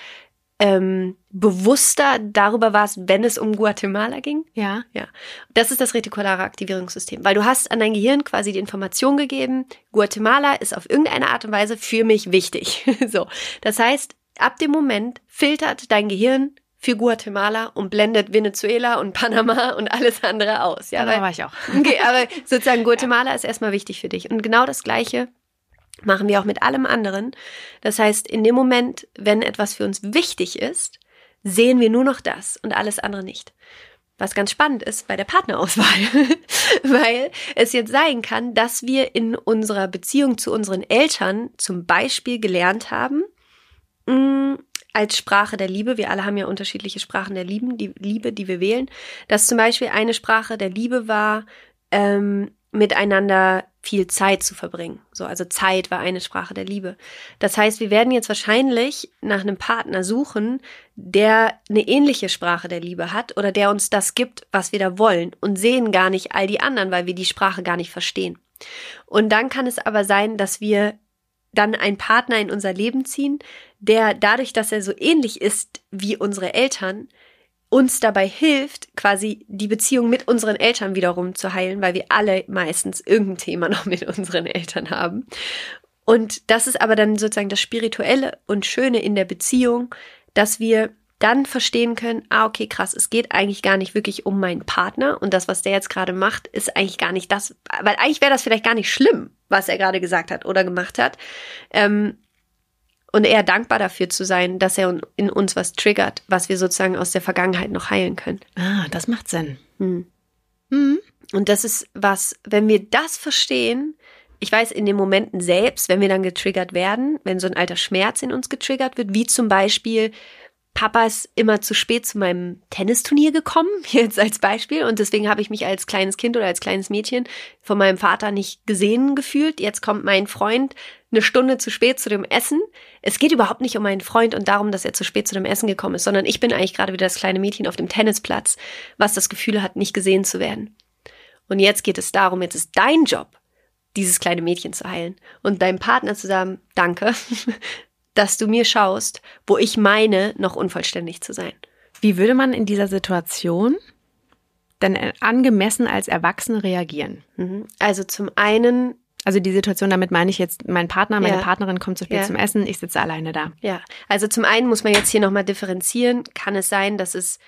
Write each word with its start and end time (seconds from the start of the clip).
ähm, 0.58 1.16
bewusster 1.30 2.18
darüber 2.18 2.72
warst, 2.72 2.98
wenn 3.08 3.24
es 3.24 3.38
um 3.38 3.56
Guatemala 3.56 4.20
ging? 4.20 4.44
Ja. 4.52 4.84
Ja. 4.92 5.08
Das 5.54 5.70
ist 5.70 5.80
das 5.80 5.94
retikulare 5.94 6.42
Aktivierungssystem, 6.42 7.24
weil 7.24 7.34
du 7.34 7.44
hast 7.44 7.70
an 7.70 7.80
dein 7.80 7.94
Gehirn 7.94 8.24
quasi 8.24 8.52
die 8.52 8.58
Information 8.58 9.16
gegeben, 9.16 9.66
Guatemala 9.92 10.54
ist 10.54 10.76
auf 10.76 10.88
irgendeine 10.88 11.30
Art 11.30 11.44
und 11.44 11.52
Weise 11.52 11.76
für 11.76 12.04
mich 12.04 12.30
wichtig. 12.30 12.84
so. 13.08 13.26
Das 13.62 13.78
heißt, 13.78 14.14
ab 14.38 14.58
dem 14.58 14.70
Moment 14.70 15.20
filtert 15.26 15.90
dein 15.90 16.08
Gehirn 16.08 16.54
für 16.84 16.96
Guatemala 16.96 17.66
und 17.74 17.88
blendet 17.88 18.32
Venezuela 18.34 19.00
und 19.00 19.14
Panama 19.14 19.70
und 19.70 19.88
alles 19.88 20.22
andere 20.22 20.62
aus. 20.62 20.90
Ja, 20.90 21.04
da 21.06 21.20
war 21.20 21.30
ich 21.30 21.42
auch. 21.42 21.52
Okay, 21.78 21.98
aber 22.06 22.28
sozusagen 22.44 22.84
Guatemala 22.84 23.34
ist 23.34 23.44
erstmal 23.44 23.72
wichtig 23.72 24.00
für 24.00 24.08
dich. 24.08 24.30
Und 24.30 24.42
genau 24.42 24.66
das 24.66 24.82
Gleiche 24.82 25.28
machen 26.02 26.28
wir 26.28 26.40
auch 26.40 26.44
mit 26.44 26.62
allem 26.62 26.84
anderen. 26.84 27.32
Das 27.80 27.98
heißt, 27.98 28.28
in 28.28 28.44
dem 28.44 28.54
Moment, 28.54 29.08
wenn 29.16 29.40
etwas 29.40 29.74
für 29.74 29.84
uns 29.84 30.02
wichtig 30.02 30.60
ist, 30.60 30.98
sehen 31.42 31.80
wir 31.80 31.88
nur 31.88 32.04
noch 32.04 32.20
das 32.20 32.58
und 32.62 32.72
alles 32.72 32.98
andere 32.98 33.24
nicht. 33.24 33.54
Was 34.18 34.34
ganz 34.34 34.50
spannend 34.50 34.82
ist 34.82 35.08
bei 35.08 35.16
der 35.16 35.24
Partnerauswahl, 35.24 35.86
weil 36.82 37.30
es 37.56 37.72
jetzt 37.72 37.90
sein 37.90 38.22
kann, 38.22 38.54
dass 38.54 38.82
wir 38.82 39.14
in 39.14 39.34
unserer 39.34 39.88
Beziehung 39.88 40.38
zu 40.38 40.52
unseren 40.52 40.82
Eltern 40.82 41.50
zum 41.56 41.86
Beispiel 41.86 42.38
gelernt 42.38 42.90
haben, 42.90 43.24
mm, 44.06 44.54
als 44.94 45.18
Sprache 45.18 45.56
der 45.56 45.68
Liebe, 45.68 45.98
wir 45.98 46.10
alle 46.10 46.24
haben 46.24 46.36
ja 46.36 46.46
unterschiedliche 46.46 47.00
Sprachen 47.00 47.34
der 47.34 47.44
Liebe, 47.44 47.74
die 47.74 47.92
Liebe, 47.98 48.32
die 48.32 48.48
wir 48.48 48.60
wählen, 48.60 48.88
dass 49.28 49.46
zum 49.46 49.58
Beispiel 49.58 49.88
eine 49.88 50.14
Sprache 50.14 50.56
der 50.56 50.70
Liebe 50.70 51.08
war, 51.08 51.44
ähm, 51.90 52.52
miteinander 52.70 53.64
viel 53.82 54.06
Zeit 54.06 54.42
zu 54.42 54.54
verbringen. 54.54 55.00
So, 55.12 55.24
also 55.24 55.44
Zeit 55.44 55.90
war 55.90 56.00
eine 56.00 56.20
Sprache 56.20 56.54
der 56.54 56.64
Liebe. 56.64 56.96
Das 57.38 57.56
heißt, 57.56 57.80
wir 57.80 57.90
werden 57.90 58.12
jetzt 58.12 58.28
wahrscheinlich 58.28 59.10
nach 59.20 59.42
einem 59.42 59.56
Partner 59.56 60.02
suchen, 60.02 60.60
der 60.96 61.60
eine 61.68 61.86
ähnliche 61.86 62.28
Sprache 62.28 62.68
der 62.68 62.80
Liebe 62.80 63.12
hat 63.12 63.36
oder 63.36 63.52
der 63.52 63.70
uns 63.70 63.90
das 63.90 64.14
gibt, 64.14 64.46
was 64.50 64.72
wir 64.72 64.78
da 64.78 64.98
wollen 64.98 65.36
und 65.40 65.56
sehen 65.56 65.92
gar 65.92 66.10
nicht 66.10 66.32
all 66.34 66.46
die 66.46 66.60
anderen, 66.60 66.90
weil 66.90 67.06
wir 67.06 67.14
die 67.14 67.24
Sprache 67.24 67.62
gar 67.62 67.76
nicht 67.76 67.90
verstehen. 67.90 68.38
Und 69.06 69.28
dann 69.30 69.48
kann 69.48 69.66
es 69.66 69.78
aber 69.78 70.04
sein, 70.04 70.36
dass 70.36 70.60
wir 70.60 70.98
dann 71.54 71.74
einen 71.74 71.96
Partner 71.98 72.38
in 72.38 72.50
unser 72.50 72.72
Leben 72.72 73.04
ziehen, 73.04 73.38
der 73.80 74.14
dadurch, 74.14 74.52
dass 74.52 74.72
er 74.72 74.82
so 74.82 74.92
ähnlich 74.96 75.40
ist 75.40 75.82
wie 75.90 76.16
unsere 76.16 76.54
Eltern, 76.54 77.08
uns 77.68 77.98
dabei 77.98 78.28
hilft, 78.28 78.96
quasi 78.96 79.44
die 79.48 79.66
Beziehung 79.66 80.08
mit 80.08 80.28
unseren 80.28 80.56
Eltern 80.56 80.94
wiederum 80.94 81.34
zu 81.34 81.54
heilen, 81.54 81.82
weil 81.82 81.94
wir 81.94 82.04
alle 82.08 82.44
meistens 82.46 83.00
irgendein 83.00 83.38
Thema 83.38 83.68
noch 83.70 83.84
mit 83.84 84.04
unseren 84.04 84.46
Eltern 84.46 84.90
haben. 84.90 85.26
Und 86.04 86.50
das 86.50 86.66
ist 86.66 86.80
aber 86.80 86.96
dann 86.96 87.16
sozusagen 87.16 87.48
das 87.48 87.60
Spirituelle 87.60 88.38
und 88.46 88.66
Schöne 88.66 89.02
in 89.02 89.14
der 89.14 89.24
Beziehung, 89.24 89.94
dass 90.34 90.60
wir 90.60 90.90
dann 91.24 91.46
verstehen 91.46 91.94
können, 91.94 92.22
ah, 92.28 92.44
okay, 92.44 92.66
krass, 92.66 92.92
es 92.92 93.08
geht 93.08 93.32
eigentlich 93.32 93.62
gar 93.62 93.78
nicht 93.78 93.94
wirklich 93.94 94.26
um 94.26 94.38
meinen 94.40 94.66
Partner 94.66 95.22
und 95.22 95.32
das, 95.32 95.48
was 95.48 95.62
der 95.62 95.72
jetzt 95.72 95.88
gerade 95.88 96.12
macht, 96.12 96.48
ist 96.48 96.76
eigentlich 96.76 96.98
gar 96.98 97.12
nicht 97.12 97.32
das, 97.32 97.56
weil 97.82 97.96
eigentlich 97.96 98.20
wäre 98.20 98.30
das 98.30 98.42
vielleicht 98.42 98.64
gar 98.64 98.74
nicht 98.74 98.92
schlimm, 98.92 99.30
was 99.48 99.70
er 99.70 99.78
gerade 99.78 100.02
gesagt 100.02 100.30
hat 100.30 100.44
oder 100.44 100.64
gemacht 100.64 100.98
hat. 100.98 101.16
Ähm, 101.70 102.18
und 103.10 103.24
eher 103.24 103.42
dankbar 103.42 103.78
dafür 103.78 104.10
zu 104.10 104.24
sein, 104.24 104.58
dass 104.58 104.76
er 104.76 105.00
in 105.16 105.30
uns 105.30 105.56
was 105.56 105.72
triggert, 105.72 106.22
was 106.26 106.50
wir 106.50 106.58
sozusagen 106.58 106.96
aus 106.96 107.12
der 107.12 107.22
Vergangenheit 107.22 107.70
noch 107.70 107.88
heilen 107.88 108.16
können. 108.16 108.40
Ah, 108.56 108.86
das 108.90 109.08
macht 109.08 109.30
Sinn. 109.30 109.56
Hm. 109.78 110.06
Hm. 110.70 110.98
Und 111.32 111.48
das 111.48 111.64
ist 111.64 111.88
was, 111.94 112.34
wenn 112.44 112.68
wir 112.68 112.80
das 112.80 113.16
verstehen, 113.16 113.96
ich 114.40 114.52
weiß, 114.52 114.72
in 114.72 114.84
den 114.84 114.96
Momenten 114.96 115.40
selbst, 115.40 115.88
wenn 115.88 116.02
wir 116.02 116.08
dann 116.10 116.22
getriggert 116.22 116.74
werden, 116.74 117.18
wenn 117.24 117.40
so 117.40 117.46
ein 117.46 117.56
alter 117.56 117.76
Schmerz 117.76 118.20
in 118.20 118.32
uns 118.32 118.50
getriggert 118.50 118.98
wird, 118.98 119.14
wie 119.14 119.24
zum 119.24 119.48
Beispiel, 119.48 120.10
Papa 120.74 121.06
ist 121.06 121.28
immer 121.36 121.60
zu 121.60 121.72
spät 121.72 122.04
zu 122.04 122.18
meinem 122.18 122.60
Tennisturnier 122.68 123.30
gekommen, 123.30 123.70
jetzt 123.90 124.18
als 124.18 124.40
Beispiel. 124.40 124.84
Und 124.84 124.98
deswegen 124.98 125.28
habe 125.28 125.40
ich 125.40 125.48
mich 125.48 125.64
als 125.64 125.86
kleines 125.86 126.16
Kind 126.16 126.36
oder 126.36 126.46
als 126.46 126.60
kleines 126.60 126.90
Mädchen 126.90 127.28
von 127.62 127.78
meinem 127.78 127.96
Vater 127.96 128.32
nicht 128.32 128.66
gesehen 128.66 129.14
gefühlt. 129.14 129.60
Jetzt 129.60 129.82
kommt 129.82 130.04
mein 130.04 130.26
Freund 130.26 130.74
eine 131.12 131.22
Stunde 131.22 131.58
zu 131.58 131.70
spät 131.70 132.00
zu 132.00 132.08
dem 132.08 132.24
Essen. 132.24 132.60
Es 133.00 133.20
geht 133.20 133.30
überhaupt 133.30 133.60
nicht 133.60 133.76
um 133.76 133.84
meinen 133.84 134.00
Freund 134.00 134.34
und 134.34 134.48
darum, 134.48 134.72
dass 134.72 134.84
er 134.84 134.92
zu 134.92 135.04
spät 135.04 135.28
zu 135.28 135.34
dem 135.34 135.44
Essen 135.44 135.68
gekommen 135.68 135.94
ist, 135.94 136.04
sondern 136.04 136.26
ich 136.26 136.40
bin 136.40 136.52
eigentlich 136.52 136.74
gerade 136.74 136.92
wieder 136.92 137.06
das 137.06 137.14
kleine 137.14 137.38
Mädchen 137.38 137.68
auf 137.68 137.76
dem 137.76 137.88
Tennisplatz, 137.88 138.56
was 138.98 139.14
das 139.14 139.28
Gefühl 139.28 139.62
hat, 139.62 139.76
nicht 139.76 139.94
gesehen 139.94 140.24
zu 140.24 140.40
werden. 140.40 140.76
Und 141.48 141.60
jetzt 141.60 141.84
geht 141.84 141.98
es 141.98 142.10
darum, 142.10 142.42
jetzt 142.42 142.56
ist 142.56 142.70
dein 142.74 143.04
Job, 143.04 143.38
dieses 143.96 144.18
kleine 144.18 144.42
Mädchen 144.42 144.72
zu 144.72 144.90
heilen 144.90 145.14
und 145.42 145.62
deinem 145.62 145.78
Partner 145.78 146.16
zu 146.16 146.26
sagen, 146.26 146.60
danke, 146.74 147.14
dass 148.14 148.36
du 148.36 148.46
mir 148.46 148.64
schaust, 148.64 149.22
wo 149.46 149.58
ich 149.58 149.76
meine, 149.76 150.34
noch 150.38 150.56
unvollständig 150.56 151.20
zu 151.20 151.32
sein. 151.32 151.52
Wie 152.00 152.16
würde 152.16 152.34
man 152.34 152.52
in 152.52 152.66
dieser 152.66 152.88
Situation 152.88 153.76
denn 154.82 154.96
angemessen 155.20 155.86
als 155.86 156.08
Erwachsene 156.08 156.62
reagieren? 156.62 157.24
Mhm. 157.36 157.66
Also 157.78 158.04
zum 158.04 158.30
einen 158.36 158.94
also 159.24 159.40
die 159.40 159.52
Situation, 159.52 159.90
damit 159.90 160.10
meine 160.10 160.30
ich 160.30 160.38
jetzt, 160.38 160.68
mein 160.68 160.88
Partner, 160.88 161.18
meine 161.18 161.36
ja. 161.36 161.42
Partnerin 161.42 161.80
kommt 161.80 161.98
zu 161.98 162.04
spät 162.04 162.18
ja. 162.18 162.24
zum 162.24 162.36
Essen, 162.36 162.66
ich 162.66 162.78
sitze 162.78 163.00
alleine 163.00 163.32
da. 163.32 163.52
Ja, 163.60 163.80
also 164.08 164.28
zum 164.28 164.44
einen 164.44 164.68
muss 164.68 164.84
man 164.84 164.92
jetzt 164.92 165.08
hier 165.08 165.20
nochmal 165.20 165.44
differenzieren. 165.44 166.24
Kann 166.34 166.54
es 166.56 166.68
sein, 166.68 166.98
dass 166.98 167.14
es, 167.14 167.38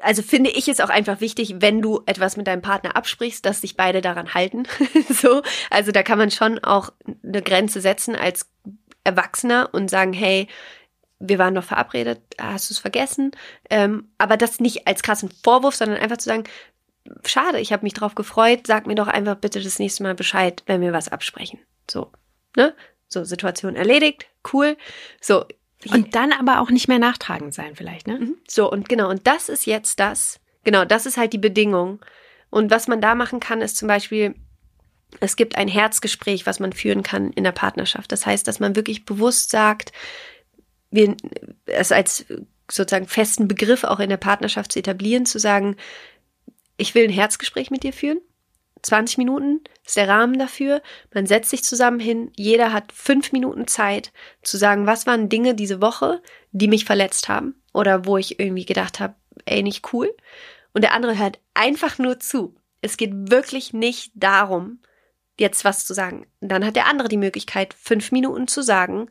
also 0.00 0.22
finde 0.22 0.50
ich 0.50 0.68
es 0.68 0.80
auch 0.80 0.88
einfach 0.88 1.20
wichtig, 1.20 1.56
wenn 1.58 1.82
du 1.82 2.02
etwas 2.06 2.36
mit 2.36 2.46
deinem 2.46 2.62
Partner 2.62 2.94
absprichst, 2.94 3.44
dass 3.44 3.60
sich 3.60 3.76
beide 3.76 4.00
daran 4.00 4.34
halten. 4.34 4.62
so, 5.10 5.42
also 5.68 5.90
da 5.90 6.04
kann 6.04 6.18
man 6.18 6.30
schon 6.30 6.60
auch 6.60 6.90
eine 7.24 7.42
Grenze 7.42 7.80
setzen 7.80 8.14
als 8.14 8.48
Erwachsener 9.04 9.70
und 9.72 9.90
sagen, 9.90 10.12
hey, 10.12 10.48
wir 11.18 11.38
waren 11.38 11.54
doch 11.54 11.64
verabredet, 11.64 12.20
hast 12.40 12.68
du 12.68 12.74
es 12.74 12.78
vergessen? 12.80 13.30
Ähm, 13.70 14.10
aber 14.18 14.36
das 14.36 14.60
nicht 14.60 14.86
als 14.86 15.02
krassen 15.02 15.30
Vorwurf, 15.42 15.76
sondern 15.76 15.98
einfach 15.98 16.16
zu 16.16 16.28
sagen, 16.28 16.44
schade, 17.24 17.60
ich 17.60 17.72
habe 17.72 17.84
mich 17.84 17.94
drauf 17.94 18.14
gefreut, 18.14 18.66
sag 18.66 18.86
mir 18.86 18.94
doch 18.94 19.08
einfach 19.08 19.36
bitte 19.36 19.60
das 19.60 19.78
nächste 19.78 20.02
Mal 20.02 20.14
Bescheid, 20.14 20.62
wenn 20.66 20.80
wir 20.80 20.92
was 20.92 21.08
absprechen. 21.08 21.60
So, 21.90 22.10
ne? 22.56 22.74
So, 23.08 23.24
Situation 23.24 23.76
erledigt, 23.76 24.26
cool. 24.52 24.76
So. 25.20 25.44
Und 25.90 26.14
dann 26.14 26.32
aber 26.32 26.60
auch 26.60 26.70
nicht 26.70 26.88
mehr 26.88 27.00
nachtragend 27.00 27.54
sein, 27.54 27.74
vielleicht, 27.74 28.06
ne? 28.06 28.18
Mhm. 28.18 28.36
So, 28.48 28.70
und 28.70 28.88
genau, 28.88 29.10
und 29.10 29.26
das 29.26 29.48
ist 29.48 29.66
jetzt 29.66 29.98
das. 29.98 30.38
Genau, 30.64 30.84
das 30.84 31.06
ist 31.06 31.16
halt 31.16 31.32
die 31.32 31.38
Bedingung. 31.38 32.00
Und 32.50 32.70
was 32.70 32.86
man 32.86 33.00
da 33.00 33.14
machen 33.16 33.40
kann, 33.40 33.60
ist 33.60 33.76
zum 33.76 33.88
Beispiel, 33.88 34.34
es 35.20 35.36
gibt 35.36 35.56
ein 35.56 35.68
Herzgespräch, 35.68 36.46
was 36.46 36.60
man 36.60 36.72
führen 36.72 37.02
kann 37.02 37.30
in 37.32 37.44
der 37.44 37.52
Partnerschaft. 37.52 38.12
Das 38.12 38.26
heißt, 38.26 38.46
dass 38.46 38.60
man 38.60 38.76
wirklich 38.76 39.04
bewusst 39.04 39.50
sagt, 39.50 39.92
wir, 40.90 41.16
es 41.66 41.92
als 41.92 42.26
sozusagen 42.70 43.08
festen 43.08 43.48
Begriff 43.48 43.84
auch 43.84 44.00
in 44.00 44.08
der 44.08 44.16
Partnerschaft 44.16 44.72
zu 44.72 44.78
etablieren, 44.78 45.26
zu 45.26 45.38
sagen, 45.38 45.76
ich 46.76 46.94
will 46.94 47.04
ein 47.04 47.10
Herzgespräch 47.10 47.70
mit 47.70 47.82
dir 47.82 47.92
führen. 47.92 48.20
20 48.82 49.18
Minuten 49.18 49.60
ist 49.86 49.96
der 49.96 50.08
Rahmen 50.08 50.38
dafür. 50.38 50.82
Man 51.14 51.26
setzt 51.26 51.50
sich 51.50 51.62
zusammen 51.62 52.00
hin. 52.00 52.32
Jeder 52.36 52.72
hat 52.72 52.92
fünf 52.92 53.30
Minuten 53.30 53.68
Zeit 53.68 54.12
zu 54.42 54.56
sagen, 54.56 54.86
was 54.86 55.06
waren 55.06 55.28
Dinge 55.28 55.54
diese 55.54 55.80
Woche, 55.80 56.20
die 56.50 56.68
mich 56.68 56.84
verletzt 56.84 57.28
haben 57.28 57.54
oder 57.72 58.06
wo 58.06 58.16
ich 58.16 58.40
irgendwie 58.40 58.66
gedacht 58.66 58.98
habe, 58.98 59.14
ey, 59.44 59.62
nicht 59.62 59.92
cool. 59.92 60.14
Und 60.74 60.82
der 60.82 60.94
andere 60.94 61.16
hört 61.16 61.38
einfach 61.54 61.98
nur 61.98 62.18
zu. 62.18 62.56
Es 62.80 62.96
geht 62.96 63.12
wirklich 63.30 63.72
nicht 63.72 64.10
darum, 64.14 64.80
jetzt 65.38 65.64
was 65.64 65.84
zu 65.84 65.94
sagen. 65.94 66.26
Dann 66.40 66.64
hat 66.64 66.76
der 66.76 66.86
andere 66.86 67.08
die 67.08 67.16
Möglichkeit, 67.16 67.74
fünf 67.74 68.12
Minuten 68.12 68.48
zu 68.48 68.62
sagen, 68.62 69.08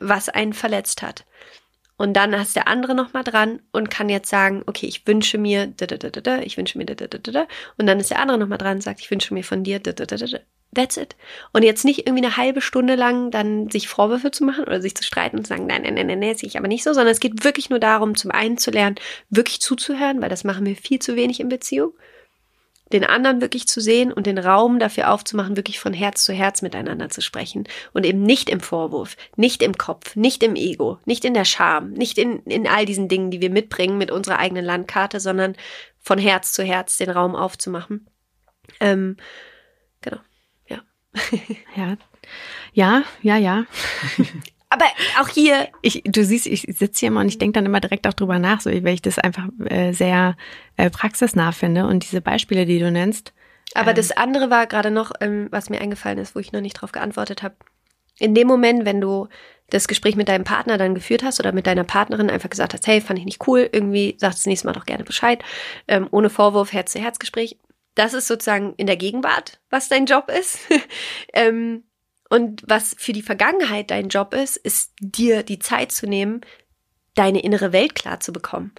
was 0.00 0.28
einen 0.28 0.52
verletzt 0.52 1.02
hat. 1.02 1.24
Und 1.96 2.14
dann 2.14 2.32
ist 2.32 2.56
der 2.56 2.68
andere 2.68 2.94
nochmal 2.94 3.22
dran 3.22 3.60
und 3.70 3.90
kann 3.90 4.08
jetzt 4.08 4.28
sagen, 4.28 4.64
okay, 4.66 4.86
ich 4.86 5.06
wünsche 5.06 5.38
mir, 5.38 5.72
ich 6.42 6.56
wünsche 6.56 6.78
mir, 6.78 6.86
und 7.78 7.86
dann 7.86 8.00
ist 8.00 8.10
der 8.10 8.18
andere 8.18 8.38
nochmal 8.38 8.58
dran 8.58 8.76
und 8.76 8.82
sagt, 8.82 9.00
ich 9.00 9.10
wünsche 9.10 9.34
mir 9.34 9.44
von 9.44 9.62
dir. 9.62 9.80
That's 10.74 10.96
it. 10.96 11.16
Und 11.52 11.62
jetzt 11.64 11.84
nicht 11.84 12.06
irgendwie 12.06 12.24
eine 12.24 12.36
halbe 12.38 12.62
Stunde 12.62 12.94
lang 12.94 13.30
dann 13.30 13.68
sich 13.68 13.88
Vorwürfe 13.88 14.30
zu 14.30 14.42
machen 14.42 14.64
oder 14.64 14.80
sich 14.80 14.94
zu 14.94 15.04
streiten 15.04 15.36
und 15.36 15.44
zu 15.44 15.50
sagen, 15.50 15.66
nein, 15.66 15.82
nein, 15.82 15.94
nein, 15.94 16.06
nein, 16.06 16.18
nein, 16.18 16.34
sehe 16.34 16.48
ich 16.48 16.56
aber 16.56 16.66
nicht 16.66 16.82
so, 16.82 16.94
sondern 16.94 17.12
es 17.12 17.20
geht 17.20 17.44
wirklich 17.44 17.68
nur 17.68 17.78
darum, 17.78 18.16
zum 18.16 18.30
einen 18.30 18.56
zu 18.56 18.70
lernen, 18.70 18.96
wirklich 19.28 19.60
zuzuhören, 19.60 20.22
weil 20.22 20.30
das 20.30 20.44
machen 20.44 20.64
wir 20.64 20.74
viel 20.74 20.98
zu 20.98 21.14
wenig 21.14 21.40
in 21.40 21.50
Beziehung 21.50 21.92
den 22.92 23.04
anderen 23.04 23.40
wirklich 23.40 23.66
zu 23.66 23.80
sehen 23.80 24.12
und 24.12 24.26
den 24.26 24.38
Raum 24.38 24.78
dafür 24.78 25.10
aufzumachen, 25.10 25.56
wirklich 25.56 25.80
von 25.80 25.92
Herz 25.92 26.24
zu 26.24 26.32
Herz 26.32 26.62
miteinander 26.62 27.08
zu 27.08 27.20
sprechen 27.20 27.68
und 27.92 28.04
eben 28.04 28.22
nicht 28.22 28.50
im 28.50 28.60
Vorwurf, 28.60 29.16
nicht 29.36 29.62
im 29.62 29.76
Kopf, 29.76 30.16
nicht 30.16 30.42
im 30.42 30.56
Ego, 30.56 30.98
nicht 31.04 31.24
in 31.24 31.34
der 31.34 31.44
Scham, 31.44 31.92
nicht 31.92 32.18
in, 32.18 32.40
in 32.44 32.66
all 32.66 32.84
diesen 32.84 33.08
Dingen, 33.08 33.30
die 33.30 33.40
wir 33.40 33.50
mitbringen 33.50 33.98
mit 33.98 34.10
unserer 34.10 34.38
eigenen 34.38 34.64
Landkarte, 34.64 35.20
sondern 35.20 35.56
von 35.98 36.18
Herz 36.18 36.52
zu 36.52 36.62
Herz 36.62 36.98
den 36.98 37.10
Raum 37.10 37.34
aufzumachen. 37.34 38.06
Ähm, 38.80 39.16
genau, 40.00 40.20
ja. 40.68 40.80
ja. 41.76 41.96
Ja, 42.72 43.02
ja, 43.22 43.36
ja. 43.36 43.64
Aber 44.72 44.86
auch 45.20 45.28
hier. 45.28 45.68
Ich, 45.82 46.02
du 46.04 46.24
siehst, 46.24 46.46
ich 46.46 46.62
sitze 46.62 47.00
hier 47.00 47.08
immer 47.08 47.20
und 47.20 47.28
ich 47.28 47.36
denke 47.36 47.52
dann 47.52 47.66
immer 47.66 47.80
direkt 47.80 48.06
auch 48.06 48.14
drüber 48.14 48.38
nach, 48.38 48.62
so, 48.62 48.70
weil 48.70 48.94
ich 48.94 49.02
das 49.02 49.18
einfach 49.18 49.46
äh, 49.66 49.92
sehr 49.92 50.34
äh, 50.78 50.88
praxisnah 50.88 51.52
finde 51.52 51.86
und 51.86 52.04
diese 52.04 52.22
Beispiele, 52.22 52.64
die 52.64 52.78
du 52.78 52.90
nennst. 52.90 53.34
Aber 53.74 53.90
ähm, 53.90 53.96
das 53.96 54.12
andere 54.12 54.48
war 54.48 54.66
gerade 54.66 54.90
noch, 54.90 55.12
ähm, 55.20 55.48
was 55.50 55.68
mir 55.68 55.82
eingefallen 55.82 56.16
ist, 56.16 56.34
wo 56.34 56.40
ich 56.40 56.52
noch 56.52 56.62
nicht 56.62 56.74
drauf 56.74 56.92
geantwortet 56.92 57.42
habe. 57.42 57.54
In 58.18 58.34
dem 58.34 58.48
Moment, 58.48 58.86
wenn 58.86 59.00
du 59.02 59.28
das 59.68 59.88
Gespräch 59.88 60.16
mit 60.16 60.28
deinem 60.28 60.44
Partner 60.44 60.78
dann 60.78 60.94
geführt 60.94 61.22
hast 61.22 61.38
oder 61.38 61.52
mit 61.52 61.66
deiner 61.66 61.84
Partnerin 61.84 62.30
einfach 62.30 62.50
gesagt 62.50 62.72
hast, 62.72 62.86
hey, 62.86 63.02
fand 63.02 63.18
ich 63.18 63.26
nicht 63.26 63.46
cool, 63.46 63.68
irgendwie 63.70 64.16
sagst 64.18 64.38
du 64.38 64.40
das 64.40 64.46
nächste 64.46 64.66
Mal 64.68 64.74
doch 64.74 64.86
gerne 64.86 65.04
Bescheid, 65.04 65.42
ähm, 65.86 66.08
ohne 66.10 66.30
Vorwurf, 66.30 66.72
Herz-zu-Herz-Gespräch. 66.72 67.58
Das 67.94 68.14
ist 68.14 68.26
sozusagen 68.26 68.72
in 68.78 68.86
der 68.86 68.96
Gegenwart, 68.96 69.60
was 69.68 69.88
dein 69.88 70.06
Job 70.06 70.30
ist. 70.30 70.60
ähm, 71.34 71.84
und 72.32 72.62
was 72.66 72.96
für 72.98 73.12
die 73.12 73.20
Vergangenheit 73.20 73.90
dein 73.90 74.08
Job 74.08 74.32
ist, 74.32 74.56
ist 74.56 74.94
dir 75.00 75.42
die 75.42 75.58
Zeit 75.58 75.92
zu 75.92 76.06
nehmen, 76.06 76.40
deine 77.14 77.42
innere 77.42 77.74
Welt 77.74 77.94
klar 77.94 78.20
zu 78.20 78.32
bekommen. 78.32 78.72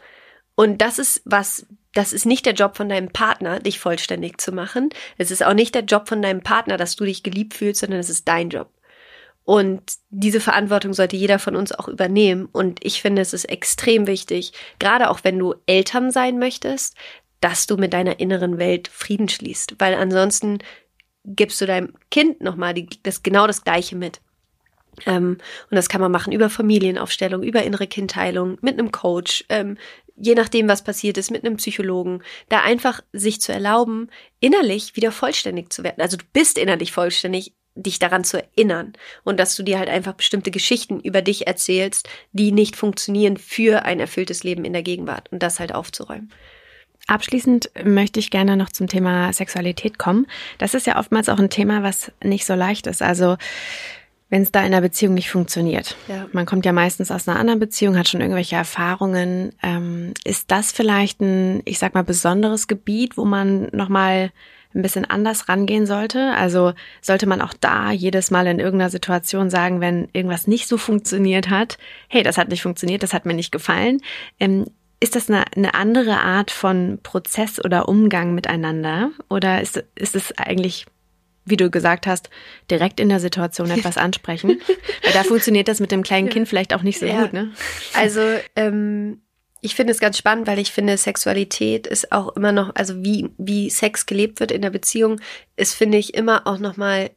Und 0.55 0.81
das 0.81 0.97
ist 0.97 1.21
was, 1.23 1.67
das 1.93 2.13
ist 2.13 2.25
nicht 2.25 2.47
der 2.47 2.55
Job 2.55 2.75
von 2.75 2.89
deinem 2.89 3.09
Partner, 3.09 3.59
dich 3.59 3.77
vollständig 3.77 4.41
zu 4.41 4.53
machen. 4.53 4.89
Es 5.19 5.29
ist 5.29 5.45
auch 5.45 5.53
nicht 5.53 5.75
der 5.75 5.83
Job 5.83 6.09
von 6.09 6.23
deinem 6.23 6.41
Partner, 6.41 6.77
dass 6.77 6.95
du 6.95 7.05
dich 7.05 7.21
geliebt 7.21 7.53
fühlst, 7.53 7.81
sondern 7.81 7.99
es 7.99 8.09
ist 8.09 8.27
dein 8.27 8.49
Job. 8.49 8.71
Und 9.43 9.83
diese 10.09 10.39
Verantwortung 10.39 10.95
sollte 10.95 11.15
jeder 11.15 11.37
von 11.37 11.55
uns 11.55 11.73
auch 11.73 11.87
übernehmen. 11.87 12.49
Und 12.51 12.83
ich 12.83 13.03
finde, 13.03 13.21
es 13.21 13.33
ist 13.33 13.45
extrem 13.45 14.07
wichtig, 14.07 14.53
gerade 14.79 15.11
auch 15.11 15.19
wenn 15.21 15.37
du 15.37 15.53
Eltern 15.67 16.09
sein 16.09 16.39
möchtest, 16.39 16.95
dass 17.39 17.67
du 17.67 17.77
mit 17.77 17.93
deiner 17.93 18.19
inneren 18.19 18.57
Welt 18.57 18.87
Frieden 18.87 19.29
schließt. 19.29 19.75
Weil 19.77 19.93
ansonsten 19.93 20.57
gibst 21.25 21.59
du 21.61 21.65
deinem 21.65 21.93
Kind 22.11 22.41
nochmal 22.41 22.73
die, 22.73 22.87
das, 23.03 23.23
genau 23.23 23.47
das 23.47 23.63
Gleiche 23.63 23.95
mit. 23.95 24.21
Ähm, 25.05 25.37
und 25.69 25.75
das 25.75 25.89
kann 25.89 26.01
man 26.01 26.11
machen 26.11 26.33
über 26.33 26.49
Familienaufstellung, 26.49 27.43
über 27.43 27.63
innere 27.63 27.87
Kindheilung, 27.87 28.57
mit 28.61 28.77
einem 28.77 28.91
Coach, 28.91 29.45
ähm, 29.49 29.77
je 30.15 30.35
nachdem, 30.35 30.67
was 30.67 30.83
passiert 30.83 31.17
ist, 31.17 31.31
mit 31.31 31.43
einem 31.43 31.57
Psychologen, 31.57 32.21
da 32.49 32.61
einfach 32.61 33.01
sich 33.13 33.41
zu 33.41 33.51
erlauben, 33.51 34.09
innerlich 34.39 34.95
wieder 34.95 35.11
vollständig 35.11 35.73
zu 35.73 35.83
werden. 35.83 36.01
Also 36.01 36.17
du 36.17 36.25
bist 36.33 36.57
innerlich 36.57 36.91
vollständig, 36.91 37.53
dich 37.75 37.97
daran 37.97 38.23
zu 38.23 38.37
erinnern 38.37 38.93
und 39.23 39.39
dass 39.39 39.55
du 39.55 39.63
dir 39.63 39.79
halt 39.79 39.89
einfach 39.89 40.13
bestimmte 40.13 40.51
Geschichten 40.51 40.99
über 40.99 41.23
dich 41.23 41.47
erzählst, 41.47 42.07
die 42.31 42.51
nicht 42.51 42.75
funktionieren 42.75 43.37
für 43.37 43.83
ein 43.83 43.99
erfülltes 43.99 44.43
Leben 44.43 44.63
in 44.63 44.73
der 44.73 44.83
Gegenwart 44.83 45.31
und 45.31 45.41
das 45.41 45.59
halt 45.59 45.73
aufzuräumen. 45.73 46.31
Abschließend 47.07 47.71
möchte 47.83 48.19
ich 48.19 48.31
gerne 48.31 48.55
noch 48.55 48.69
zum 48.69 48.87
Thema 48.87 49.33
Sexualität 49.33 49.97
kommen. 49.97 50.25
Das 50.57 50.73
ist 50.73 50.87
ja 50.87 50.97
oftmals 50.97 51.29
auch 51.29 51.39
ein 51.39 51.49
Thema, 51.49 51.83
was 51.83 52.11
nicht 52.23 52.45
so 52.45 52.53
leicht 52.53 52.87
ist. 52.87 53.01
Also 53.01 53.37
wenn 54.33 54.41
es 54.41 54.51
da 54.51 54.61
in 54.61 54.67
einer 54.67 54.81
Beziehung 54.81 55.13
nicht 55.13 55.29
funktioniert. 55.29 55.95
Ja. 56.07 56.25
Man 56.31 56.47
kommt 56.47 56.65
ja 56.65 56.71
meistens 56.71 57.11
aus 57.11 57.27
einer 57.27 57.37
anderen 57.37 57.59
Beziehung, 57.59 57.95
hat 57.95 58.07
schon 58.07 58.19
irgendwelche 58.19 58.55
Erfahrungen. 58.55 59.53
Ähm, 59.61 60.13
ist 60.23 60.49
das 60.49 60.71
vielleicht 60.71 61.21
ein, 61.21 61.61
ich 61.65 61.77
sag 61.77 61.93
mal, 61.93 62.03
besonderes 62.03 62.67
Gebiet, 62.67 63.15
wo 63.15 63.25
man 63.25 63.67
nochmal 63.73 64.31
ein 64.73 64.81
bisschen 64.81 65.05
anders 65.05 65.49
rangehen 65.49 65.85
sollte? 65.85 66.31
Also 66.31 66.73
sollte 66.99 67.27
man 67.27 67.41
auch 67.41 67.53
da 67.53 67.91
jedes 67.91 68.31
Mal 68.31 68.47
in 68.47 68.57
irgendeiner 68.57 68.89
Situation 68.89 69.51
sagen, 69.51 69.81
wenn 69.81 70.07
irgendwas 70.13 70.47
nicht 70.47 70.67
so 70.67 70.79
funktioniert 70.79 71.51
hat, 71.51 71.77
hey, 72.07 72.23
das 72.23 72.39
hat 72.39 72.49
nicht 72.49 72.63
funktioniert, 72.63 73.03
das 73.03 73.13
hat 73.13 73.27
mir 73.27 73.35
nicht 73.35 73.51
gefallen. 73.51 74.01
Ähm, 74.39 74.65
ist 75.03 75.17
das 75.17 75.29
eine, 75.29 75.43
eine 75.53 75.73
andere 75.73 76.21
Art 76.21 76.49
von 76.49 76.97
Prozess 77.03 77.63
oder 77.63 77.89
Umgang 77.89 78.33
miteinander? 78.35 79.11
Oder 79.29 79.61
ist, 79.61 79.83
ist 79.95 80.15
es 80.15 80.31
eigentlich, 80.37 80.85
wie 81.43 81.57
du 81.57 81.69
gesagt 81.69 82.07
hast, 82.07 82.29
direkt 82.71 83.01
in 83.01 83.09
der 83.09 83.19
Situation 83.19 83.69
etwas 83.69 83.97
ansprechen? 83.97 84.61
Weil 85.03 85.11
da 85.11 85.23
funktioniert 85.23 85.67
das 85.67 85.81
mit 85.81 85.91
dem 85.91 86.03
kleinen 86.03 86.29
Kind 86.29 86.47
vielleicht 86.47 86.73
auch 86.73 86.83
nicht 86.83 86.99
so 86.99 87.05
ja. 87.05 87.21
gut, 87.21 87.33
ne? 87.33 87.51
Also, 87.93 88.21
ähm, 88.55 89.21
ich 89.59 89.75
finde 89.75 89.91
es 89.91 89.99
ganz 89.99 90.17
spannend, 90.17 90.47
weil 90.47 90.59
ich 90.59 90.71
finde, 90.71 90.95
Sexualität 90.95 91.85
ist 91.85 92.13
auch 92.13 92.37
immer 92.37 92.53
noch, 92.53 92.73
also 92.75 93.03
wie, 93.03 93.29
wie 93.37 93.69
Sex 93.69 94.05
gelebt 94.05 94.39
wird 94.39 94.53
in 94.53 94.61
der 94.61 94.69
Beziehung, 94.69 95.19
ist, 95.57 95.73
finde 95.73 95.97
ich, 95.97 96.13
immer 96.13 96.47
auch 96.47 96.59
nochmal 96.59 97.11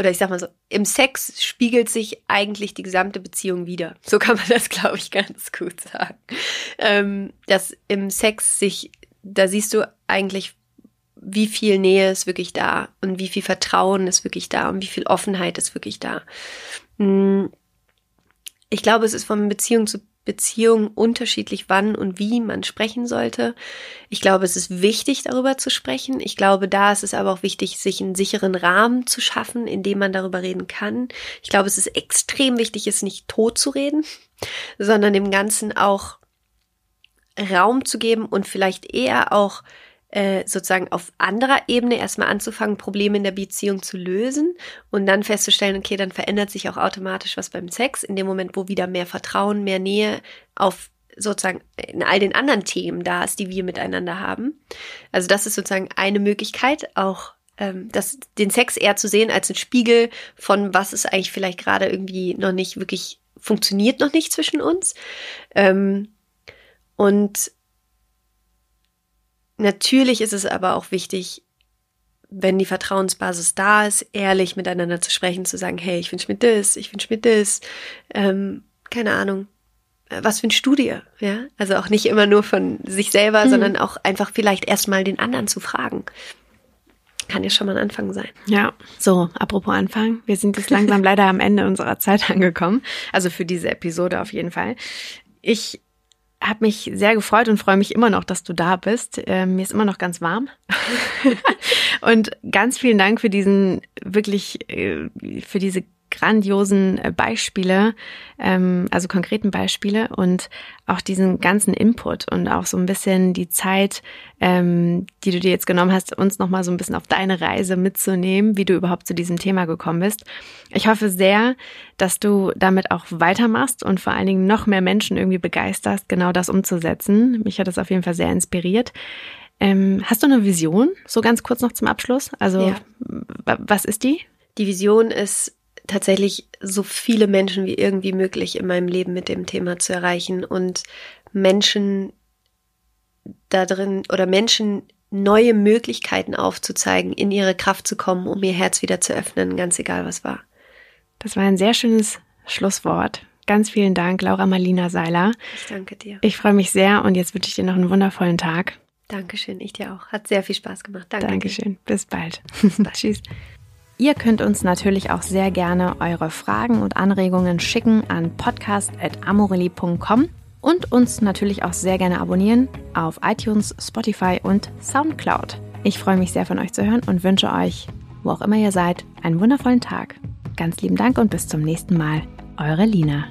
oder 0.00 0.10
ich 0.10 0.16
sag 0.16 0.30
mal 0.30 0.40
so, 0.40 0.48
im 0.70 0.86
Sex 0.86 1.44
spiegelt 1.44 1.90
sich 1.90 2.22
eigentlich 2.26 2.72
die 2.72 2.82
gesamte 2.82 3.20
Beziehung 3.20 3.66
wieder. 3.66 3.94
So 4.00 4.18
kann 4.18 4.36
man 4.36 4.46
das, 4.48 4.70
glaube 4.70 4.96
ich, 4.96 5.10
ganz 5.10 5.52
gut 5.52 5.78
sagen. 5.80 6.16
Ähm, 6.78 7.32
dass 7.46 7.76
im 7.86 8.08
Sex 8.08 8.58
sich, 8.58 8.90
da 9.22 9.46
siehst 9.46 9.74
du 9.74 9.86
eigentlich, 10.06 10.54
wie 11.16 11.46
viel 11.46 11.78
Nähe 11.78 12.10
ist 12.10 12.26
wirklich 12.26 12.54
da 12.54 12.88
und 13.02 13.18
wie 13.18 13.28
viel 13.28 13.42
Vertrauen 13.42 14.06
ist 14.06 14.24
wirklich 14.24 14.48
da 14.48 14.70
und 14.70 14.82
wie 14.82 14.86
viel 14.86 15.06
Offenheit 15.06 15.58
ist 15.58 15.74
wirklich 15.74 16.00
da. 16.00 16.22
Hm. 16.98 17.52
Ich 18.70 18.82
glaube, 18.82 19.04
es 19.04 19.12
ist 19.12 19.24
von 19.24 19.50
Beziehung 19.50 19.86
zu 19.86 20.00
Beziehungen 20.30 20.86
unterschiedlich, 20.86 21.64
wann 21.66 21.96
und 21.96 22.20
wie 22.20 22.40
man 22.40 22.62
sprechen 22.62 23.04
sollte. 23.04 23.56
Ich 24.10 24.20
glaube, 24.20 24.44
es 24.44 24.54
ist 24.54 24.80
wichtig, 24.80 25.24
darüber 25.24 25.58
zu 25.58 25.70
sprechen. 25.70 26.20
Ich 26.20 26.36
glaube, 26.36 26.68
da 26.68 26.92
ist 26.92 27.02
es 27.02 27.14
aber 27.14 27.32
auch 27.32 27.42
wichtig, 27.42 27.78
sich 27.78 28.00
einen 28.00 28.14
sicheren 28.14 28.54
Rahmen 28.54 29.08
zu 29.08 29.20
schaffen, 29.20 29.66
in 29.66 29.82
dem 29.82 29.98
man 29.98 30.12
darüber 30.12 30.40
reden 30.40 30.68
kann. 30.68 31.08
Ich 31.42 31.48
glaube, 31.48 31.66
es 31.66 31.78
ist 31.78 31.96
extrem 31.96 32.58
wichtig, 32.58 32.86
es 32.86 33.02
nicht 33.02 33.26
tot 33.26 33.58
zu 33.58 33.70
reden, 33.70 34.04
sondern 34.78 35.14
dem 35.14 35.32
Ganzen 35.32 35.76
auch 35.76 36.18
Raum 37.36 37.84
zu 37.84 37.98
geben 37.98 38.26
und 38.26 38.46
vielleicht 38.46 38.94
eher 38.94 39.32
auch 39.32 39.64
äh, 40.10 40.46
sozusagen 40.46 40.90
auf 40.90 41.12
anderer 41.18 41.60
Ebene 41.68 41.98
erstmal 41.98 42.28
anzufangen, 42.28 42.76
Probleme 42.76 43.16
in 43.16 43.24
der 43.24 43.30
Beziehung 43.30 43.82
zu 43.82 43.96
lösen 43.96 44.54
und 44.90 45.06
dann 45.06 45.22
festzustellen, 45.22 45.76
okay, 45.76 45.96
dann 45.96 46.12
verändert 46.12 46.50
sich 46.50 46.68
auch 46.68 46.76
automatisch 46.76 47.36
was 47.36 47.50
beim 47.50 47.68
Sex, 47.68 48.02
in 48.02 48.16
dem 48.16 48.26
Moment, 48.26 48.56
wo 48.56 48.68
wieder 48.68 48.86
mehr 48.86 49.06
Vertrauen, 49.06 49.64
mehr 49.64 49.78
Nähe 49.78 50.20
auf 50.54 50.90
sozusagen 51.16 51.60
in 51.76 52.02
all 52.02 52.18
den 52.18 52.34
anderen 52.34 52.64
Themen 52.64 53.04
da 53.04 53.24
ist, 53.24 53.38
die 53.38 53.50
wir 53.50 53.64
miteinander 53.64 54.20
haben. 54.20 54.60
Also 55.12 55.28
das 55.28 55.46
ist 55.46 55.54
sozusagen 55.54 55.88
eine 55.96 56.18
Möglichkeit, 56.18 56.96
auch 56.96 57.34
ähm, 57.58 57.90
das, 57.92 58.18
den 58.38 58.50
Sex 58.50 58.76
eher 58.76 58.96
zu 58.96 59.06
sehen 59.06 59.30
als 59.30 59.50
ein 59.50 59.56
Spiegel 59.56 60.10
von 60.34 60.72
was 60.74 60.92
ist 60.92 61.06
eigentlich 61.06 61.32
vielleicht 61.32 61.58
gerade 61.58 61.86
irgendwie 61.86 62.34
noch 62.34 62.52
nicht 62.52 62.78
wirklich 62.78 63.20
funktioniert 63.36 64.00
noch 64.00 64.12
nicht 64.12 64.32
zwischen 64.32 64.60
uns. 64.60 64.94
Ähm, 65.54 66.08
und 66.96 67.52
Natürlich 69.60 70.20
ist 70.20 70.32
es 70.32 70.46
aber 70.46 70.74
auch 70.74 70.90
wichtig, 70.90 71.42
wenn 72.30 72.58
die 72.58 72.64
Vertrauensbasis 72.64 73.54
da 73.54 73.86
ist, 73.86 74.06
ehrlich 74.12 74.56
miteinander 74.56 75.00
zu 75.00 75.10
sprechen, 75.10 75.44
zu 75.44 75.58
sagen, 75.58 75.78
hey, 75.78 75.98
ich 75.98 76.10
wünsche 76.12 76.32
mir 76.32 76.38
das, 76.38 76.76
ich 76.76 76.92
wünsche 76.92 77.08
mir 77.10 77.18
das, 77.18 77.60
ähm, 78.14 78.62
keine 78.88 79.12
Ahnung, 79.12 79.48
äh, 80.08 80.20
was 80.22 80.40
für 80.40 80.44
eine 80.44 80.52
Studie, 80.52 80.94
ja? 81.18 81.40
Also 81.58 81.76
auch 81.76 81.88
nicht 81.90 82.06
immer 82.06 82.26
nur 82.26 82.42
von 82.42 82.78
sich 82.86 83.10
selber, 83.10 83.44
mhm. 83.44 83.50
sondern 83.50 83.76
auch 83.76 83.96
einfach 84.02 84.30
vielleicht 84.32 84.66
erstmal 84.66 85.04
den 85.04 85.18
anderen 85.18 85.48
zu 85.48 85.60
fragen. 85.60 86.04
Kann 87.28 87.44
ja 87.44 87.50
schon 87.50 87.66
mal 87.66 87.76
ein 87.76 87.82
Anfang 87.82 88.12
sein. 88.12 88.28
Ja, 88.46 88.72
so, 88.98 89.28
apropos 89.34 89.74
Anfang, 89.74 90.22
wir 90.24 90.36
sind 90.36 90.56
jetzt 90.56 90.70
langsam 90.70 91.02
leider 91.04 91.24
am 91.24 91.40
Ende 91.40 91.66
unserer 91.66 91.98
Zeit 91.98 92.30
angekommen. 92.30 92.82
Also 93.12 93.28
für 93.28 93.44
diese 93.44 93.70
Episode 93.70 94.20
auf 94.20 94.32
jeden 94.32 94.50
Fall. 94.52 94.76
Ich 95.42 95.80
habe 96.42 96.64
mich 96.64 96.90
sehr 96.94 97.14
gefreut 97.14 97.48
und 97.48 97.58
freue 97.58 97.76
mich 97.76 97.94
immer 97.94 98.10
noch, 98.10 98.24
dass 98.24 98.42
du 98.42 98.52
da 98.52 98.76
bist. 98.76 99.20
Äh, 99.26 99.46
mir 99.46 99.62
ist 99.62 99.72
immer 99.72 99.84
noch 99.84 99.98
ganz 99.98 100.20
warm. 100.20 100.48
und 102.00 102.30
ganz 102.50 102.78
vielen 102.78 102.98
Dank 102.98 103.20
für 103.20 103.30
diesen 103.30 103.82
wirklich, 104.02 104.70
äh, 104.70 105.10
für 105.46 105.58
diese 105.58 105.84
grandiosen 106.10 106.98
äh, 106.98 107.12
Beispiele, 107.14 107.94
ähm, 108.38 108.86
also 108.90 109.08
konkreten 109.08 109.50
Beispiele 109.50 110.08
und 110.08 110.50
auch 110.86 111.00
diesen 111.00 111.40
ganzen 111.40 111.74
Input 111.74 112.30
und 112.30 112.48
auch 112.48 112.66
so 112.66 112.76
ein 112.76 112.86
bisschen 112.86 113.32
die 113.32 113.48
Zeit, 113.48 114.02
ähm, 114.40 115.06
die 115.24 115.30
du 115.30 115.40
dir 115.40 115.50
jetzt 115.50 115.66
genommen 115.66 115.92
hast, 115.92 116.16
uns 116.16 116.38
nochmal 116.38 116.64
so 116.64 116.70
ein 116.70 116.76
bisschen 116.76 116.94
auf 116.94 117.06
deine 117.06 117.40
Reise 117.40 117.76
mitzunehmen, 117.76 118.56
wie 118.56 118.64
du 118.64 118.74
überhaupt 118.74 119.06
zu 119.06 119.14
diesem 119.14 119.38
Thema 119.38 119.66
gekommen 119.66 120.00
bist. 120.00 120.24
Ich 120.70 120.88
hoffe 120.88 121.08
sehr, 121.08 121.54
dass 121.96 122.18
du 122.18 122.52
damit 122.56 122.90
auch 122.90 123.06
weitermachst 123.10 123.82
und 123.84 124.00
vor 124.00 124.12
allen 124.12 124.26
Dingen 124.26 124.46
noch 124.46 124.66
mehr 124.66 124.80
Menschen 124.80 125.16
irgendwie 125.16 125.38
begeisterst, 125.38 126.08
genau 126.08 126.32
das 126.32 126.48
umzusetzen. 126.48 127.42
Mich 127.44 127.60
hat 127.60 127.68
das 127.68 127.78
auf 127.78 127.90
jeden 127.90 128.02
Fall 128.02 128.14
sehr 128.14 128.30
inspiriert. 128.30 128.92
Ähm, 129.60 130.02
hast 130.04 130.22
du 130.22 130.26
eine 130.26 130.44
Vision? 130.44 130.90
So 131.06 131.20
ganz 131.20 131.42
kurz 131.42 131.60
noch 131.60 131.72
zum 131.72 131.86
Abschluss. 131.86 132.30
Also, 132.38 132.68
ja. 132.68 132.76
was 133.44 133.84
ist 133.84 134.02
die? 134.02 134.20
Die 134.56 134.66
Vision 134.66 135.10
ist, 135.10 135.54
tatsächlich 135.90 136.48
so 136.60 136.82
viele 136.82 137.26
Menschen 137.26 137.66
wie 137.66 137.74
irgendwie 137.74 138.12
möglich 138.12 138.58
in 138.58 138.66
meinem 138.66 138.88
Leben 138.88 139.12
mit 139.12 139.28
dem 139.28 139.46
Thema 139.46 139.78
zu 139.78 139.92
erreichen 139.92 140.44
und 140.44 140.84
Menschen 141.32 142.12
da 143.48 143.66
drin 143.66 144.02
oder 144.12 144.26
Menschen 144.26 144.82
neue 145.10 145.54
Möglichkeiten 145.54 146.34
aufzuzeigen, 146.34 147.12
in 147.12 147.30
ihre 147.32 147.54
Kraft 147.54 147.86
zu 147.86 147.96
kommen, 147.96 148.28
um 148.28 148.42
ihr 148.42 148.52
Herz 148.52 148.80
wieder 148.82 149.00
zu 149.00 149.12
öffnen, 149.12 149.56
ganz 149.56 149.78
egal 149.78 150.06
was 150.06 150.22
war. 150.22 150.40
Das 151.18 151.36
war 151.36 151.42
ein 151.42 151.58
sehr 151.58 151.74
schönes 151.74 152.20
Schlusswort. 152.46 153.22
Ganz 153.46 153.68
vielen 153.68 153.94
Dank, 153.94 154.22
Laura 154.22 154.46
Marlina 154.46 154.90
Seiler. 154.90 155.32
Ich 155.56 155.66
danke 155.66 155.96
dir. 155.96 156.18
Ich 156.22 156.36
freue 156.36 156.52
mich 156.52 156.70
sehr 156.70 157.04
und 157.04 157.16
jetzt 157.16 157.34
wünsche 157.34 157.48
ich 157.48 157.56
dir 157.56 157.64
noch 157.64 157.74
einen 157.74 157.90
wundervollen 157.90 158.38
Tag. 158.38 158.78
Dankeschön, 159.08 159.60
ich 159.60 159.72
dir 159.72 159.92
auch. 159.92 160.06
Hat 160.08 160.28
sehr 160.28 160.44
viel 160.44 160.54
Spaß 160.54 160.84
gemacht. 160.84 161.06
Danke. 161.08 161.26
Dankeschön. 161.26 161.76
Bis 161.84 162.06
bald. 162.06 162.42
Bis 162.62 162.76
bald. 162.76 162.92
Tschüss. 162.94 163.20
Ihr 164.00 164.14
könnt 164.14 164.40
uns 164.40 164.64
natürlich 164.64 165.10
auch 165.10 165.20
sehr 165.20 165.50
gerne 165.50 166.00
eure 166.00 166.30
Fragen 166.30 166.80
und 166.80 166.96
Anregungen 166.96 167.60
schicken 167.60 168.02
an 168.08 168.34
podcast.amorelli.com 168.34 170.30
und 170.62 170.90
uns 170.90 171.20
natürlich 171.20 171.64
auch 171.64 171.74
sehr 171.74 171.98
gerne 171.98 172.18
abonnieren 172.18 172.68
auf 172.94 173.20
iTunes, 173.22 173.74
Spotify 173.78 174.40
und 174.42 174.70
Soundcloud. 174.80 175.60
Ich 175.84 175.98
freue 175.98 176.16
mich 176.16 176.32
sehr 176.32 176.46
von 176.46 176.58
euch 176.58 176.72
zu 176.72 176.82
hören 176.82 177.02
und 177.06 177.24
wünsche 177.24 177.52
euch, 177.52 177.88
wo 178.22 178.30
auch 178.30 178.40
immer 178.40 178.56
ihr 178.56 178.72
seid, 178.72 179.04
einen 179.22 179.38
wundervollen 179.38 179.82
Tag. 179.82 180.14
Ganz 180.56 180.80
lieben 180.80 180.96
Dank 180.96 181.18
und 181.18 181.28
bis 181.28 181.46
zum 181.46 181.60
nächsten 181.60 181.98
Mal. 181.98 182.22
Eure 182.56 182.86
Lina. 182.86 183.26